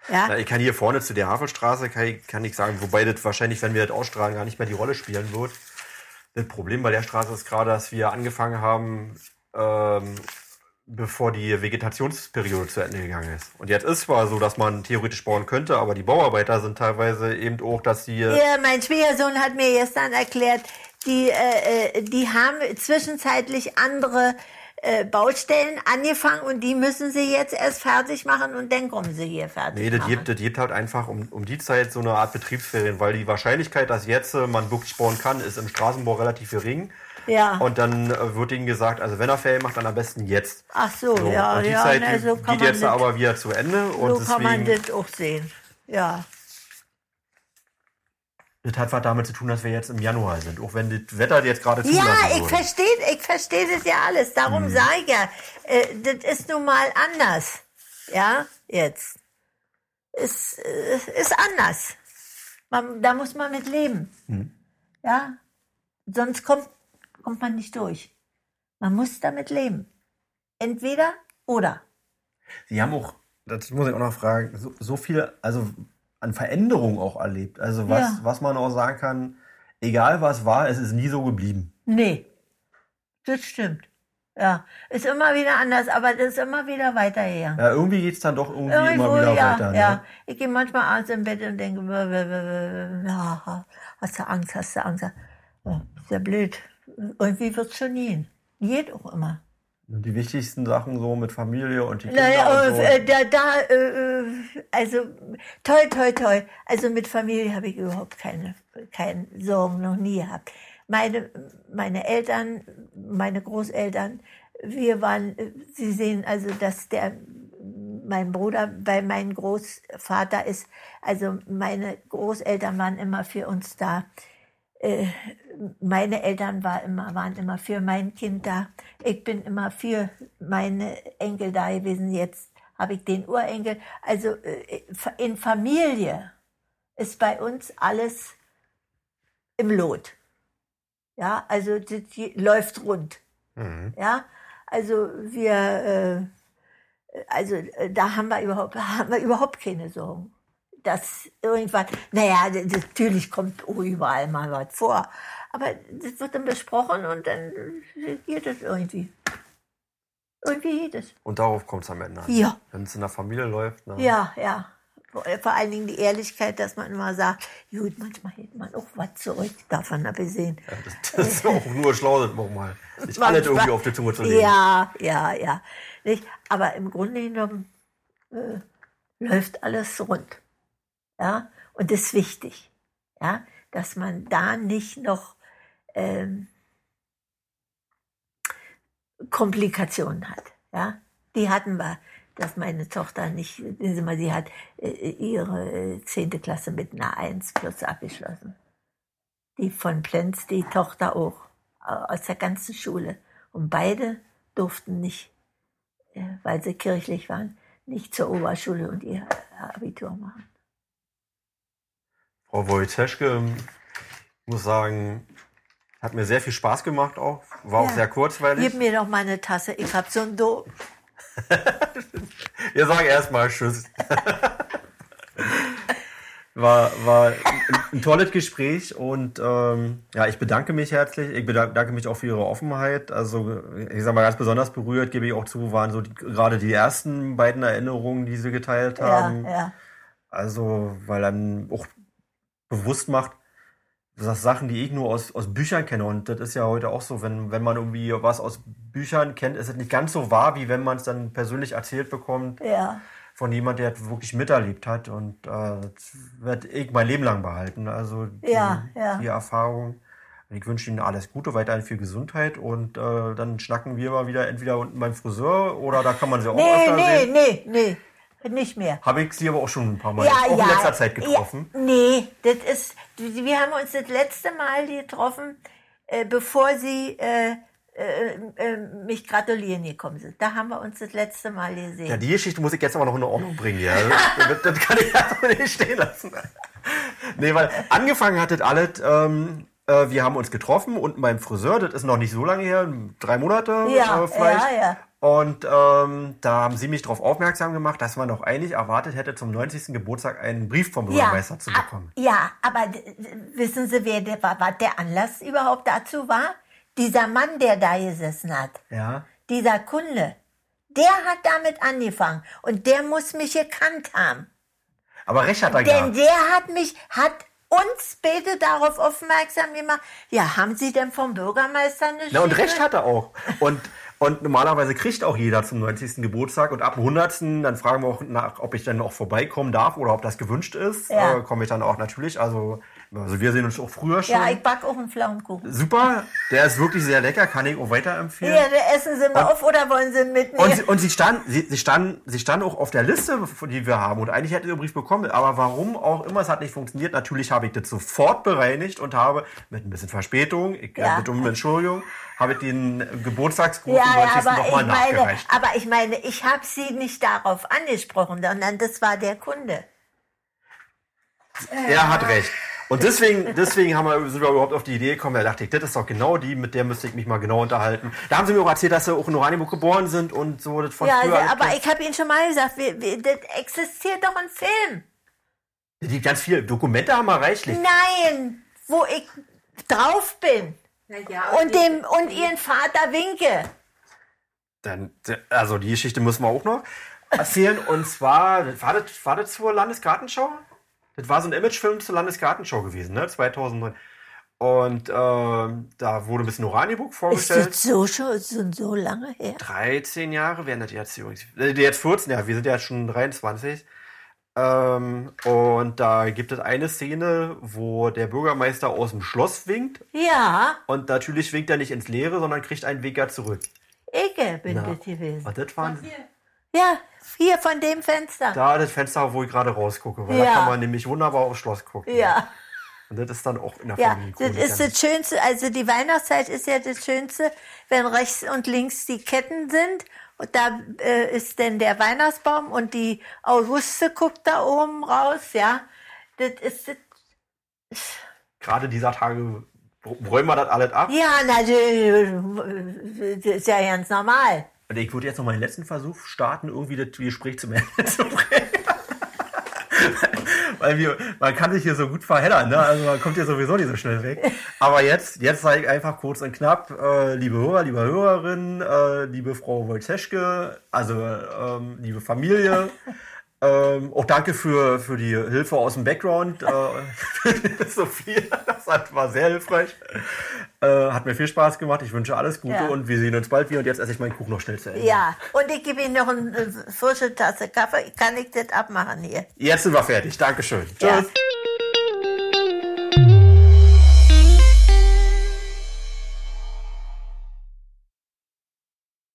[0.10, 0.28] Ja?
[0.28, 3.24] Na, ich kann hier vorne zu der Havelstraße, kann ich, kann ich sagen, wobei das
[3.26, 5.52] wahrscheinlich, wenn wir das ausstrahlen, gar nicht mehr die Rolle spielen wird.
[6.34, 9.20] Das Problem bei der Straße ist gerade, dass wir angefangen haben,
[9.56, 10.16] ähm,
[10.86, 13.52] bevor die Vegetationsperiode zu Ende gegangen ist.
[13.58, 17.36] Und jetzt ist zwar so, dass man theoretisch bauen könnte, aber die Bauarbeiter sind teilweise
[17.36, 18.20] eben auch, dass sie...
[18.20, 20.62] Ja, mein Schwiegersohn hat mir gestern erklärt,
[21.06, 24.36] die, äh, äh die haben zwischenzeitlich andere
[24.84, 29.26] äh, Baustellen angefangen und die müssen sie jetzt erst fertig machen und dann kommen sie
[29.26, 29.84] hier fertig.
[29.84, 33.00] Nee, das gibt, das gibt halt einfach um, um die Zeit so eine Art Betriebsferien,
[33.00, 36.92] weil die Wahrscheinlichkeit, dass jetzt äh, man wirklich bauen kann, ist im Straßenbau relativ gering.
[37.26, 37.58] Ja.
[37.58, 40.64] Und dann äh, wird ihnen gesagt, also wenn er Ferien macht, dann am besten jetzt.
[40.74, 41.28] Ach so, so.
[41.32, 41.58] ja.
[41.58, 43.92] Und die ja, Zeit ne, so geht jetzt das, aber wieder zu Ende.
[43.92, 45.52] So und kann man das auch sehen.
[45.88, 46.24] Ja.
[48.68, 51.18] Das hat was damit zu tun, dass wir jetzt im Januar sind, auch wenn das
[51.18, 54.34] Wetter jetzt gerade zulassen Ja, ich verstehe ich versteh das ja alles.
[54.34, 54.72] Darum hm.
[54.72, 55.30] sage ich ja,
[55.64, 57.62] äh, das ist nun mal anders.
[58.14, 59.20] Ja, jetzt.
[60.12, 61.96] Ist, äh, ist anders.
[62.70, 64.12] Man, da muss man mit leben.
[64.26, 64.52] Hm.
[65.02, 65.38] Ja,
[66.06, 66.68] sonst kommt,
[67.24, 68.14] kommt man nicht durch.
[68.80, 69.90] Man muss damit leben.
[70.60, 71.14] Entweder
[71.46, 71.84] oder.
[72.68, 73.16] Sie haben auch,
[73.46, 75.70] das muss ich auch noch fragen, so, so viel, also
[76.28, 77.60] an Veränderungen auch erlebt.
[77.60, 78.20] Also was, ja.
[78.24, 79.36] was man auch sagen kann,
[79.82, 81.74] egal was war, es ist nie so geblieben.
[81.86, 82.26] Nee,
[83.26, 83.90] das stimmt.
[84.40, 87.58] Ja, ist immer wieder anders, aber das ist immer wieder weitergegangen.
[87.58, 89.72] Ja, irgendwie geht es dann doch irgendwie Irgendwo, immer wieder ja, weiter.
[89.72, 89.78] Ne?
[89.80, 91.82] Ja, ich gehe manchmal abends im Bett und denke,
[93.08, 93.66] ja,
[94.00, 95.06] hast du Angst, hast du Angst.
[95.66, 96.60] Ja, ist ja blöd.
[97.20, 98.28] Irgendwie wird es schon gehen.
[98.60, 99.42] Geht auch immer.
[99.90, 102.24] Die wichtigsten Sachen so mit Familie und die Kinder.
[102.24, 102.82] Naja, und so.
[102.82, 104.24] äh, da, da äh,
[104.70, 104.98] also
[105.64, 106.44] toll, toll, toll.
[106.66, 108.56] Also mit Familie habe ich überhaupt keine,
[108.92, 110.52] keine Sorgen noch nie gehabt.
[110.90, 111.30] Meine,
[111.74, 112.62] meine Eltern,
[112.96, 114.20] meine Großeltern,
[114.62, 115.36] wir waren,
[115.74, 117.14] Sie sehen also, dass der,
[118.06, 120.68] mein Bruder bei meinem Großvater ist,
[121.02, 124.06] also meine Großeltern waren immer für uns da.
[124.80, 125.08] Äh,
[125.80, 128.70] meine Eltern war immer, waren immer für mein Kind da.
[129.04, 130.10] Ich bin immer für
[130.40, 132.12] meine Enkel da gewesen.
[132.12, 133.80] Jetzt habe ich den Urenkel.
[134.02, 134.84] Also äh,
[135.18, 136.32] in Familie
[136.96, 138.36] ist bei uns alles
[139.58, 140.14] im Lot.
[141.16, 142.02] Ja, also das
[142.36, 143.20] läuft rund.
[143.56, 143.94] Mhm.
[143.98, 144.26] Ja,
[144.68, 146.30] also wir,
[147.14, 147.56] äh, also
[147.92, 150.37] da haben wir überhaupt, haben wir überhaupt keine Sorgen
[150.88, 155.10] dass irgendwann, naja, natürlich kommt überall mal was vor,
[155.52, 157.52] aber das wird dann besprochen und dann
[158.26, 159.12] geht es irgendwie.
[160.46, 161.14] Irgendwie geht es.
[161.24, 162.32] Und darauf kommt es am Ende an.
[162.32, 162.58] Ja.
[162.72, 163.86] Wenn es in der Familie läuft.
[163.86, 163.96] Ne?
[163.98, 164.72] Ja, ja.
[165.12, 169.16] Vor allen Dingen die Ehrlichkeit, dass man immer sagt, gut, manchmal hält man auch was
[169.16, 170.58] zurück, davon abgesehen.
[170.68, 172.76] Ja, das, das ist auch nur schlau, das mal.
[173.06, 174.42] Nicht alles irgendwie auf die Zunge zu legen.
[174.42, 175.62] Ja, ja, ja.
[176.04, 176.24] Nicht?
[176.50, 177.70] Aber im Grunde genommen
[178.32, 178.60] äh,
[179.20, 180.40] läuft alles rund.
[181.20, 182.72] Ja, und das ist wichtig,
[183.22, 185.36] ja, dass man da nicht noch
[185.96, 186.48] ähm,
[189.30, 190.44] Komplikationen hat.
[190.72, 191.00] Ja,
[191.36, 191.98] die hatten wir,
[192.36, 197.54] dass meine Tochter nicht, Sie mal, sie hat äh, ihre zehnte Klasse mit einer Eins
[197.54, 198.56] plus abgeschlossen.
[199.58, 201.48] Die von Plenz, die Tochter auch,
[201.80, 203.18] aus der ganzen Schule.
[203.52, 204.20] Und beide
[204.56, 205.32] durften nicht,
[206.14, 209.26] äh, weil sie kirchlich waren, nicht zur Oberschule und ihr
[209.58, 210.48] Abitur machen.
[212.50, 213.44] Frau Wojciechke,
[214.46, 215.28] ich muss sagen,
[216.02, 217.44] hat mir sehr viel Spaß gemacht auch.
[217.64, 217.90] War ja.
[217.90, 218.64] auch sehr kurzweilig.
[218.64, 219.74] Gib mir doch mal eine Tasse.
[219.74, 220.66] Ich hab so ein Do.
[222.74, 223.84] Wir sagen erstmal Tschüss.
[226.56, 227.34] war, war
[227.92, 231.32] ein, tolles Gespräch und ähm, ja, ich bedanke mich herzlich.
[231.36, 233.12] Ich bedanke mich auch für Ihre Offenheit.
[233.12, 233.62] Also
[233.92, 236.72] ich sag mal ganz besonders berührt, gebe ich auch zu, waren so die, gerade die
[236.72, 239.44] ersten beiden Erinnerungen, die Sie geteilt haben.
[239.44, 239.74] Ja, ja.
[240.30, 241.88] Also, weil dann auch
[242.70, 243.32] bewusst macht,
[244.20, 246.04] das Sachen, die ich nur aus, aus Büchern kenne.
[246.06, 249.56] Und das ist ja heute auch so, wenn, wenn man irgendwie was aus Büchern kennt,
[249.58, 253.00] ist es nicht ganz so wahr, wie wenn man es dann persönlich erzählt bekommt Ja.
[253.36, 255.08] von jemand, der es wirklich miterlebt hat.
[255.08, 257.88] Und äh, das werde ich mein Leben lang behalten.
[257.88, 259.18] Also die, Ja, ja.
[259.20, 260.02] die Erfahrung.
[260.50, 264.48] Ich wünsche Ihnen alles Gute, weiterhin viel Gesundheit und äh, dann schnacken wir mal wieder
[264.48, 267.34] entweder unten beim Friseur oder da kann man sie auch Nee, öfter nee, sehen.
[267.34, 267.98] nee, nee.
[268.44, 269.00] Nicht mehr.
[269.02, 271.70] Habe ich sie aber auch schon ein paar Mal auch in letzter Zeit getroffen.
[271.74, 275.58] Ja, nee, das ist, wir haben uns das letzte Mal getroffen,
[276.06, 277.56] äh, bevor Sie äh,
[277.98, 278.78] äh, äh,
[279.08, 280.40] mich gratulieren gekommen sind.
[280.40, 282.06] Da haben wir uns das letzte Mal gesehen.
[282.06, 283.96] Ja, die Geschichte muss ich jetzt aber noch in Ordnung bringen, ja.
[284.38, 286.32] das, das kann ich einfach nicht stehen lassen.
[287.38, 291.80] Nee, weil angefangen hat das alles, ähm, äh, wir haben uns getroffen unten beim Friseur,
[291.80, 292.88] das ist noch nicht so lange her,
[293.20, 294.72] drei Monate Ja, vielleicht.
[294.72, 294.98] ja, ja.
[295.20, 299.34] Und ähm, da haben sie mich darauf aufmerksam gemacht, dass man doch eigentlich erwartet hätte,
[299.34, 299.88] zum 90.
[299.94, 302.12] Geburtstag einen Brief vom Bürgermeister zu a- bekommen.
[302.16, 302.92] Ja, aber
[303.56, 306.54] wissen Sie, wer der was der Anlass überhaupt dazu war?
[307.00, 309.26] Dieser Mann, der da gesessen hat, Ja.
[309.50, 310.36] dieser Kunde,
[310.90, 314.48] der hat damit angefangen und der muss mich gekannt haben.
[315.26, 316.18] Aber recht hat er Denn gehabt.
[316.18, 317.34] der hat mich, hat
[317.70, 320.00] uns beide darauf aufmerksam gemacht.
[320.30, 323.32] Ja, haben Sie denn vom Bürgermeister eine Na, und recht hat er auch.
[323.60, 323.82] Und,
[324.20, 326.22] und normalerweise kriegt auch jeder zum 90.
[326.22, 327.42] Geburtstag und ab dem 100.
[327.64, 330.76] dann fragen wir auch nach, ob ich dann auch vorbeikommen darf oder ob das gewünscht
[330.76, 331.10] ist.
[331.10, 331.38] Ja.
[331.38, 332.40] Äh, komme ich dann auch natürlich.
[332.40, 332.80] Also,
[333.16, 334.36] also wir sehen uns auch früher schon.
[334.36, 335.72] Ja, ich back auch einen Pflaumenkuchen.
[335.72, 338.54] Super, der ist wirklich sehr lecker, kann ich auch weiterempfehlen.
[338.54, 340.58] Hier, da essen Sie mal auf oder wollen Sie mitnehmen?
[340.58, 343.40] Und, sie, und sie, stand, sie, sie, stand, sie stand auch auf der Liste,
[343.70, 344.20] die wir haben.
[344.22, 345.32] Und eigentlich hätte sie den Brief bekommen.
[345.32, 347.14] Aber warum auch immer, es hat nicht funktioniert.
[347.14, 351.18] Natürlich habe ich das sofort bereinigt und habe mit ein bisschen Verspätung, ich Ja.
[351.18, 352.04] bitte um Entschuldigung,
[352.38, 354.46] habe ich den Geburtstagsgruß ja, am 90.
[354.46, 355.48] ja, nochmal ich meine, nachgereicht.
[355.50, 359.84] aber ich meine, ich habe Sie nicht darauf angesprochen, sondern das war der Kunde.
[361.72, 362.52] Er hat recht.
[362.90, 365.70] Und deswegen, deswegen haben wir, sind wir überhaupt auf die Idee gekommen, da dachte ich,
[365.70, 368.12] das ist doch genau die, mit der müsste ich mich mal genau unterhalten.
[368.30, 370.82] Da haben sie mir auch erzählt, dass sie auch in Oranienburg geboren sind und so
[370.82, 371.38] das von Ja, früher.
[371.38, 371.78] alles aber kennt.
[371.86, 375.04] ich habe Ihnen schon mal gesagt, wir, wir, das existiert doch ein Film.
[376.02, 377.78] die ganz viele Dokumente haben wir reichlich.
[377.78, 379.28] Nein, wo ich
[379.90, 380.76] drauf bin
[381.10, 383.70] Na ja, und dem und Ihren Vater winke.
[384.82, 385.12] Dann,
[385.50, 386.84] also die Geschichte müssen wir auch noch
[387.32, 387.78] erzählen.
[387.80, 390.50] Und zwar, war das, war das zur Landesgartenschau?
[391.18, 393.28] Das war so ein Imagefilm zur Landesgartenschau gewesen, ne?
[393.28, 393.94] 2009.
[394.60, 397.68] Und ähm, da wurde ein bisschen Oranienburg Ist vorgestellt.
[397.68, 399.54] das so schon so, so lange her?
[399.60, 401.46] 13 Jahre werden das jetzt übrigens.
[401.58, 403.86] Äh, Jetzt 14, ja, wir sind ja jetzt schon 23.
[404.56, 410.04] Ähm, und da gibt es eine Szene, wo der Bürgermeister aus dem Schloss winkt.
[410.14, 413.60] Ja, Und natürlich winkt er nicht ins Leere, sondern kriegt einen Winker zurück.
[414.12, 415.46] ich bin Na, das gewesen.
[415.46, 416.00] Und das waren
[416.74, 416.98] Ja,
[417.38, 418.52] hier von dem Fenster.
[418.54, 420.28] da das Fenster, wo ich gerade rausgucke.
[420.28, 420.54] Weil da Ja.
[420.54, 422.16] kann man nämlich wunderbar aufs Schloss gucken.
[422.16, 422.48] Ja,
[423.10, 424.34] Und das ist dann auch in der ja, Familie.
[424.38, 425.42] das ist das Schönste.
[425.42, 427.52] Also die Weihnachtszeit ist ja das Schönste,
[427.90, 430.06] wenn rechts und links die Ketten sind.
[430.40, 435.82] Und da äh, ist denn der Weihnachtsbaum und die Auguste guckt da oben raus, ja.
[436.38, 436.90] Das ist
[437.90, 438.00] das.
[438.60, 439.64] Gerade dieser Tage
[440.30, 441.10] räumen wir das alles ab.
[441.12, 443.42] Ja, natürlich.
[443.44, 444.66] Das ist ja ganz normal.
[444.90, 448.06] Und ich würde jetzt noch mal den letzten Versuch starten, irgendwie das Gespräch zum Ende
[448.06, 448.70] zu bringen.
[450.80, 452.78] Weil wir, man kann sich hier so gut verheddern, ne?
[452.78, 454.52] Also man kommt hier sowieso nicht so schnell weg.
[454.80, 459.26] Aber jetzt, jetzt sage ich einfach kurz und knapp, äh, liebe Hörer, liebe Hörerinnen, äh,
[459.26, 462.90] liebe Frau Wojteschke, also ähm, liebe Familie,
[463.62, 466.62] ähm, auch danke für, für die Hilfe aus dem Background.
[466.64, 469.96] Äh, Sophia, das hat, war sehr hilfreich.
[470.80, 472.02] Äh, hat mir viel Spaß gemacht.
[472.04, 472.88] Ich wünsche alles Gute Ja.
[472.88, 473.80] und wir sehen uns bald wieder.
[473.80, 475.06] Und jetzt esse ich meinen Kuchen noch schnell zu Ende.
[475.06, 478.12] Ja, und ich gebe Ihnen noch eine frische Tasse Kaffee.
[478.16, 479.46] Kann ich das abmachen hier?
[479.56, 480.38] Jetzt sind wir fertig.
[480.38, 480.86] Dankeschön.
[481.02, 481.22] Ja.
[481.22, 481.32] Tschüss.